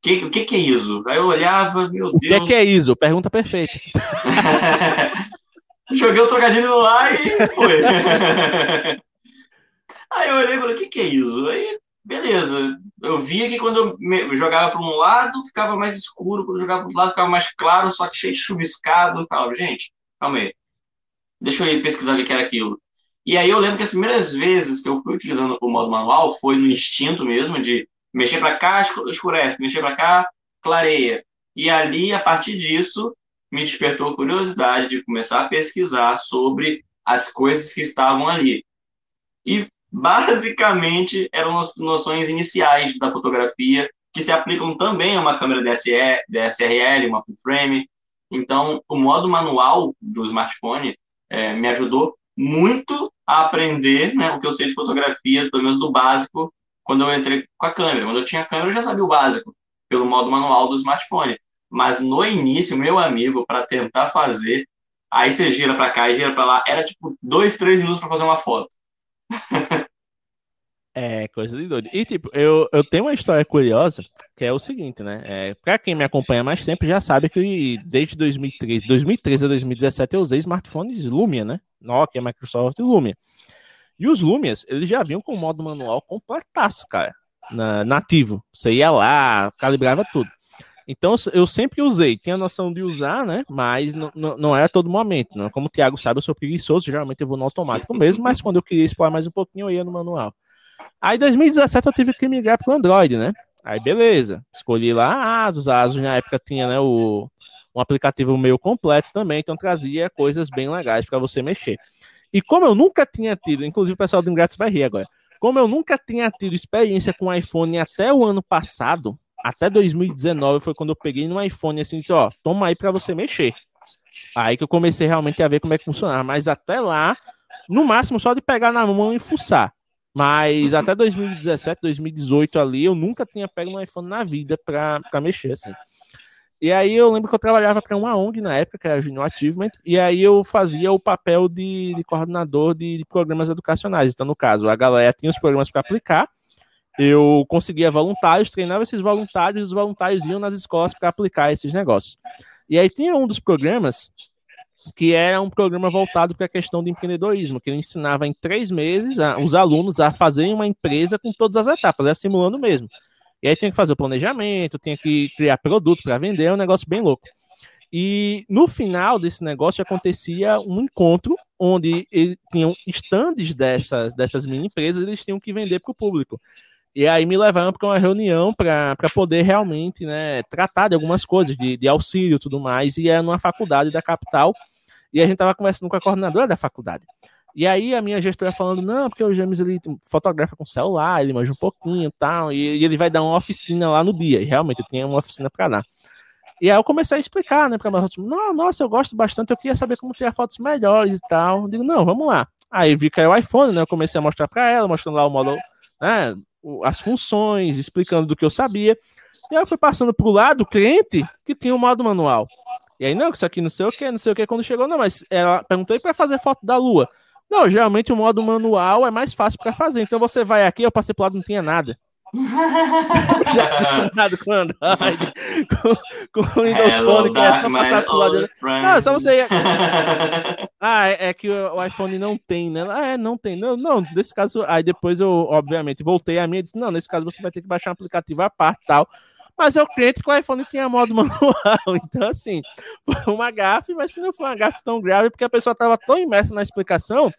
que, 0.03 0.25
o 0.25 0.31
que, 0.31 0.45
que 0.45 0.55
é 0.55 0.59
ISO? 0.59 1.03
Aí 1.07 1.17
eu 1.17 1.27
olhava, 1.27 1.89
meu 1.89 2.13
Deus. 2.13 2.37
O 2.37 2.41
que, 2.41 2.47
que 2.47 2.55
é 2.55 2.65
ISO? 2.65 2.97
Pergunta 2.97 3.29
perfeita. 3.29 3.79
Joguei 5.93 6.23
o 6.23 6.29
trocadilho 6.29 6.79
lá 6.79 7.13
e 7.13 7.49
foi. 7.49 7.83
Aí 10.13 10.29
eu 10.29 10.37
olhei 10.37 10.57
e 10.57 10.59
falei, 10.59 10.75
o 10.75 10.79
que, 10.79 10.87
que 10.87 11.01
é 11.01 11.07
ISO? 11.07 11.49
Aí, 11.49 11.79
beleza. 12.05 12.79
Eu 13.03 13.21
via 13.21 13.49
que 13.49 13.59
quando 13.59 13.97
eu 14.01 14.37
jogava 14.37 14.71
para 14.71 14.81
um 14.81 14.97
lado, 14.97 15.45
ficava 15.47 15.77
mais 15.77 15.97
escuro, 15.97 16.45
quando 16.45 16.59
eu 16.59 16.63
jogava 16.63 16.81
para 16.81 16.87
outro 16.89 16.99
lado, 16.99 17.11
ficava 17.11 17.29
mais 17.29 17.53
claro, 17.53 17.91
só 17.91 18.09
que 18.09 18.17
cheio 18.17 18.33
de 18.33 18.39
chuviscado. 18.39 19.21
Eu 19.21 19.27
falava, 19.27 19.55
gente, 19.55 19.93
calma 20.19 20.39
aí. 20.39 20.55
Deixa 21.41 21.65
eu 21.65 21.73
ir 21.73 21.83
pesquisar 21.83 22.19
o 22.19 22.25
que 22.25 22.33
era 22.33 22.43
aquilo. 22.43 22.81
E 23.25 23.37
aí 23.37 23.51
eu 23.51 23.59
lembro 23.59 23.77
que 23.77 23.83
as 23.83 23.91
primeiras 23.91 24.33
vezes 24.33 24.83
que 24.83 24.89
eu 24.89 25.03
fui 25.03 25.15
utilizando 25.15 25.59
o 25.61 25.71
modo 25.71 25.91
manual 25.91 26.39
foi 26.39 26.57
no 26.57 26.67
instinto 26.67 27.25
mesmo 27.25 27.61
de 27.61 27.89
mexer 28.13 28.39
para 28.39 28.57
cá, 28.59 28.83
escurece, 29.07 29.61
mexer 29.61 29.81
para 29.81 29.97
cá, 29.97 30.29
clareia. 30.61 31.25
E 31.55 31.69
ali, 31.71 32.13
a 32.13 32.21
partir 32.21 32.57
disso, 32.57 33.15
me 33.51 33.63
despertou 33.65 34.09
a 34.09 34.17
curiosidade 34.17 34.89
de 34.89 35.03
começar 35.05 35.43
a 35.43 35.49
pesquisar 35.49 36.17
sobre 36.17 36.85
as 37.05 37.31
coisas 37.31 37.73
que 37.73 37.83
estavam 37.83 38.29
ali. 38.29 38.65
E 39.45 39.69
basicamente 39.93 41.29
eram 41.33 41.59
as 41.59 41.75
noções 41.77 42.29
iniciais 42.29 42.97
da 42.99 43.11
fotografia 43.13 43.89
que 44.13 44.23
se 44.23 44.33
aplicam 44.33 44.77
também 44.77 45.17
a 45.17 45.21
uma 45.21 45.39
câmera 45.39 45.63
DSLR, 45.63 46.23
DSRL, 46.29 47.09
uma 47.09 47.23
full 47.23 47.37
frame. 47.43 47.89
Então, 48.31 48.83
o 48.89 48.97
modo 48.97 49.29
manual 49.29 49.95
do 50.01 50.25
smartphone 50.25 50.97
é, 51.29 51.55
me 51.55 51.69
ajudou 51.69 52.17
muito 52.37 53.13
a 53.27 53.43
aprender 53.43 54.15
né, 54.15 54.33
o 54.33 54.41
que 54.41 54.47
eu 54.47 54.53
sei 54.53 54.69
de 54.69 54.75
fotografia, 54.75 55.49
pelo 55.51 55.63
menos 55.63 55.79
do 55.79 55.93
básico, 55.93 56.53
quando 56.83 57.05
eu 57.05 57.15
entrei 57.15 57.45
com 57.57 57.67
a 57.67 57.73
câmera. 57.73 58.05
Quando 58.05 58.19
eu 58.19 58.25
tinha 58.25 58.45
câmera, 58.45 58.71
eu 58.71 58.75
já 58.75 58.83
sabia 58.83 59.05
o 59.05 59.09
básico, 59.09 59.55
pelo 59.89 60.07
modo 60.07 60.31
manual 60.31 60.69
do 60.69 60.77
smartphone. 60.77 61.39
Mas 61.71 62.01
no 62.01 62.25
início, 62.25 62.77
meu 62.77 62.99
amigo, 62.99 63.45
para 63.47 63.67
tentar 63.67 64.11
fazer, 64.11 64.67
aí 65.11 65.33
você 65.33 65.53
gira 65.53 65.75
para 65.75 65.91
cá 65.91 66.11
e 66.11 66.17
gira 66.17 66.35
para 66.35 66.45
lá, 66.45 66.65
era 66.67 66.83
tipo 66.85 67.17
dois, 67.23 67.57
três 67.57 67.79
minutos 67.79 68.01
para 68.01 68.09
fazer 68.09 68.25
uma 68.25 68.39
foto. 68.39 68.71
É, 70.93 71.29
coisa 71.29 71.57
de 71.57 71.67
doido. 71.67 71.89
E, 71.93 72.05
tipo, 72.05 72.29
eu, 72.33 72.69
eu 72.73 72.85
tenho 72.85 73.05
uma 73.05 73.15
história 73.15 73.45
curiosa, 73.45 74.03
que 74.37 74.45
é 74.45 74.53
o 74.53 74.59
seguinte, 74.59 75.03
né? 75.03 75.23
É, 75.25 75.55
pra 75.55 75.79
quem 75.79 75.95
me 75.95 76.03
acompanha 76.03 76.43
mais 76.43 76.65
tempo, 76.65 76.85
já 76.85 77.01
sabe 77.01 77.29
que 77.29 77.79
desde 77.87 78.17
2013, 78.17 78.87
2013 78.87 79.45
a 79.45 79.49
2017 79.49 80.17
eu 80.17 80.21
usei 80.21 80.39
smartphones 80.41 81.05
Lumia, 81.05 81.45
né? 81.45 81.61
Nokia, 81.81 82.21
Microsoft 82.21 82.79
e 82.79 82.83
Lumia. 82.83 83.17
E 83.99 84.09
os 84.09 84.21
Lumias, 84.21 84.65
eles 84.69 84.89
já 84.89 85.03
vinham 85.03 85.21
com 85.21 85.35
o 85.35 85.39
modo 85.39 85.63
manual 85.63 86.03
completaço, 86.03 86.87
cara. 86.89 87.15
Na, 87.51 87.85
nativo. 87.85 88.43
Você 88.53 88.73
ia 88.73 88.91
lá, 88.91 89.53
calibrava 89.59 90.05
tudo. 90.13 90.29
Então 90.87 91.15
eu 91.33 91.47
sempre 91.47 91.83
usei, 91.83 92.17
tinha 92.17 92.35
a 92.35 92.39
noção 92.39 92.73
de 92.73 92.83
usar, 92.83 93.25
né? 93.25 93.45
Mas 93.49 93.95
não, 93.95 94.11
não, 94.15 94.37
não 94.37 94.57
era 94.57 94.69
todo 94.69 94.91
momento. 94.91 95.37
Não. 95.37 95.51
Como 95.51 95.67
o 95.67 95.71
Thiago 95.71 95.97
sabe, 95.97 96.19
eu 96.19 96.23
sou 96.23 96.35
preguiçoso, 96.35 96.87
geralmente 96.87 97.21
eu 97.21 97.27
vou 97.27 97.37
no 97.37 97.45
automático 97.45 97.95
mesmo, 97.95 98.25
mas 98.25 98.41
quando 98.41 98.57
eu 98.57 98.63
queria 98.63 98.85
explorar 98.85 99.11
mais 99.11 99.27
um 99.27 99.31
pouquinho, 99.31 99.67
eu 99.67 99.71
ia 99.71 99.85
no 99.85 99.93
manual. 99.93 100.35
Aí, 101.01 101.17
em 101.17 101.21
2017, 101.21 101.87
eu 101.87 101.93
tive 101.93 102.13
que 102.13 102.29
migrar 102.29 102.59
para 102.59 102.73
o 102.73 102.77
Android, 102.77 103.17
né? 103.17 103.33
Aí, 103.65 103.81
beleza. 103.81 104.43
Escolhi 104.55 104.93
lá 104.93 105.15
a 105.15 105.47
Asus. 105.47 105.69
A 105.69 105.83
Asus, 105.83 106.01
na 106.01 106.17
época, 106.17 106.39
tinha 106.45 106.67
né, 106.69 106.81
o, 106.81 107.29
um 107.75 107.81
aplicativo 107.81 108.37
meio 108.37 108.59
completo 108.59 109.11
também, 109.13 109.41
então 109.41 109.57
trazia 109.57 110.11
coisas 110.11 110.49
bem 110.51 110.69
legais 110.69 111.07
para 111.07 111.19
você 111.19 111.43
mexer. 111.43 111.79
E 112.33 112.41
como 112.41 112.67
eu 112.67 112.75
nunca 112.75 113.07
tinha 113.07 113.37
tido, 113.37 113.65
inclusive 113.65 113.95
o 113.95 113.97
pessoal 113.97 114.23
do 114.23 114.31
Ingratos 114.31 114.57
vai 114.57 114.71
rir 114.71 114.85
agora, 114.85 115.07
como 115.41 115.59
eu 115.59 115.67
nunca 115.67 115.99
tinha 115.99 116.31
tido 116.31 116.55
experiência 116.55 117.15
com 117.15 117.33
iPhone 117.33 117.79
até 117.79 118.13
o 118.13 118.25
ano 118.25 118.43
passado, 118.43 119.19
até 119.45 119.71
2019 119.71 120.65
foi 120.65 120.75
quando 120.75 120.91
eu 120.91 120.97
peguei 120.97 121.27
no 121.29 121.43
iPhone 121.43 121.81
assim, 121.81 122.01
disse, 122.01 122.13
ó, 122.13 122.31
toma 122.43 122.67
aí 122.69 122.77
para 122.77 122.91
você 122.91 123.15
mexer. 123.15 123.55
Aí 124.37 124.57
que 124.57 124.63
eu 124.63 124.69
comecei 124.69 125.07
realmente 125.07 125.43
a 125.43 125.49
ver 125.49 125.61
como 125.61 125.75
é 125.75 125.79
que 125.79 125.85
funcionava, 125.85 126.23
mas 126.23 126.49
até 126.49 126.81
lá, 126.81 127.17
no 127.69 127.85
máximo 127.85 128.21
só 128.21 128.35
de 128.35 128.41
pegar 128.41 128.73
na 128.73 128.87
mão 128.87 129.13
e 129.13 129.19
fuçar. 129.19 129.73
Mas 130.15 130.75
até 130.75 130.95
2017, 130.95 131.81
2018 131.83 132.59
ali, 132.59 132.85
eu 132.85 132.95
nunca 132.95 133.25
tinha 133.25 133.49
pego 133.49 133.71
um 133.71 133.81
iPhone 133.81 134.09
na 134.09 134.25
vida 134.25 134.59
para 134.59 135.21
mexer, 135.21 135.53
assim. 135.53 135.73
E 136.61 136.71
aí 136.71 136.95
eu 136.95 137.11
lembro 137.11 137.29
que 137.29 137.35
eu 137.35 137.39
trabalhava 137.39 137.81
para 137.81 137.97
uma 137.97 138.15
ONG 138.15 138.41
na 138.43 138.55
época, 138.55 138.77
que 138.77 138.87
era 138.87 139.01
Junior 139.01 139.25
Achievement, 139.25 139.71
e 139.85 139.99
aí 139.99 140.21
eu 140.21 140.45
fazia 140.45 140.93
o 140.93 141.01
papel 141.01 141.49
de, 141.49 141.95
de 141.95 142.05
coordenador 142.05 142.75
de, 142.75 142.99
de, 142.99 143.05
programas 143.07 143.49
educacionais. 143.49 144.13
Então, 144.13 144.27
no 144.27 144.37
caso, 144.37 144.69
a 144.69 144.77
galera 144.77 145.13
tinha 145.13 145.31
os 145.31 145.39
programas 145.39 145.71
para 145.71 145.81
aplicar, 145.81 146.29
eu 146.99 147.45
conseguia 147.49 147.91
voluntários, 147.91 148.51
treinava 148.51 148.83
esses 148.83 149.01
voluntários, 149.01 149.63
e 149.63 149.65
os 149.65 149.73
voluntários 149.73 150.25
iam 150.25 150.39
nas 150.39 150.55
escolas 150.55 150.93
para 150.93 151.09
aplicar 151.09 151.53
esses 151.53 151.73
negócios. 151.73 152.17
E 152.69 152.79
aí 152.79 152.89
tinha 152.89 153.15
um 153.17 153.27
dos 153.27 153.41
programas 153.41 154.11
que 154.97 155.13
era 155.13 155.41
um 155.41 155.51
programa 155.51 155.91
voltado 155.91 156.35
para 156.35 156.47
a 156.47 156.49
questão 156.49 156.83
de 156.83 156.91
empreendedorismo, 156.91 157.61
que 157.61 157.69
ele 157.69 157.79
ensinava 157.79 158.27
em 158.27 158.33
três 158.33 158.71
meses 158.71 159.19
a, 159.19 159.39
os 159.39 159.55
alunos 159.55 160.01
a 160.01 160.13
fazerem 160.13 160.55
uma 160.55 160.67
empresa 160.67 161.19
com 161.19 161.33
todas 161.33 161.67
as 161.67 161.79
etapas, 161.79 162.07
é 162.07 162.15
simulando 162.15 162.59
mesmo. 162.59 162.89
E 163.43 163.49
aí 163.49 163.57
tinha 163.57 163.71
que 163.71 163.77
fazer 163.77 163.93
o 163.93 163.97
planejamento, 163.97 164.79
tinha 164.79 164.97
que 164.97 165.29
criar 165.37 165.59
produto 165.59 166.03
para 166.03 166.19
vender, 166.19 166.45
é 166.45 166.53
um 166.53 166.57
negócio 166.57 166.89
bem 166.89 167.01
louco. 167.01 167.27
E 167.93 168.45
no 168.49 168.69
final 168.69 169.19
desse 169.19 169.43
negócio 169.43 169.83
acontecia 169.83 170.61
um 170.61 170.81
encontro 170.81 171.37
onde 171.59 172.07
tinham 172.53 172.75
estandes 172.87 173.53
dessas, 173.53 174.15
dessas 174.15 174.47
mini 174.47 174.67
empresas, 174.67 175.03
eles 175.03 175.25
tinham 175.25 175.41
que 175.41 175.53
vender 175.53 175.81
para 175.81 175.91
o 175.91 175.95
público. 175.95 176.41
E 176.95 177.07
aí 177.07 177.25
me 177.25 177.37
levaram 177.37 177.73
para 177.73 177.87
uma 177.87 177.99
reunião 177.99 178.53
para 178.53 178.97
poder 179.15 179.43
realmente 179.43 180.05
né, 180.05 180.43
tratar 180.45 180.89
de 180.89 180.95
algumas 180.95 181.25
coisas, 181.25 181.57
de, 181.57 181.77
de 181.77 181.87
auxílio 181.87 182.37
e 182.37 182.39
tudo 182.39 182.59
mais, 182.59 182.97
e 182.97 183.09
é 183.09 183.23
numa 183.23 183.39
faculdade 183.39 183.91
da 183.91 184.03
capital, 184.03 184.53
e 185.13 185.21
a 185.21 185.25
gente 185.25 185.35
estava 185.35 185.55
conversando 185.55 185.89
com 185.89 185.97
a 185.97 186.01
coordenadora 186.01 186.49
da 186.49 186.57
faculdade. 186.57 187.05
E 187.55 187.67
aí 187.67 187.95
a 187.95 188.03
minha 188.03 188.21
gestora 188.23 188.53
falando, 188.53 188.83
não, 188.83 189.09
porque 189.09 189.25
o 189.25 189.33
James 189.33 189.59
ele 189.61 189.81
fotografa 190.09 190.55
com 190.57 190.65
celular, 190.65 191.23
ele 191.23 191.33
manja 191.33 191.53
um 191.53 191.57
pouquinho 191.57 192.09
e 192.09 192.13
tal, 192.19 192.53
e, 192.53 192.85
ele 192.85 192.97
vai 192.97 193.11
dar 193.11 193.23
uma 193.23 193.37
oficina 193.37 193.89
lá 193.91 194.05
no 194.05 194.13
dia. 194.13 194.41
E 194.41 194.45
realmente 194.45 194.81
eu 194.81 194.87
tinha 194.89 195.07
uma 195.07 195.19
oficina 195.19 195.51
para 195.51 195.69
dar. 195.69 195.85
E 196.61 196.71
aí 196.71 196.77
eu 196.77 196.85
comecei 196.85 197.17
a 197.17 197.21
explicar, 197.21 197.71
né, 197.71 197.79
para 197.79 197.91
meus 197.91 198.17
não, 198.19 198.53
nossa, 198.55 198.83
eu 198.83 198.89
gosto 198.89 199.17
bastante, 199.17 199.51
eu 199.51 199.57
queria 199.57 199.75
saber 199.75 199.97
como 199.97 200.13
tirar 200.13 200.33
fotos 200.33 200.59
melhores 200.59 201.17
e 201.19 201.21
tal. 201.29 201.63
Eu 201.63 201.69
digo, 201.69 201.83
não, 201.83 202.05
vamos 202.05 202.27
lá. 202.27 202.47
Aí 202.71 202.95
vi 202.95 203.11
que 203.11 203.21
era 203.21 203.31
o 203.31 203.37
iPhone, 203.37 203.73
né, 203.73 203.81
eu 203.81 203.87
comecei 203.87 204.19
a 204.19 204.23
mostrar 204.23 204.47
para 204.47 204.71
ela, 204.71 204.87
mostrando 204.87 205.17
lá 205.17 205.27
o 205.27 205.31
modo, 205.31 205.57
né, 206.01 206.37
as 206.85 207.01
funções, 207.01 207.77
explicando 207.77 208.27
do 208.27 208.37
que 208.37 208.45
eu 208.45 208.51
sabia. 208.51 208.97
E 209.51 209.57
aí 209.57 209.63
eu 209.63 209.67
fui 209.67 209.77
passando 209.77 210.15
pro 210.15 210.31
lado, 210.31 210.67
cliente, 210.67 211.25
que 211.45 211.55
tinha 211.55 211.75
o 211.75 211.79
modo 211.79 212.05
manual. 212.05 212.47
E 212.99 213.07
aí, 213.07 213.15
não, 213.15 213.31
isso 213.31 213.47
aqui 213.47 213.61
não 213.61 213.71
sei 213.71 213.87
o 213.87 213.91
que, 213.91 214.11
não 214.11 214.19
sei 214.19 214.33
o 214.33 214.35
que, 214.35 214.47
quando 214.47 214.63
chegou, 214.63 214.87
não, 214.87 214.99
mas 214.99 215.25
ela 215.31 215.65
perguntou 215.65 215.99
para 216.01 216.13
fazer 216.13 216.39
foto 216.39 216.65
da 216.65 216.77
lua. 216.77 217.09
Não, 217.51 217.69
geralmente 217.69 218.13
o 218.13 218.17
modo 218.17 218.43
manual 218.43 219.07
é 219.07 219.11
mais 219.11 219.33
fácil 219.33 219.59
para 219.59 219.73
fazer. 219.73 220.03
Então 220.03 220.19
você 220.19 220.45
vai 220.45 220.67
aqui, 220.67 220.83
eu 220.83 220.93
passei 220.93 221.15
pro 221.15 221.25
lado, 221.25 221.35
não 221.35 221.43
tinha 221.43 221.63
nada. 221.63 221.99
Já 223.55 223.65
acostumado 223.65 224.39
com 224.39 224.53
Android, 224.53 225.33
com, 225.69 225.95
com 226.33 226.61
Windows 226.63 226.95
Phone, 226.95 227.33
que 227.33 227.39
é 227.39 227.61
só 227.61 227.71
passar 227.71 228.03
pro 228.05 228.17
lado. 228.17 228.51
Não, 228.63 229.03
só 229.03 229.13
você. 229.13 229.49
ah, 230.81 231.09
é, 231.09 231.29
é, 231.29 231.35
que 231.35 231.51
o, 231.51 231.85
iPhone 231.85 232.19
não 232.19 232.39
tem, 232.39 232.71
né? 232.71 232.87
Ah, 232.89 233.07
é, 233.09 233.17
não 233.17 233.37
tem. 233.37 233.57
Não, 233.57 233.77
não, 233.77 234.05
nesse 234.15 234.35
caso. 234.35 234.65
Aí 234.69 234.83
depois 234.83 235.19
eu, 235.21 235.29
obviamente, 235.29 236.05
voltei 236.05 236.39
a 236.39 236.47
minha 236.47 236.61
e 236.61 236.63
disse: 236.63 236.79
não, 236.79 236.91
nesse 236.91 237.09
caso 237.09 237.25
você 237.25 237.43
vai 237.43 237.51
ter 237.51 237.63
que 237.63 237.69
baixar 237.69 237.91
um 237.91 237.93
aplicativo 237.95 238.43
à 238.43 238.51
parte 238.51 238.81
tal. 238.87 239.09
Mas 239.59 239.77
eu 239.77 239.87
crente 239.87 240.23
que 240.23 240.31
o 240.31 240.37
iPhone 240.37 240.65
tinha 240.65 240.89
modo 240.89 241.13
manual. 241.15 241.97
Então, 242.05 242.29
assim, 242.29 242.63
foi 243.05 243.35
uma 243.35 243.51
gafe, 243.51 243.93
mas 243.93 244.13
que 244.13 244.21
não 244.21 244.33
foi 244.33 244.47
uma 244.47 244.57
gafe 244.57 244.79
tão 244.85 245.01
grave, 245.01 245.31
porque 245.31 245.45
a 245.45 245.51
pessoa 245.51 245.73
estava 245.73 245.99
tão 245.99 246.17
imersa 246.17 246.55
na 246.55 246.63
explicação 246.63 247.31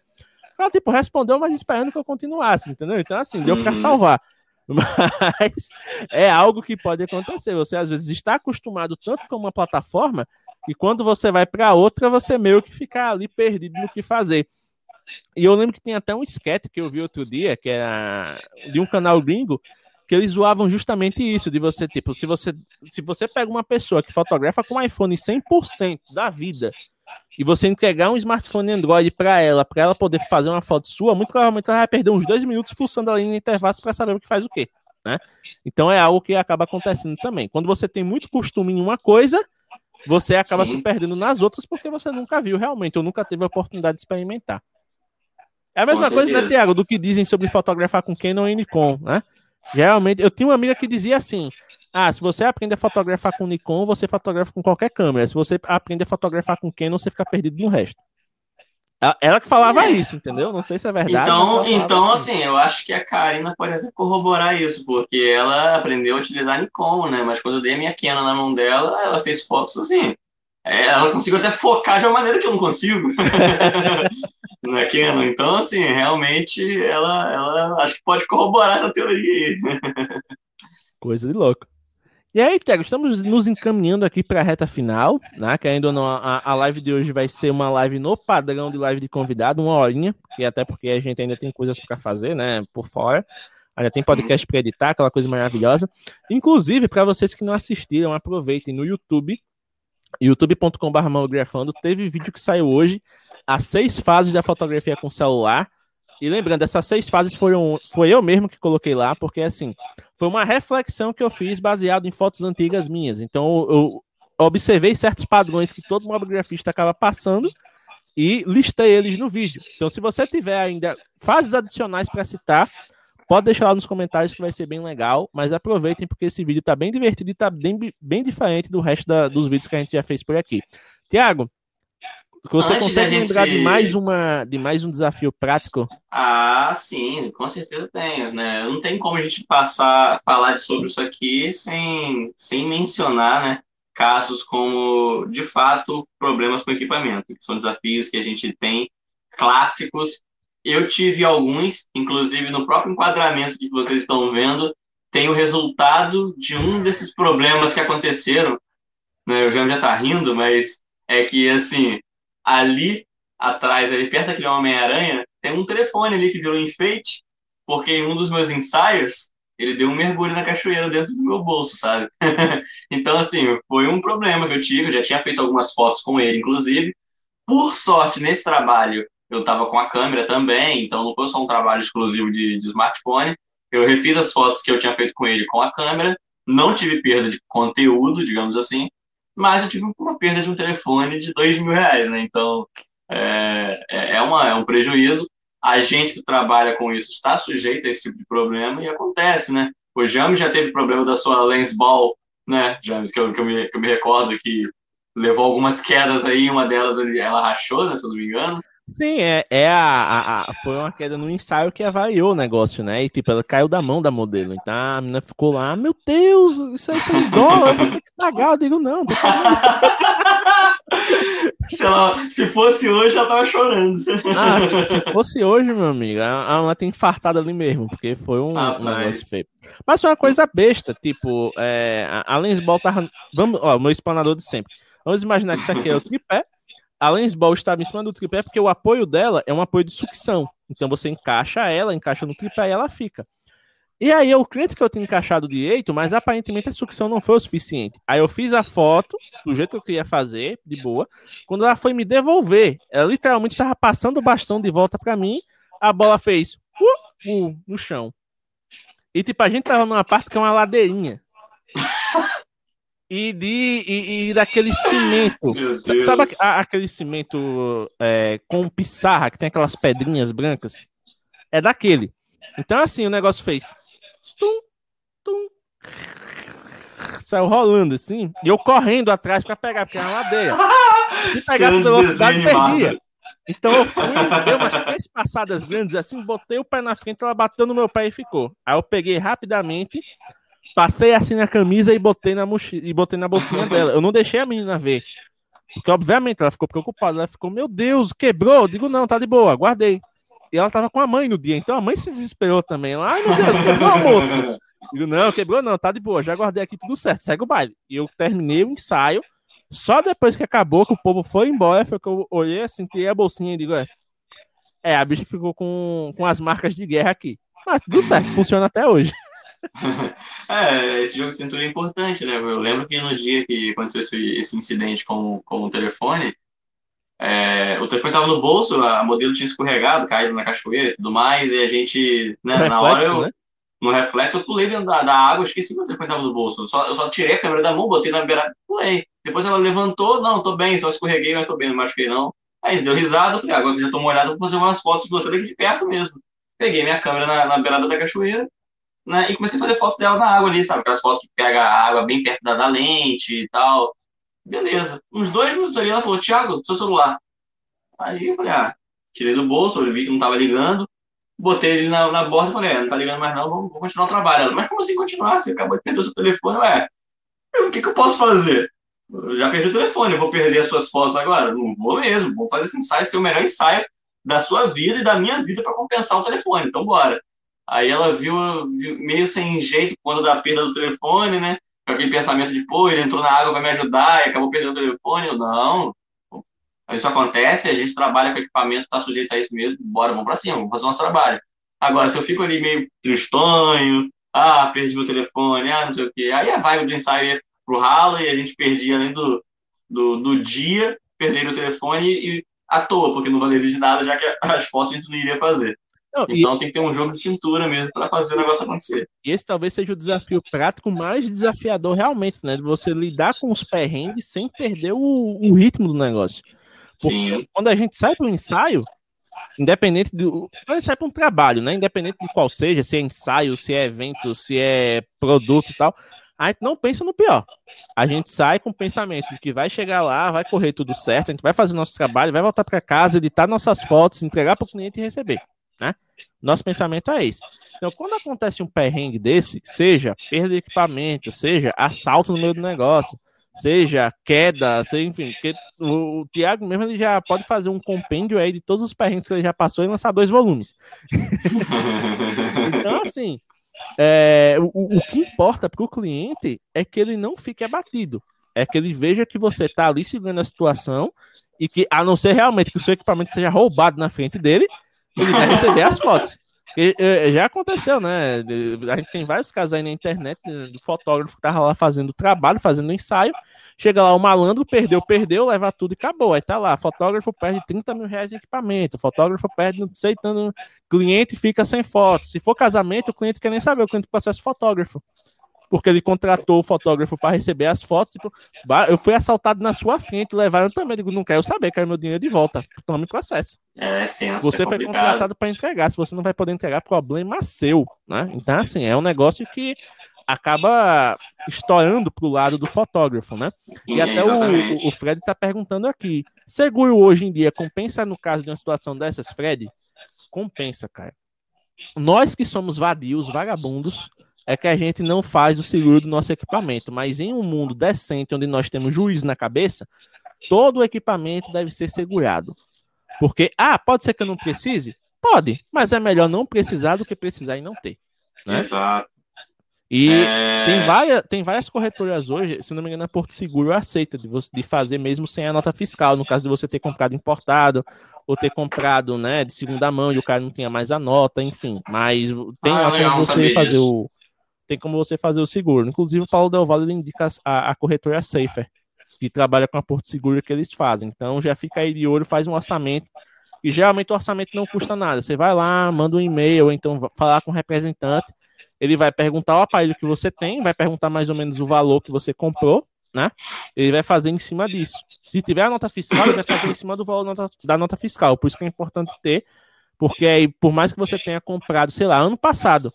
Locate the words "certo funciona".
318.02-318.66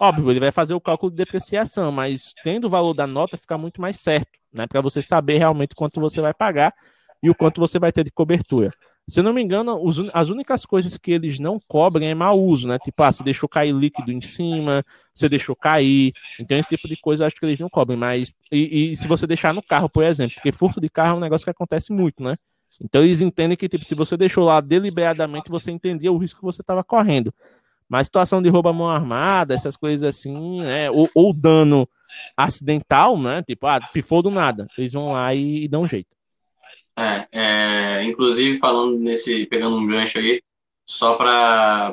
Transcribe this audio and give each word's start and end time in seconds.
óbvio, 0.00 0.30
ele 0.30 0.40
vai 0.40 0.50
fazer 0.50 0.74
o 0.74 0.80
cálculo 0.80 1.10
de 1.10 1.16
depreciação, 1.16 1.92
mas 1.92 2.34
tendo 2.42 2.66
o 2.66 2.70
valor 2.70 2.94
da 2.94 3.06
nota, 3.06 3.36
fica 3.36 3.58
muito 3.58 3.80
mais 3.80 4.00
certo, 4.00 4.30
né? 4.52 4.66
Para 4.66 4.80
você 4.80 5.02
saber 5.02 5.38
realmente 5.38 5.74
quanto 5.74 6.00
você 6.00 6.20
vai 6.20 6.34
pagar 6.34 6.74
e 7.22 7.28
o 7.30 7.34
quanto 7.34 7.60
você 7.60 7.78
vai 7.78 7.92
ter 7.92 8.04
de 8.04 8.10
cobertura. 8.10 8.72
Se 9.08 9.18
eu 9.18 9.24
não 9.24 9.32
me 9.32 9.42
engano, 9.42 9.82
os, 9.82 10.08
as 10.14 10.28
únicas 10.28 10.64
coisas 10.64 10.96
que 10.96 11.10
eles 11.10 11.40
não 11.40 11.58
cobrem 11.66 12.10
é 12.10 12.14
mau 12.14 12.40
uso, 12.40 12.68
né? 12.68 12.78
Tipo, 12.78 13.02
ah, 13.02 13.10
você 13.10 13.24
deixou 13.24 13.48
cair 13.48 13.72
líquido 13.72 14.12
em 14.12 14.20
cima, 14.20 14.84
você 15.12 15.28
deixou 15.28 15.56
cair. 15.56 16.12
Então, 16.38 16.56
esse 16.56 16.76
tipo 16.76 16.86
de 16.86 16.96
coisa 16.96 17.24
eu 17.24 17.26
acho 17.26 17.36
que 17.36 17.44
eles 17.44 17.58
não 17.58 17.68
cobrem. 17.68 17.98
Mas, 17.98 18.32
e, 18.52 18.92
e 18.92 18.96
se 18.96 19.08
você 19.08 19.26
deixar 19.26 19.52
no 19.52 19.62
carro, 19.62 19.88
por 19.88 20.04
exemplo, 20.04 20.34
porque 20.34 20.52
furto 20.52 20.80
de 20.80 20.88
carro 20.88 21.14
é 21.14 21.16
um 21.16 21.20
negócio 21.20 21.44
que 21.44 21.50
acontece 21.50 21.92
muito, 21.92 22.22
né? 22.22 22.36
Então, 22.80 23.02
eles 23.02 23.20
entendem 23.20 23.56
que, 23.56 23.68
tipo, 23.68 23.84
se 23.84 23.96
você 23.96 24.16
deixou 24.16 24.44
lá 24.44 24.60
deliberadamente, 24.60 25.50
você 25.50 25.72
entendia 25.72 26.12
o 26.12 26.18
risco 26.18 26.38
que 26.38 26.46
você 26.46 26.60
estava 26.60 26.84
correndo. 26.84 27.34
Mas 27.90 28.06
situação 28.06 28.40
de 28.40 28.48
roubo 28.48 28.68
à 28.68 28.72
mão 28.72 28.88
armada, 28.88 29.52
essas 29.52 29.76
coisas 29.76 30.08
assim, 30.08 30.60
né? 30.60 30.88
Ou, 30.92 31.10
ou 31.12 31.34
dano 31.34 31.88
acidental, 32.36 33.18
né? 33.18 33.42
Tipo, 33.42 33.66
ah, 33.66 33.80
pifou 33.92 34.22
do 34.22 34.30
nada. 34.30 34.68
Eles 34.78 34.92
vão 34.92 35.10
lá 35.10 35.34
e, 35.34 35.64
e 35.64 35.68
dão 35.68 35.82
um 35.82 35.88
jeito. 35.88 36.08
É, 36.96 37.26
é, 37.32 38.04
inclusive 38.04 38.58
falando 38.58 38.96
nesse, 38.96 39.44
pegando 39.46 39.76
um 39.76 39.86
gancho 39.88 40.18
aí, 40.18 40.40
só 40.86 41.16
para 41.16 41.92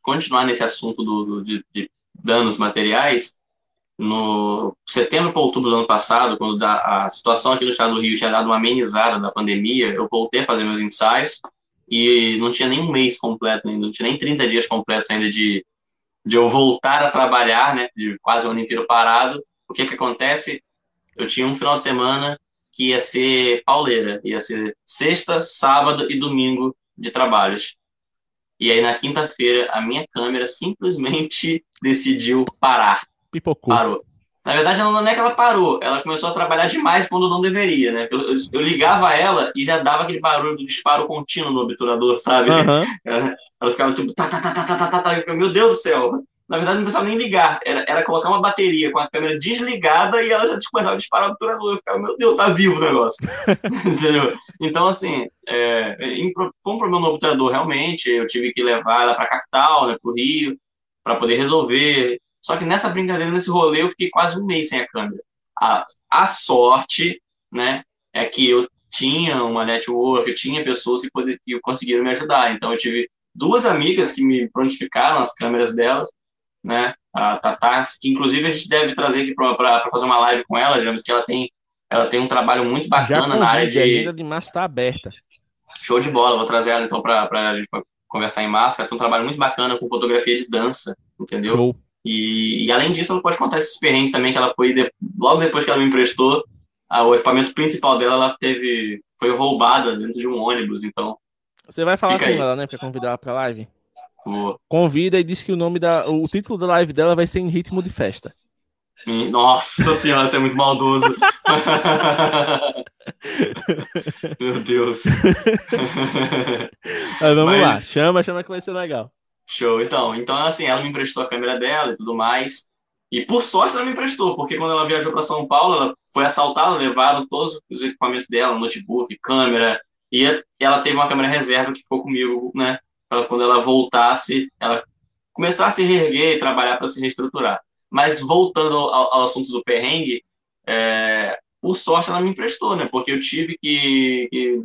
continuar 0.00 0.46
nesse 0.46 0.62
assunto 0.62 1.04
do, 1.04 1.24
do 1.24 1.44
de, 1.44 1.62
de, 1.74 1.90
danos 2.14 2.56
materiais, 2.56 3.34
no 3.98 4.74
setembro 4.86 5.32
para 5.32 5.42
outubro 5.42 5.68
do 5.68 5.76
ano 5.76 5.86
passado, 5.86 6.38
quando 6.38 6.62
a 6.62 7.10
situação 7.10 7.52
aqui 7.52 7.64
no 7.64 7.70
estado 7.70 7.94
do 7.94 8.00
Rio 8.00 8.16
tinha 8.16 8.30
dado 8.30 8.46
uma 8.46 8.56
amenizada 8.56 9.20
da 9.20 9.30
pandemia, 9.30 9.88
eu 9.92 10.08
voltei 10.10 10.40
a 10.40 10.46
fazer 10.46 10.64
meus 10.64 10.80
ensaios 10.80 11.40
e 11.88 12.36
não 12.38 12.50
tinha 12.50 12.68
nem 12.68 12.80
um 12.80 12.90
mês 12.90 13.18
completo 13.18 13.68
ainda, 13.68 13.86
não 13.86 13.92
tinha 13.92 14.08
nem 14.08 14.18
30 14.18 14.48
dias 14.48 14.66
completos 14.66 15.10
ainda 15.10 15.30
de, 15.30 15.64
de 16.24 16.36
eu 16.36 16.48
voltar 16.48 17.02
a 17.02 17.10
trabalhar, 17.10 17.74
né, 17.74 17.88
de 17.96 18.18
quase 18.20 18.46
o 18.46 18.50
ano 18.50 18.60
inteiro 18.60 18.86
parado. 18.86 19.42
O 19.68 19.72
que 19.72 19.86
que 19.86 19.94
acontece? 19.94 20.62
Eu 21.16 21.26
tinha 21.26 21.46
um 21.46 21.56
final 21.56 21.76
de 21.76 21.84
semana 21.84 22.38
que 22.72 22.88
ia 22.88 23.00
ser 23.00 23.62
pauleira, 23.64 24.20
ia 24.24 24.40
ser 24.40 24.76
sexta, 24.84 25.40
sábado 25.40 26.10
e 26.10 26.18
domingo 26.18 26.76
de 26.96 27.10
trabalhos. 27.10 27.76
E 28.58 28.70
aí 28.70 28.80
na 28.80 28.94
quinta-feira 28.98 29.70
a 29.72 29.80
minha 29.80 30.06
câmera 30.08 30.46
simplesmente 30.46 31.64
decidiu 31.82 32.44
parar. 32.60 33.06
Pipocou. 33.30 33.74
Parou. 33.74 34.04
Na 34.46 34.52
verdade, 34.52 34.80
ela 34.80 34.92
não 34.92 35.08
é 35.08 35.12
que 35.12 35.18
ela 35.18 35.32
parou, 35.32 35.80
ela 35.82 36.04
começou 36.04 36.28
a 36.28 36.32
trabalhar 36.32 36.68
demais 36.68 37.08
quando 37.08 37.28
não 37.28 37.40
deveria, 37.40 37.90
né? 37.90 38.06
Eu, 38.12 38.20
eu, 38.20 38.36
eu 38.52 38.60
ligava 38.60 39.12
ela 39.12 39.50
e 39.56 39.64
já 39.64 39.78
dava 39.78 40.04
aquele 40.04 40.20
barulho 40.20 40.56
do 40.56 40.64
disparo 40.64 41.08
contínuo 41.08 41.50
no 41.50 41.62
obturador, 41.62 42.16
sabe? 42.20 42.50
Uhum. 42.52 42.86
Ela, 43.04 43.34
ela, 43.60 43.70
ficava 43.72 43.92
tipo, 43.92 44.14
tá, 44.14 44.28
tá, 44.28 44.40
tá, 44.40 44.52
tá, 44.52 44.64
tá, 44.64 44.86
tá, 44.86 45.00
tá, 45.00 45.34
meu 45.34 45.50
Deus 45.50 45.70
do 45.70 45.74
céu, 45.76 46.22
na 46.48 46.58
verdade, 46.58 46.76
não 46.76 46.84
precisava 46.84 47.08
nem 47.08 47.18
ligar. 47.18 47.58
Era, 47.64 47.84
era 47.88 48.04
colocar 48.04 48.28
uma 48.28 48.40
bateria 48.40 48.92
com 48.92 49.00
a 49.00 49.08
câmera 49.08 49.36
desligada 49.36 50.22
e 50.22 50.30
ela 50.30 50.46
já 50.46 50.58
começava 50.70 50.94
a 50.94 50.98
disparar 50.98 51.28
o 51.28 51.32
obturador. 51.32 51.72
Eu 51.72 51.78
ficava, 51.78 51.98
meu 51.98 52.16
Deus, 52.16 52.36
tá 52.36 52.48
vivo 52.50 52.76
o 52.76 52.80
negócio. 52.80 53.18
Entendeu? 53.84 54.36
Então, 54.60 54.86
assim, 54.86 55.26
é, 55.48 55.96
foi 56.62 56.72
um 56.72 56.78
problema 56.78 57.00
no 57.00 57.14
obturador, 57.14 57.50
realmente. 57.50 58.08
Eu 58.08 58.28
tive 58.28 58.52
que 58.52 58.62
levar 58.62 59.02
ela 59.02 59.14
para 59.14 59.24
a 59.24 59.28
capital, 59.28 59.88
né, 59.88 59.96
para 60.00 60.10
o 60.10 60.14
Rio, 60.14 60.56
para 61.02 61.16
poder 61.16 61.36
resolver. 61.36 62.20
Só 62.46 62.56
que 62.56 62.64
nessa 62.64 62.88
brincadeira, 62.88 63.30
nesse 63.30 63.50
rolê, 63.50 63.82
eu 63.82 63.90
fiquei 63.90 64.08
quase 64.08 64.40
um 64.40 64.44
mês 64.46 64.68
sem 64.68 64.80
a 64.80 64.86
câmera. 64.86 65.20
A, 65.60 65.84
a 66.10 66.26
sorte, 66.28 67.20
né, 67.50 67.82
é 68.12 68.24
que 68.26 68.48
eu 68.48 68.68
tinha 68.90 69.42
uma 69.42 69.64
network, 69.64 70.28
eu 70.28 70.36
tinha 70.36 70.62
pessoas 70.62 71.00
que, 71.00 71.10
poder, 71.10 71.40
que 71.44 71.58
conseguiram 71.60 72.04
me 72.04 72.10
ajudar. 72.10 72.54
Então, 72.54 72.72
eu 72.72 72.78
tive 72.78 73.08
duas 73.34 73.66
amigas 73.66 74.12
que 74.12 74.24
me 74.24 74.48
prontificaram 74.48 75.18
as 75.18 75.32
câmeras 75.34 75.74
delas 75.74 76.08
né? 76.66 76.94
A 77.14 77.38
Tatá, 77.38 77.86
que 78.00 78.10
inclusive 78.10 78.46
a 78.46 78.50
gente 78.50 78.68
deve 78.68 78.94
trazer 78.94 79.22
aqui 79.22 79.34
para 79.34 79.88
fazer 79.88 80.04
uma 80.04 80.18
live 80.18 80.44
com 80.44 80.58
ela, 80.58 80.82
James, 80.82 81.00
que 81.00 81.12
ela 81.12 81.22
tem, 81.22 81.50
ela 81.88 82.08
tem 82.08 82.18
um 82.18 82.26
trabalho 82.26 82.64
muito 82.64 82.88
bacana 82.88 83.36
na 83.36 83.48
área 83.48 83.70
de. 83.70 83.78
A 83.78 83.84
agenda 83.84 84.12
de 84.12 84.24
março 84.24 84.48
está 84.48 84.64
aberta. 84.64 85.10
Show 85.78 86.00
de 86.00 86.10
bola, 86.10 86.36
vou 86.36 86.46
trazer 86.46 86.70
ela 86.70 86.84
então 86.84 87.00
para 87.00 87.28
a 87.30 87.56
gente 87.56 87.68
conversar 88.08 88.42
em 88.42 88.48
março. 88.48 88.80
Ela 88.80 88.88
tem 88.88 88.96
um 88.96 88.98
trabalho 88.98 89.24
muito 89.24 89.38
bacana 89.38 89.78
com 89.78 89.88
fotografia 89.88 90.36
de 90.36 90.48
dança, 90.48 90.96
entendeu? 91.20 91.52
Show. 91.52 91.76
E, 92.06 92.66
e 92.66 92.70
além 92.70 92.92
disso, 92.92 93.12
ela 93.12 93.20
pode 93.20 93.36
contar 93.36 93.58
esses 93.58 93.72
experiência 93.72 94.16
também 94.16 94.30
que 94.30 94.38
ela 94.38 94.54
foi 94.54 94.72
de, 94.72 94.88
logo 95.18 95.40
depois 95.40 95.64
que 95.64 95.70
ela 95.70 95.80
me 95.80 95.88
emprestou, 95.88 96.44
a, 96.88 97.02
o 97.02 97.16
equipamento 97.16 97.52
principal 97.52 97.98
dela 97.98 98.14
ela 98.14 98.36
teve 98.38 99.02
foi 99.18 99.36
roubada 99.36 99.96
dentro 99.96 100.14
de 100.14 100.28
um 100.28 100.38
ônibus, 100.38 100.84
então. 100.84 101.18
Você 101.66 101.84
vai 101.84 101.96
falar 101.96 102.20
com 102.20 102.26
aí. 102.26 102.36
ela, 102.36 102.54
né, 102.54 102.68
para 102.68 102.78
convidar 102.78 103.08
ela 103.08 103.18
para 103.18 103.32
live? 103.32 103.66
Convida 104.68 105.18
e 105.18 105.24
diz 105.24 105.42
que 105.42 105.50
o 105.50 105.56
nome 105.56 105.80
da. 105.80 106.08
O 106.08 106.28
título 106.28 106.56
da 106.56 106.66
live 106.66 106.92
dela 106.92 107.16
vai 107.16 107.26
ser 107.26 107.40
em 107.40 107.48
ritmo 107.48 107.82
de 107.82 107.90
festa. 107.90 108.32
Nossa 109.30 109.94
senhora, 109.96 110.28
você 110.28 110.36
é 110.36 110.38
muito 110.38 110.56
maldoso. 110.56 111.06
Meu 114.40 114.60
Deus. 114.60 115.02
Mas 117.20 117.34
vamos 117.34 117.52
Mas... 117.52 117.62
lá, 117.62 117.80
chama, 117.80 118.22
chama 118.22 118.42
que 118.42 118.48
vai 118.48 118.60
ser 118.60 118.72
legal. 118.72 119.12
Show, 119.46 119.80
então. 119.80 120.14
Então, 120.14 120.36
assim, 120.36 120.64
ela 120.64 120.82
me 120.82 120.88
emprestou 120.88 121.22
a 121.22 121.28
câmera 121.28 121.58
dela 121.58 121.92
e 121.92 121.96
tudo 121.96 122.14
mais. 122.14 122.66
E 123.10 123.24
por 123.24 123.42
sorte 123.42 123.76
ela 123.76 123.84
me 123.84 123.92
emprestou, 123.92 124.34
porque 124.34 124.56
quando 124.56 124.72
ela 124.72 124.86
viajou 124.86 125.12
para 125.12 125.22
São 125.22 125.46
Paulo, 125.46 125.76
ela 125.76 125.94
foi 126.12 126.24
assaltada, 126.24 126.76
levaram 126.76 127.26
todos 127.28 127.60
os 127.70 127.82
equipamentos 127.82 128.28
dela, 128.28 128.58
notebook, 128.58 129.16
câmera, 129.22 129.80
e 130.10 130.24
ela 130.58 130.80
teve 130.80 130.96
uma 130.96 131.08
câmera 131.08 131.28
reserva 131.28 131.72
que 131.72 131.82
ficou 131.82 132.02
comigo, 132.02 132.50
né, 132.54 132.78
para 133.08 133.24
quando 133.24 133.44
ela 133.44 133.60
voltasse, 133.60 134.50
ela 134.58 134.82
começar 135.32 135.68
a 135.68 135.70
se 135.70 135.84
reerguer 135.84 136.36
e 136.36 136.38
trabalhar 136.38 136.78
para 136.78 136.88
se 136.88 137.00
reestruturar. 137.00 137.60
Mas 137.90 138.20
voltando 138.20 138.76
ao, 138.76 139.14
ao 139.14 139.22
assunto 139.22 139.50
do 139.52 139.62
perrengue, 139.62 140.24
é, 140.66 141.38
por 141.60 141.76
sorte 141.76 142.10
ela 142.10 142.20
me 142.20 142.30
emprestou, 142.30 142.74
né? 142.74 142.86
Porque 142.86 143.12
eu 143.12 143.20
tive 143.20 143.56
que, 143.58 144.28
que 144.30 144.62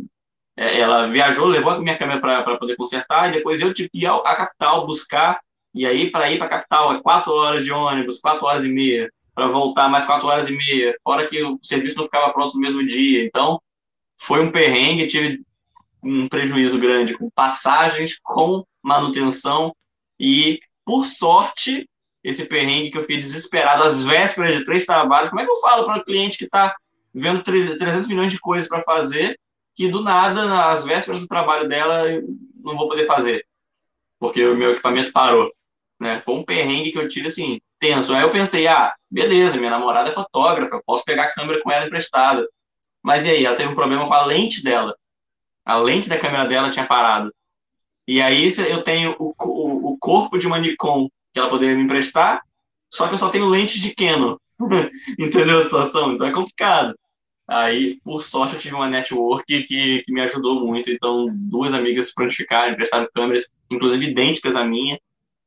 ela 0.55 1.07
viajou, 1.07 1.45
levou 1.45 1.71
a 1.73 1.79
minha 1.79 1.97
câmera 1.97 2.19
para 2.19 2.57
poder 2.57 2.75
consertar 2.75 3.29
e 3.29 3.33
depois 3.33 3.61
eu 3.61 3.73
tive 3.73 3.89
que 3.89 3.99
ir 3.99 4.07
à 4.07 4.35
capital 4.35 4.85
buscar 4.85 5.39
e 5.73 5.85
aí 5.85 6.11
para 6.11 6.29
ir 6.29 6.37
para 6.37 6.47
a 6.47 6.49
capital 6.49 6.93
é 6.93 7.01
quatro 7.01 7.33
horas 7.33 7.63
de 7.63 7.71
ônibus, 7.71 8.19
quatro 8.19 8.45
horas 8.45 8.63
e 8.63 8.69
meia 8.69 9.09
para 9.33 9.47
voltar 9.47 9.89
mais 9.89 10.05
quatro 10.05 10.27
horas 10.27 10.49
e 10.49 10.51
meia, 10.51 10.95
fora 11.03 11.27
que 11.27 11.41
o 11.41 11.59
serviço 11.63 11.97
não 11.97 12.03
ficava 12.03 12.33
pronto 12.33 12.55
no 12.55 12.59
mesmo 12.59 12.85
dia. 12.85 13.23
Então 13.25 13.61
foi 14.17 14.41
um 14.41 14.51
perrengue, 14.51 15.07
tive 15.07 15.41
um 16.03 16.27
prejuízo 16.27 16.77
grande 16.79 17.13
com 17.13 17.29
passagens, 17.29 18.19
com 18.21 18.65
manutenção 18.81 19.75
e, 20.19 20.59
por 20.85 21.05
sorte, 21.05 21.87
esse 22.23 22.45
perrengue 22.45 22.91
que 22.91 22.97
eu 22.97 23.01
fiquei 23.01 23.17
desesperado 23.17 23.83
às 23.83 24.03
vésperas 24.03 24.57
de 24.57 24.65
três 24.65 24.85
trabalhos. 24.85 25.29
Como 25.29 25.41
é 25.41 25.45
que 25.45 25.51
eu 25.51 25.59
falo 25.61 25.85
para 25.85 25.97
um 25.97 26.03
cliente 26.03 26.37
que 26.37 26.45
está 26.45 26.75
vendo 27.13 27.41
300 27.43 28.07
milhões 28.07 28.31
de 28.31 28.39
coisas 28.39 28.67
para 28.67 28.83
fazer 28.83 29.39
que 29.85 29.91
do 29.91 30.01
nada, 30.01 30.69
às 30.69 30.85
vésperas 30.85 31.19
do 31.19 31.27
trabalho 31.27 31.67
dela, 31.67 32.03
não 32.63 32.77
vou 32.77 32.87
poder 32.87 33.05
fazer 33.05 33.45
porque 34.19 34.45
o 34.45 34.55
meu 34.55 34.73
equipamento 34.73 35.11
parou. 35.11 35.51
Né? 35.99 36.21
Foi 36.23 36.35
um 36.35 36.45
perrengue 36.45 36.91
que 36.91 36.97
eu 36.99 37.07
tive 37.07 37.27
assim, 37.27 37.59
tenso. 37.79 38.13
Aí 38.13 38.21
eu 38.21 38.31
pensei, 38.31 38.67
ah, 38.67 38.93
beleza, 39.09 39.57
minha 39.57 39.71
namorada 39.71 40.09
é 40.09 40.11
fotógrafa, 40.11 40.75
eu 40.75 40.83
posso 40.85 41.03
pegar 41.03 41.23
a 41.23 41.33
câmera 41.33 41.59
com 41.59 41.71
ela 41.71 41.87
emprestada. 41.87 42.47
Mas 43.01 43.25
e 43.25 43.31
aí? 43.31 43.43
Ela 43.43 43.55
teve 43.55 43.69
um 43.69 43.75
problema 43.75 44.05
com 44.07 44.13
a 44.13 44.23
lente 44.23 44.63
dela 44.63 44.95
a 45.65 45.77
lente 45.77 46.09
da 46.09 46.19
câmera 46.19 46.47
dela 46.47 46.71
tinha 46.71 46.85
parado. 46.85 47.33
E 48.07 48.21
aí 48.21 48.51
eu 48.67 48.83
tenho 48.83 49.15
o, 49.19 49.33
o, 49.39 49.93
o 49.93 49.97
corpo 49.99 50.37
de 50.37 50.47
uma 50.47 50.59
Nikon 50.59 51.07
que 51.33 51.39
ela 51.39 51.49
poderia 51.49 51.75
me 51.75 51.83
emprestar, 51.83 52.41
só 52.89 53.07
que 53.07 53.13
eu 53.13 53.17
só 53.17 53.29
tenho 53.29 53.47
lentes 53.47 53.79
de 53.79 53.95
Canon. 53.95 54.37
Entendeu 55.17 55.59
a 55.59 55.61
situação? 55.61 56.13
Então 56.13 56.27
é 56.27 56.33
complicado. 56.33 56.95
Aí, 57.51 57.99
por 58.01 58.23
sorte, 58.23 58.55
eu 58.55 58.61
tive 58.61 58.75
uma 58.75 58.87
network 58.87 59.45
que, 59.63 60.03
que 60.03 60.13
me 60.13 60.21
ajudou 60.21 60.65
muito. 60.65 60.89
Então, 60.89 61.27
duas 61.29 61.73
amigas 61.73 62.05
se 62.05 62.13
prontificaram, 62.13 62.71
emprestaram 62.71 63.09
câmeras, 63.13 63.49
inclusive 63.69 64.05
idênticas 64.05 64.55
à 64.55 64.63
minha, 64.63 64.97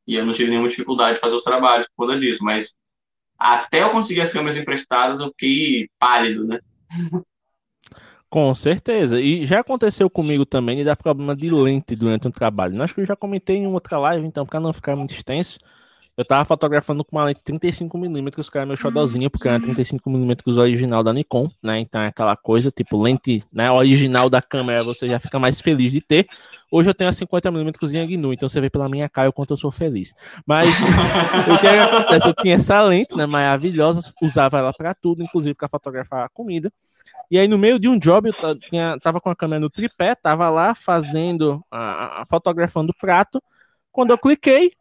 e 0.06 0.14
eu 0.14 0.26
não 0.26 0.34
tive 0.34 0.50
nenhuma 0.50 0.68
dificuldade 0.68 1.14
de 1.14 1.20
fazer 1.20 1.34
os 1.34 1.42
trabalhos 1.42 1.88
por 1.88 2.04
conta 2.06 2.20
disso. 2.20 2.44
Mas 2.44 2.74
até 3.38 3.82
eu 3.82 3.90
conseguir 3.90 4.20
as 4.20 4.34
câmeras 4.34 4.58
emprestadas, 4.58 5.18
eu 5.18 5.28
fiquei 5.28 5.88
pálido, 5.98 6.46
né? 6.46 6.60
Com 8.28 8.54
certeza. 8.54 9.18
E 9.18 9.46
já 9.46 9.60
aconteceu 9.60 10.10
comigo 10.10 10.44
também 10.44 10.76
de 10.76 10.84
dar 10.84 10.96
problema 10.96 11.34
de 11.34 11.48
lente 11.48 11.96
durante 11.96 12.28
o 12.28 12.30
trabalho. 12.30 12.82
Acho 12.82 12.94
que 12.94 13.00
eu 13.00 13.06
já 13.06 13.16
comentei 13.16 13.56
em 13.56 13.66
outra 13.66 13.98
live, 13.98 14.26
então, 14.26 14.44
para 14.44 14.60
não 14.60 14.74
ficar 14.74 14.94
muito 14.94 15.14
extenso, 15.14 15.58
eu 16.16 16.24
tava 16.24 16.44
fotografando 16.44 17.04
com 17.04 17.16
uma 17.16 17.24
lente 17.24 17.40
35mm, 17.44 18.50
que 18.50 18.56
era 18.56 18.66
meu 18.66 18.76
xodozinho, 18.76 19.28
porque 19.28 19.48
era 19.48 19.58
35mm 19.58 20.58
original 20.58 21.02
da 21.02 21.12
Nikon, 21.12 21.50
né? 21.60 21.80
Então 21.80 22.00
é 22.00 22.06
aquela 22.06 22.36
coisa, 22.36 22.70
tipo, 22.70 23.02
lente 23.02 23.42
né, 23.52 23.70
original 23.70 24.30
da 24.30 24.40
câmera, 24.40 24.84
você 24.84 25.08
já 25.08 25.18
fica 25.18 25.38
mais 25.40 25.60
feliz 25.60 25.90
de 25.90 26.00
ter. 26.00 26.26
Hoje 26.70 26.88
eu 26.88 26.94
tenho 26.94 27.10
a 27.10 27.12
50mm 27.12 28.16
GNU, 28.16 28.32
então 28.32 28.48
você 28.48 28.60
vê 28.60 28.70
pela 28.70 28.88
minha 28.88 29.08
cara 29.08 29.28
o 29.28 29.32
quanto 29.32 29.54
eu 29.54 29.56
sou 29.56 29.72
feliz. 29.72 30.14
Mas 30.46 30.68
o 30.70 31.58
que 31.58 31.66
acontece? 31.66 32.28
Eu 32.28 32.34
tinha 32.34 32.54
essa 32.54 32.80
lente, 32.82 33.16
né, 33.16 33.26
maravilhosa, 33.26 34.00
usava 34.22 34.58
ela 34.58 34.72
para 34.72 34.94
tudo, 34.94 35.22
inclusive 35.22 35.54
para 35.54 35.68
fotografar 35.68 36.24
a 36.24 36.28
comida. 36.28 36.72
E 37.30 37.38
aí, 37.38 37.48
no 37.48 37.58
meio 37.58 37.78
de 37.78 37.88
um 37.88 37.98
job, 37.98 38.30
eu 38.42 38.58
tinha, 38.60 38.96
tava 39.00 39.20
com 39.20 39.30
a 39.30 39.34
câmera 39.34 39.58
no 39.58 39.70
tripé, 39.70 40.14
tava 40.14 40.48
lá 40.50 40.74
fazendo, 40.74 41.64
a, 41.70 42.22
a, 42.22 42.26
fotografando 42.26 42.92
o 42.92 42.96
prato. 42.96 43.42
Quando 43.90 44.10
eu 44.10 44.18
cliquei, 44.18 44.72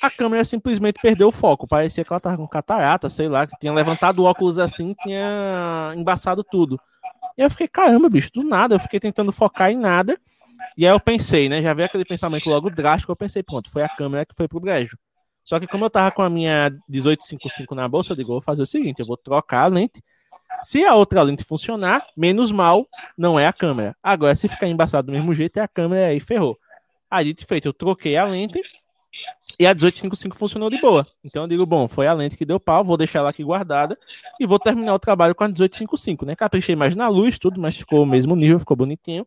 a 0.00 0.10
câmera 0.10 0.44
simplesmente 0.44 1.00
perdeu 1.00 1.28
o 1.28 1.32
foco. 1.32 1.66
Parecia 1.66 2.04
que 2.04 2.12
ela 2.12 2.20
tava 2.20 2.36
com 2.36 2.46
catarata, 2.46 3.08
sei 3.08 3.28
lá, 3.28 3.46
que 3.46 3.56
tinha 3.58 3.72
levantado 3.72 4.20
o 4.20 4.24
óculos 4.24 4.58
assim, 4.58 4.94
tinha 5.02 5.92
embaçado 5.96 6.44
tudo. 6.44 6.78
E 7.36 7.42
eu 7.42 7.50
fiquei, 7.50 7.66
caramba, 7.66 8.08
bicho, 8.08 8.30
do 8.32 8.44
nada. 8.44 8.74
Eu 8.74 8.80
fiquei 8.80 9.00
tentando 9.00 9.32
focar 9.32 9.70
em 9.70 9.76
nada. 9.76 10.18
E 10.76 10.86
aí 10.86 10.92
eu 10.92 11.00
pensei, 11.00 11.48
né? 11.48 11.62
Já 11.62 11.72
veio 11.74 11.86
aquele 11.86 12.04
pensamento 12.04 12.48
logo 12.48 12.70
drástico. 12.70 13.10
Eu 13.10 13.16
pensei, 13.16 13.42
pronto, 13.42 13.70
foi 13.70 13.82
a 13.82 13.88
câmera 13.88 14.24
que 14.24 14.34
foi 14.34 14.46
pro 14.46 14.60
brejo. 14.60 14.96
Só 15.44 15.60
que 15.60 15.66
como 15.66 15.84
eu 15.84 15.90
tava 15.90 16.10
com 16.10 16.22
a 16.22 16.30
minha 16.30 16.70
1855 16.88 17.74
na 17.74 17.86
bolsa, 17.86 18.12
eu 18.12 18.16
digo, 18.16 18.28
vou 18.28 18.40
fazer 18.40 18.62
o 18.62 18.66
seguinte, 18.66 19.00
eu 19.00 19.06
vou 19.06 19.16
trocar 19.16 19.64
a 19.64 19.66
lente. 19.66 20.02
Se 20.62 20.84
a 20.84 20.94
outra 20.94 21.22
lente 21.22 21.44
funcionar, 21.44 22.06
menos 22.16 22.50
mal, 22.50 22.86
não 23.16 23.38
é 23.38 23.46
a 23.46 23.52
câmera. 23.52 23.94
Agora, 24.02 24.34
se 24.34 24.48
ficar 24.48 24.68
embaçado 24.68 25.06
do 25.06 25.12
mesmo 25.12 25.34
jeito, 25.34 25.58
é 25.58 25.60
a 25.60 25.68
câmera 25.68 26.08
aí 26.08 26.20
ferrou. 26.20 26.58
Aí, 27.10 27.26
dito 27.26 27.46
feito, 27.46 27.68
eu 27.68 27.72
troquei 27.72 28.16
a 28.16 28.24
lente 28.24 28.60
e 29.58 29.66
a 29.66 29.70
1855 29.70 30.36
funcionou 30.36 30.68
de 30.68 30.80
boa. 30.80 31.06
Então 31.22 31.42
eu 31.42 31.48
digo, 31.48 31.64
bom, 31.64 31.86
foi 31.86 32.06
a 32.06 32.12
lente 32.12 32.36
que 32.36 32.44
deu 32.44 32.58
pau, 32.58 32.84
vou 32.84 32.96
deixar 32.96 33.20
ela 33.20 33.30
aqui 33.30 33.44
guardada 33.44 33.96
e 34.40 34.46
vou 34.46 34.58
terminar 34.58 34.94
o 34.94 34.98
trabalho 34.98 35.34
com 35.34 35.44
a 35.44 35.48
1855, 35.48 36.26
né? 36.26 36.34
Caprichei 36.34 36.74
mais 36.74 36.96
na 36.96 37.08
luz, 37.08 37.38
tudo, 37.38 37.60
mas 37.60 37.76
ficou 37.76 38.02
o 38.02 38.06
mesmo 38.06 38.34
nível, 38.34 38.58
ficou 38.58 38.76
bonitinho. 38.76 39.26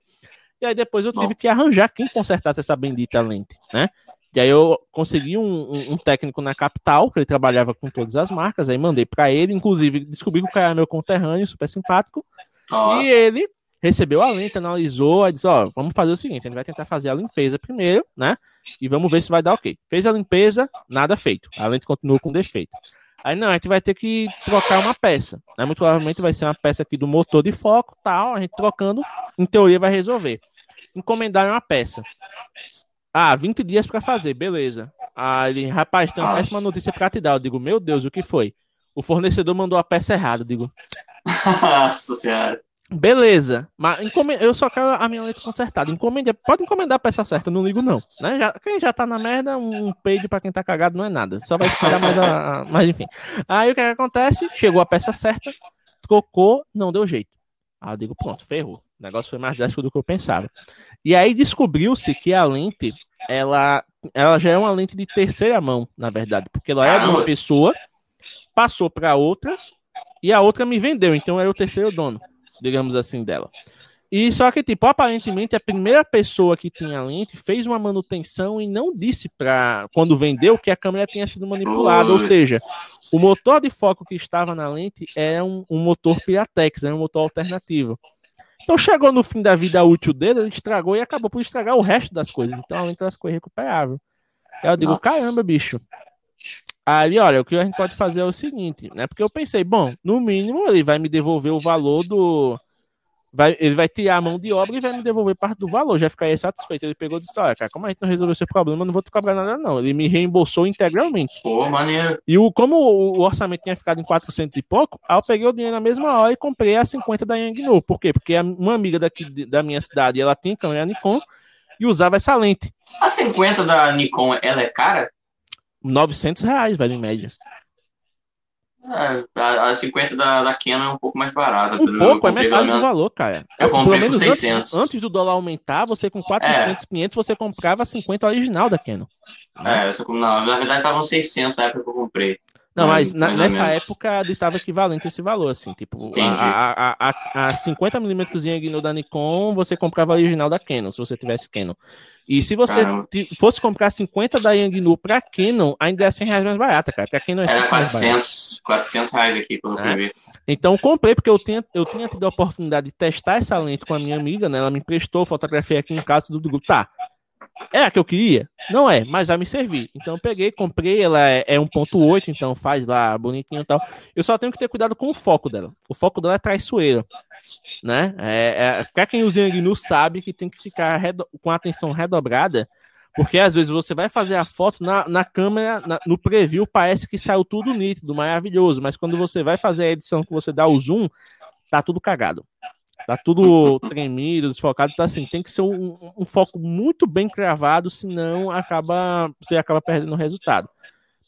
E 0.61 0.65
aí 0.65 0.75
depois 0.75 1.05
eu 1.05 1.13
tive 1.13 1.35
que 1.35 1.47
arranjar 1.47 1.89
quem 1.89 2.07
consertasse 2.07 2.59
essa 2.59 2.75
bendita 2.75 3.21
lente, 3.21 3.55
né? 3.71 3.89
E 4.35 4.39
aí 4.39 4.49
eu 4.49 4.77
consegui 4.91 5.37
um, 5.37 5.71
um, 5.71 5.93
um 5.93 5.97
técnico 5.97 6.41
na 6.41 6.53
capital, 6.53 7.09
que 7.09 7.19
ele 7.19 7.25
trabalhava 7.25 7.73
com 7.73 7.89
todas 7.89 8.15
as 8.15 8.29
marcas, 8.29 8.67
aí 8.67 8.77
mandei 8.77 9.05
para 9.05 9.31
ele, 9.31 9.53
inclusive 9.53 10.01
descobri 10.01 10.41
que 10.41 10.49
o 10.49 10.51
cara 10.51 10.67
era 10.67 10.75
meu 10.75 10.85
conterrâneo, 10.85 11.47
super 11.47 11.69
simpático. 11.69 12.25
E 13.01 13.07
ele 13.07 13.47
recebeu 13.81 14.21
a 14.21 14.31
lente, 14.31 14.57
analisou, 14.57 15.23
aí 15.23 15.31
disse, 15.31 15.47
ó, 15.47 15.69
vamos 15.75 15.93
fazer 15.93 16.11
o 16.11 16.17
seguinte, 16.17 16.41
a 16.41 16.49
gente 16.49 16.55
vai 16.55 16.63
tentar 16.63 16.85
fazer 16.85 17.09
a 17.09 17.13
limpeza 17.13 17.59
primeiro, 17.59 18.05
né? 18.15 18.37
E 18.81 18.87
vamos 18.87 19.09
ver 19.09 19.21
se 19.21 19.29
vai 19.29 19.41
dar 19.41 19.53
ok. 19.53 19.77
Fez 19.89 20.05
a 20.05 20.11
limpeza, 20.11 20.69
nada 20.89 21.15
feito. 21.15 21.49
A 21.57 21.67
lente 21.67 21.85
continua 21.85 22.19
com 22.19 22.31
defeito. 22.31 22.71
Aí 23.23 23.35
não, 23.35 23.49
a 23.49 23.53
gente 23.53 23.67
vai 23.67 23.81
ter 23.81 23.93
que 23.93 24.27
trocar 24.45 24.79
uma 24.79 24.93
peça. 24.93 25.41
Né? 25.57 25.65
Muito 25.65 25.77
provavelmente 25.77 26.21
vai 26.21 26.33
ser 26.33 26.45
uma 26.45 26.53
peça 26.53 26.83
aqui 26.83 26.97
do 26.97 27.07
motor 27.07 27.43
de 27.43 27.51
foco, 27.51 27.97
tal. 28.03 28.35
A 28.35 28.41
gente 28.41 28.51
trocando, 28.55 29.01
em 29.37 29.45
teoria 29.45 29.79
vai 29.79 29.91
resolver. 29.91 30.39
Encomendar 30.95 31.49
uma 31.49 31.61
peça. 31.61 32.03
Ah, 33.13 33.35
20 33.35 33.63
dias 33.63 33.87
para 33.87 34.01
fazer, 34.01 34.33
beleza. 34.33 34.91
Aí 35.15 35.51
ele, 35.51 35.67
rapaz, 35.67 36.11
tem 36.11 36.23
uma 36.23 36.35
péssima 36.35 36.61
notícia 36.61 36.93
para 36.93 37.09
te 37.09 37.19
dar. 37.19 37.33
Eu 37.33 37.39
digo, 37.39 37.59
meu 37.59 37.79
Deus, 37.79 38.05
o 38.05 38.11
que 38.11 38.21
foi? 38.21 38.53
O 38.93 39.01
fornecedor 39.01 39.55
mandou 39.55 39.77
a 39.77 39.83
peça 39.83 40.13
errada. 40.13 40.43
Eu 40.43 40.47
digo, 40.47 40.71
Nossa 41.61 42.15
senhora. 42.15 42.61
Beleza, 42.89 43.67
mas 43.77 43.99
eu 44.39 44.53
só 44.53 44.69
quero 44.69 44.87
a 44.87 45.09
minha 45.09 45.21
letra 45.21 45.43
consertada. 45.43 45.91
Encomenda, 45.91 46.33
pode 46.33 46.63
encomendar 46.63 46.95
a 46.95 46.99
peça 46.99 47.25
certa, 47.25 47.51
não 47.51 47.65
ligo 47.65 47.81
não. 47.81 47.97
Né? 48.21 48.39
Já, 48.39 48.53
quem 48.53 48.79
já 48.79 48.93
tá 48.93 49.05
na 49.05 49.19
merda, 49.19 49.57
um 49.57 49.91
peido 49.91 50.29
para 50.29 50.39
quem 50.39 50.53
tá 50.53 50.63
cagado 50.63 50.97
não 50.97 51.03
é 51.03 51.09
nada. 51.09 51.41
Só 51.41 51.57
vai 51.57 51.67
esperar 51.67 51.99
mais 51.99 52.17
a, 52.17 52.61
a. 52.61 52.65
Mas 52.65 52.87
enfim. 52.87 53.05
Aí 53.45 53.71
o 53.71 53.75
que, 53.75 53.81
é 53.81 53.87
que 53.87 54.01
acontece? 54.01 54.47
Chegou 54.53 54.79
a 54.79 54.85
peça 54.85 55.11
certa, 55.11 55.51
trocou, 56.01 56.65
não 56.73 56.89
deu 56.93 57.05
jeito. 57.05 57.29
Aí 57.81 57.91
eu 57.91 57.97
digo, 57.97 58.15
pronto, 58.15 58.45
ferrou. 58.45 58.81
O 58.97 59.03
negócio 59.03 59.29
foi 59.29 59.37
mais 59.37 59.57
drástico 59.57 59.81
do 59.81 59.91
que 59.91 59.97
eu 59.97 60.03
pensava. 60.03 60.49
E 61.03 61.13
aí 61.13 61.33
descobriu-se 61.33 62.15
que 62.15 62.33
a 62.33 62.45
lente, 62.45 62.93
ela, 63.27 63.83
ela 64.13 64.39
já 64.39 64.51
é 64.51 64.57
uma 64.57 64.71
lente 64.71 64.95
de 64.95 65.05
terceira 65.05 65.59
mão, 65.59 65.89
na 65.97 66.09
verdade, 66.09 66.47
porque 66.53 66.71
ela 66.71 66.87
é 66.87 66.99
de 66.99 67.09
uma 67.09 67.25
pessoa, 67.25 67.73
passou 68.55 68.89
para 68.89 69.15
outra 69.15 69.57
e 70.23 70.31
a 70.31 70.39
outra 70.39 70.65
me 70.65 70.79
vendeu, 70.79 71.13
então 71.13 71.37
era 71.37 71.49
o 71.49 71.53
terceiro 71.53 71.91
dono 71.91 72.19
digamos 72.61 72.95
assim, 72.95 73.23
dela. 73.23 73.49
E 74.09 74.31
só 74.31 74.49
que, 74.51 74.63
tipo, 74.63 74.85
aparentemente 74.85 75.55
a 75.55 75.59
primeira 75.59 76.03
pessoa 76.03 76.55
que 76.55 76.69
tinha 76.69 76.99
a 76.99 77.03
lente 77.03 77.35
fez 77.35 77.65
uma 77.65 77.77
manutenção 77.77 78.61
e 78.61 78.67
não 78.67 78.95
disse 78.95 79.27
para 79.27 79.85
quando 79.93 80.17
vendeu 80.17 80.57
que 80.57 80.71
a 80.71 80.77
câmera 80.77 81.05
tinha 81.05 81.27
sido 81.27 81.45
manipulada. 81.45 82.13
Ou 82.13 82.19
seja, 82.19 82.57
o 83.11 83.19
motor 83.19 83.59
de 83.59 83.69
foco 83.69 84.05
que 84.05 84.15
estava 84.15 84.55
na 84.55 84.69
lente 84.69 85.05
é 85.13 85.43
um, 85.43 85.65
um 85.69 85.79
motor 85.79 86.21
Piratex, 86.25 86.83
é 86.83 86.93
um 86.93 86.99
motor 86.99 87.23
alternativo. 87.23 87.99
Então 88.63 88.77
chegou 88.77 89.11
no 89.11 89.23
fim 89.23 89.41
da 89.41 89.55
vida 89.55 89.83
útil 89.83 90.13
dele, 90.13 90.39
ele 90.39 90.49
estragou 90.49 90.95
e 90.95 91.01
acabou 91.01 91.29
por 91.29 91.41
estragar 91.41 91.75
o 91.75 91.81
resto 91.81 92.13
das 92.13 92.31
coisas. 92.31 92.57
Então 92.57 92.77
a 92.77 92.83
lente 92.83 93.11
ficou 93.11 93.29
recuperável. 93.29 93.99
Aí 94.63 94.69
eu 94.69 94.77
digo, 94.77 94.91
Nossa. 94.91 95.01
caramba, 95.01 95.43
bicho. 95.43 95.81
Aí, 96.89 97.19
olha, 97.19 97.41
o 97.41 97.43
que 97.43 97.53
a 97.57 97.65
gente 97.65 97.75
pode 97.75 97.93
fazer 97.97 98.21
é 98.21 98.23
o 98.23 98.31
seguinte, 98.31 98.89
né? 98.95 99.07
Porque 99.07 99.21
eu 99.21 99.29
pensei, 99.29 99.61
bom, 99.61 99.93
no 100.01 100.21
mínimo 100.21 100.69
ele 100.69 100.81
vai 100.81 100.97
me 100.97 101.09
devolver 101.09 101.51
o 101.51 101.59
valor 101.59 102.07
do. 102.07 102.57
Vai, 103.33 103.57
ele 103.59 103.75
vai 103.75 103.89
tirar 103.89 104.15
a 104.15 104.21
mão 104.21 104.39
de 104.39 104.53
obra 104.53 104.77
e 104.77 104.79
vai 104.79 104.93
me 104.93 105.03
devolver 105.03 105.35
parte 105.35 105.59
do 105.59 105.67
valor. 105.67 105.97
Já 105.97 106.09
ficaria 106.09 106.37
satisfeito. 106.37 106.85
Ele 106.85 106.95
pegou 106.95 107.17
e 107.17 107.21
disse: 107.21 107.37
Olha, 107.37 107.53
cara, 107.57 107.69
como 107.69 107.85
a 107.85 107.89
gente 107.89 108.01
não 108.01 108.07
resolveu 108.07 108.31
esse 108.31 108.45
problema, 108.45 108.83
eu 108.83 108.85
não 108.85 108.93
vou 108.93 109.01
te 109.01 109.11
cobrar 109.11 109.35
nada, 109.35 109.57
não. 109.57 109.79
Ele 109.79 109.93
me 109.93 110.07
reembolsou 110.07 110.65
integralmente. 110.65 111.41
Pô, 111.43 111.69
maneiro. 111.69 112.21
E 112.25 112.37
o, 112.37 112.49
como 112.53 112.77
o, 112.77 113.19
orçamento 113.19 113.63
tinha 113.63 113.75
ficado 113.75 113.99
em 113.99 114.03
400 114.05 114.55
e 114.55 114.61
pouco, 114.61 114.97
aí 115.09 115.17
eu 115.17 115.21
peguei 115.21 115.45
o 115.45 115.51
dinheiro 115.51 115.75
na 115.75 115.81
mesma 115.81 116.21
hora 116.21 116.31
e 116.31 116.37
comprei 116.37 116.77
a 116.77 116.85
50 116.85 117.25
da 117.25 117.35
Yangnu. 117.35 117.81
Por 117.81 117.99
quê? 117.99 118.13
Porque 118.13 118.39
uma 118.39 118.75
amiga 118.75 118.97
daqui 118.97 119.45
da 119.45 119.61
minha 119.61 119.81
cidade, 119.81 120.21
ela 120.21 120.37
tinha 120.37 120.55
câmera 120.55 120.85
Nikon 120.85 121.19
e 121.81 121.85
usava 121.85 122.15
essa 122.15 122.33
lente. 122.33 122.73
A 123.01 123.09
50 123.09 123.65
da 123.65 123.91
Nikon, 123.91 124.35
ela 124.41 124.61
é 124.61 124.69
cara? 124.69 125.11
900 125.87 126.43
reais, 126.43 126.77
velho, 126.77 126.93
em 126.93 126.99
média. 126.99 127.29
É, 128.89 129.25
a, 129.35 129.69
a 129.69 129.75
50 129.75 130.15
da, 130.15 130.43
da 130.43 130.53
Canon 130.53 130.85
é 130.85 130.93
um 130.93 130.97
pouco 130.97 131.17
mais 131.17 131.33
barata. 131.33 131.75
Um 131.75 131.97
pouco, 131.97 132.27
é 132.27 132.31
metade 132.31 132.71
do 132.71 132.79
valor, 132.79 133.09
cara. 133.09 133.45
Eu 133.59 133.67
assim, 133.67 133.75
comprei 133.75 133.99
pelo 133.99 134.19
menos 134.19 134.43
antes, 134.43 134.73
antes, 134.73 135.01
do 135.01 135.09
dólar 135.09 135.33
aumentar, 135.33 135.85
você 135.85 136.09
com 136.09 136.23
400, 136.23 136.83
é. 136.83 136.87
500, 136.87 137.15
você 137.15 137.35
comprava 137.35 137.83
a 137.83 137.85
50 137.85 138.27
original 138.27 138.69
da 138.69 138.77
Canon. 138.77 139.05
É, 139.65 139.89
eu, 139.89 140.13
na 140.13 140.45
verdade 140.45 140.79
estavam 140.79 141.03
600 141.03 141.57
na 141.57 141.65
época 141.65 141.83
que 141.83 141.89
eu 141.89 141.93
comprei. 141.93 142.39
Não, 142.77 142.87
mas 142.87 143.11
na, 143.11 143.29
nessa 143.35 143.65
época 143.69 144.21
estava 144.29 144.57
equivalente 144.57 145.07
esse 145.07 145.19
valor, 145.19 145.49
assim, 145.49 145.73
tipo, 145.73 146.13
a, 146.21 146.93
a, 146.93 147.09
a, 147.09 147.47
a 147.47 147.49
50mm 147.49 148.79
da 148.79 148.93
Nikon, 148.93 149.55
você 149.55 149.75
comprava 149.75 150.13
a 150.13 150.17
original 150.17 150.47
da 150.47 150.59
Canon, 150.59 150.91
se 150.91 150.99
você 150.99 151.17
tivesse 151.17 151.49
Canon. 151.49 151.73
E 152.29 152.43
se 152.43 152.55
você 152.55 152.81
fosse 153.39 153.59
comprar 153.59 153.89
50 153.89 154.39
da 154.39 154.51
Yangnu 154.51 154.95
para 154.95 155.19
Canon, 155.19 155.73
ainda 155.79 156.05
é 156.05 156.11
100 156.11 156.27
reais 156.27 156.43
mais 156.43 156.57
barata, 156.57 156.91
cara, 156.91 157.07
porque 157.07 157.17
a 157.17 157.19
Canon 157.19 157.41
é 157.41 157.49
Era 157.49 157.67
400, 157.67 158.61
400 158.63 159.11
reais 159.11 159.37
aqui, 159.37 159.57
pelo 159.57 159.75
que 159.75 159.81
é. 159.81 160.11
Então 160.47 160.77
comprei, 160.77 161.15
porque 161.15 161.31
eu 161.31 161.39
tinha, 161.39 161.65
eu 161.73 161.83
tinha 161.83 162.07
tido 162.07 162.25
a 162.25 162.29
oportunidade 162.29 162.85
de 162.85 162.91
testar 162.91 163.37
essa 163.37 163.57
lente 163.57 163.87
com 163.87 163.95
a 163.95 163.99
minha 163.99 164.15
amiga, 164.15 164.47
né, 164.47 164.59
ela 164.59 164.69
me 164.69 164.77
emprestou, 164.77 165.25
fotografia 165.25 165.79
aqui 165.79 165.95
em 165.95 166.01
casa 166.03 166.27
do 166.29 166.39
grupo, 166.39 166.63
tá, 166.67 166.87
é 167.73 167.83
a 167.83 167.91
que 167.91 167.99
eu 167.99 168.05
queria? 168.05 168.49
Não 168.69 168.89
é, 168.89 169.03
mas 169.03 169.27
vai 169.27 169.37
me 169.37 169.45
servir. 169.45 169.89
Então 169.95 170.15
eu 170.15 170.19
peguei, 170.19 170.51
comprei, 170.51 171.01
ela 171.01 171.19
é, 171.19 171.43
é 171.47 171.57
1.8, 171.57 172.29
então 172.29 172.55
faz 172.55 172.85
lá 172.85 173.17
bonitinho 173.17 173.61
e 173.61 173.65
tal. 173.65 173.81
Eu 174.15 174.23
só 174.23 174.37
tenho 174.37 174.51
que 174.51 174.57
ter 174.57 174.67
cuidado 174.67 174.95
com 174.95 175.07
o 175.07 175.13
foco 175.13 175.49
dela. 175.49 175.71
O 175.87 175.93
foco 175.93 176.21
dela 176.21 176.35
é 176.35 176.39
traiçoeiro. 176.39 177.05
Né? 177.83 178.15
É, 178.17 178.87
é, 178.95 179.05
quem 179.05 179.23
usa 179.23 179.47
GNU 179.49 179.75
sabe 179.75 180.21
que 180.21 180.33
tem 180.33 180.49
que 180.49 180.61
ficar 180.61 180.99
com 181.41 181.49
a 181.49 181.55
atenção 181.55 181.91
redobrada, 181.91 182.67
porque 183.15 183.39
às 183.39 183.55
vezes 183.55 183.69
você 183.69 183.95
vai 183.95 184.09
fazer 184.09 184.35
a 184.35 184.45
foto 184.45 184.83
na, 184.83 185.07
na 185.07 185.23
câmera, 185.23 185.81
na, 185.81 185.99
no 186.05 186.17
preview, 186.17 186.67
parece 186.67 187.07
que 187.07 187.17
saiu 187.17 187.43
tudo 187.45 187.73
nítido, 187.73 188.13
maravilhoso, 188.13 188.81
mas 188.81 188.97
quando 188.97 189.17
você 189.17 189.43
vai 189.43 189.57
fazer 189.57 189.85
a 189.85 189.91
edição 189.91 190.23
que 190.23 190.31
você 190.31 190.51
dá 190.51 190.67
o 190.67 190.79
zoom, 190.79 191.07
tá 191.69 191.81
tudo 191.81 192.01
cagado. 192.01 192.45
Tá 193.07 193.15
tudo 193.15 193.79
tremido, 193.79 194.49
desfocado. 194.49 194.91
Então, 194.91 195.05
assim, 195.05 195.25
tem 195.25 195.41
que 195.41 195.49
ser 195.49 195.61
um, 195.61 195.97
um, 196.17 196.25
foco 196.25 196.59
muito 196.59 197.07
bem 197.07 197.29
cravado, 197.29 197.89
senão 197.89 198.51
acaba, 198.51 199.31
você 199.39 199.55
acaba 199.55 199.81
perdendo 199.81 200.11
o 200.11 200.17
resultado. 200.17 200.67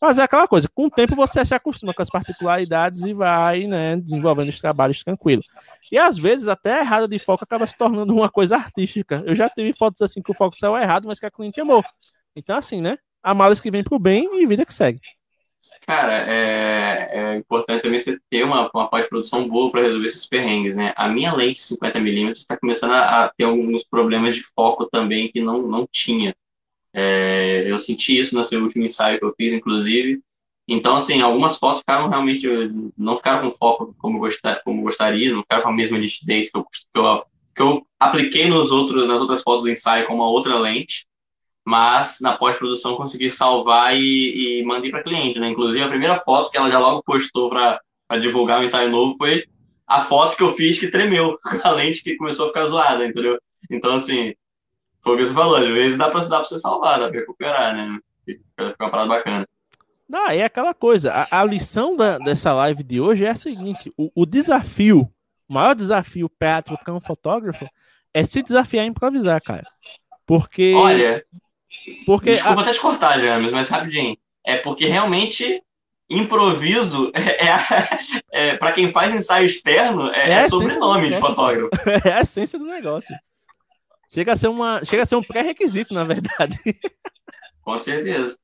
Mas 0.01 0.17
é 0.17 0.23
aquela 0.23 0.45
coisa, 0.45 0.67
com 0.67 0.87
o 0.87 0.89
tempo 0.89 1.15
você 1.15 1.45
se 1.45 1.55
acostuma 1.55 1.93
com 1.93 2.01
as 2.01 2.09
particularidades 2.09 3.03
e 3.03 3.13
vai, 3.13 3.65
né, 3.65 3.95
desenvolvendo 3.95 4.49
os 4.49 4.59
trabalhos 4.59 5.01
tranquilo. 5.01 5.41
E 5.89 5.97
às 5.97 6.17
vezes 6.17 6.49
até 6.49 6.81
errada 6.81 7.07
de 7.07 7.17
foco 7.17 7.45
acaba 7.45 7.65
se 7.65 7.77
tornando 7.77 8.13
uma 8.13 8.29
coisa 8.29 8.57
artística. 8.57 9.23
Eu 9.25 9.33
já 9.33 9.49
tive 9.49 9.71
fotos 9.71 10.01
assim 10.01 10.21
que 10.21 10.31
o 10.31 10.33
foco 10.33 10.57
saiu 10.57 10.77
errado, 10.77 11.07
mas 11.07 11.17
que 11.17 11.25
a 11.25 11.31
cliente 11.31 11.61
amou. 11.61 11.81
Então 12.35 12.57
assim, 12.57 12.81
né? 12.81 12.97
Há 13.23 13.33
males 13.33 13.61
que 13.61 13.71
vem 13.71 13.85
pro 13.85 13.97
bem 13.97 14.41
e 14.41 14.45
vida 14.45 14.65
que 14.65 14.73
segue. 14.73 14.99
Cara, 15.85 16.25
é, 16.31 17.09
é 17.11 17.35
importante 17.35 17.81
também 17.81 17.99
você 17.99 18.19
ter 18.29 18.43
uma, 18.43 18.69
uma 18.73 18.87
pós-produção 18.89 19.47
boa 19.47 19.71
para 19.71 19.81
resolver 19.81 20.07
esses 20.07 20.25
perrengues, 20.25 20.75
né? 20.75 20.93
A 20.95 21.07
minha 21.09 21.33
lente 21.33 21.61
50mm 21.61 22.31
está 22.31 22.57
começando 22.57 22.91
a, 22.91 23.25
a, 23.25 23.29
ter 23.29 23.43
alguns 23.43 23.83
problemas 23.83 24.35
de 24.35 24.43
foco 24.55 24.85
também 24.85 25.31
que 25.31 25.41
não, 25.41 25.61
não 25.63 25.87
tinha. 25.91 26.35
É, 26.93 27.63
eu 27.67 27.77
senti 27.79 28.17
isso 28.17 28.37
nesse 28.37 28.55
último 28.55 28.85
ensaio 28.85 29.19
que 29.19 29.25
eu 29.25 29.33
fiz, 29.35 29.51
inclusive. 29.51 30.21
Então, 30.67 30.95
assim, 30.95 31.21
algumas 31.21 31.57
fotos 31.57 31.79
ficaram 31.79 32.07
realmente, 32.07 32.47
não 32.95 33.17
ficaram 33.17 33.49
com 33.49 33.57
foco 33.57 33.95
como, 33.97 34.19
gostar, 34.19 34.61
como 34.63 34.83
gostaria, 34.83 35.33
não 35.33 35.41
ficaram 35.41 35.63
com 35.63 35.69
a 35.69 35.73
mesma 35.73 35.97
nitidez 35.97 36.51
que 36.51 36.57
eu, 36.57 36.63
que 36.63 36.99
eu, 36.99 37.25
que 37.55 37.61
eu 37.61 37.87
apliquei 37.99 38.47
nos 38.47 38.71
outros, 38.71 39.07
nas 39.07 39.19
outras 39.19 39.41
fotos 39.41 39.63
do 39.63 39.69
ensaio 39.69 40.05
com 40.05 40.13
uma 40.13 40.29
outra 40.29 40.59
lente, 40.59 41.07
mas 41.69 42.17
na 42.19 42.35
pós-produção 42.35 42.95
consegui 42.95 43.29
salvar 43.29 43.95
e, 43.95 44.59
e 44.59 44.65
mandei 44.65 44.89
para 44.89 45.03
cliente, 45.03 45.37
né? 45.37 45.49
Inclusive, 45.49 45.83
a 45.83 45.87
primeira 45.87 46.19
foto 46.21 46.49
que 46.49 46.57
ela 46.57 46.67
já 46.67 46.79
logo 46.79 47.03
postou 47.03 47.47
para 47.47 47.79
divulgar 48.19 48.57
o 48.57 48.61
um 48.61 48.63
ensaio 48.63 48.89
novo 48.89 49.15
foi 49.19 49.45
a 49.85 50.03
foto 50.03 50.35
que 50.35 50.41
eu 50.41 50.55
fiz 50.55 50.79
que 50.79 50.87
tremeu, 50.87 51.37
a 51.63 51.69
lente 51.69 52.03
que 52.03 52.15
começou 52.15 52.45
a 52.45 52.47
ficar 52.47 52.65
zoada, 52.65 53.05
entendeu? 53.05 53.39
Então, 53.69 53.93
assim, 53.93 54.33
foi 55.03 55.13
o 55.13 55.17
que 55.19 55.25
você 55.27 55.33
falou, 55.35 55.57
às 55.57 55.67
vezes 55.67 55.95
dá 55.95 56.09
pra 56.09 56.23
você 56.23 56.57
salvar, 56.57 57.01
dá 57.01 57.07
pra 57.07 57.19
recuperar, 57.19 57.75
né? 57.75 57.99
Fica 58.25 58.75
uma 58.79 58.89
parada 58.89 59.09
bacana. 59.09 59.47
Não, 60.09 60.27
é 60.27 60.43
aquela 60.43 60.73
coisa. 60.73 61.13
A, 61.13 61.41
a 61.41 61.45
lição 61.45 61.95
da, 61.95 62.17
dessa 62.17 62.51
live 62.51 62.83
de 62.83 62.99
hoje 62.99 63.25
é 63.25 63.29
a 63.29 63.35
seguinte: 63.35 63.93
o, 63.95 64.09
o 64.15 64.25
desafio, 64.25 65.01
o 65.47 65.53
maior 65.53 65.75
desafio 65.75 66.27
para 66.27 66.63
um 66.87 66.99
fotógrafo 66.99 67.69
é 68.11 68.23
se 68.23 68.41
desafiar 68.41 68.85
a 68.85 68.87
improvisar, 68.87 69.39
cara. 69.43 69.67
Porque. 70.25 70.73
Olha. 70.75 71.23
Porque 72.05 72.31
desculpa 72.31 72.61
a... 72.61 72.63
até 72.63 72.73
te 72.73 72.79
cortar, 72.79 73.19
James, 73.19 73.51
mas 73.51 73.69
rapidinho. 73.69 74.17
É 74.45 74.57
porque 74.57 74.87
realmente 74.87 75.61
improviso 76.09 77.11
é, 77.13 77.45
é, 77.45 77.99
é 78.31 78.57
para 78.57 78.71
quem 78.71 78.91
faz 78.91 79.13
ensaio 79.13 79.45
externo 79.45 80.09
é, 80.09 80.29
é, 80.29 80.31
é 80.31 80.49
sobrenome 80.49 81.09
de 81.09 81.19
fotógrafo. 81.19 81.69
É 82.05 82.13
a 82.13 82.21
essência 82.21 82.57
do 82.57 82.65
negócio. 82.65 83.15
Chega 84.11 84.33
a 84.33 84.37
ser, 84.37 84.47
uma, 84.47 84.83
chega 84.83 85.03
a 85.03 85.05
ser 85.05 85.15
um 85.15 85.23
pré-requisito, 85.23 85.93
na 85.93 86.03
verdade. 86.03 86.57
Com 87.61 87.77
certeza. 87.77 88.35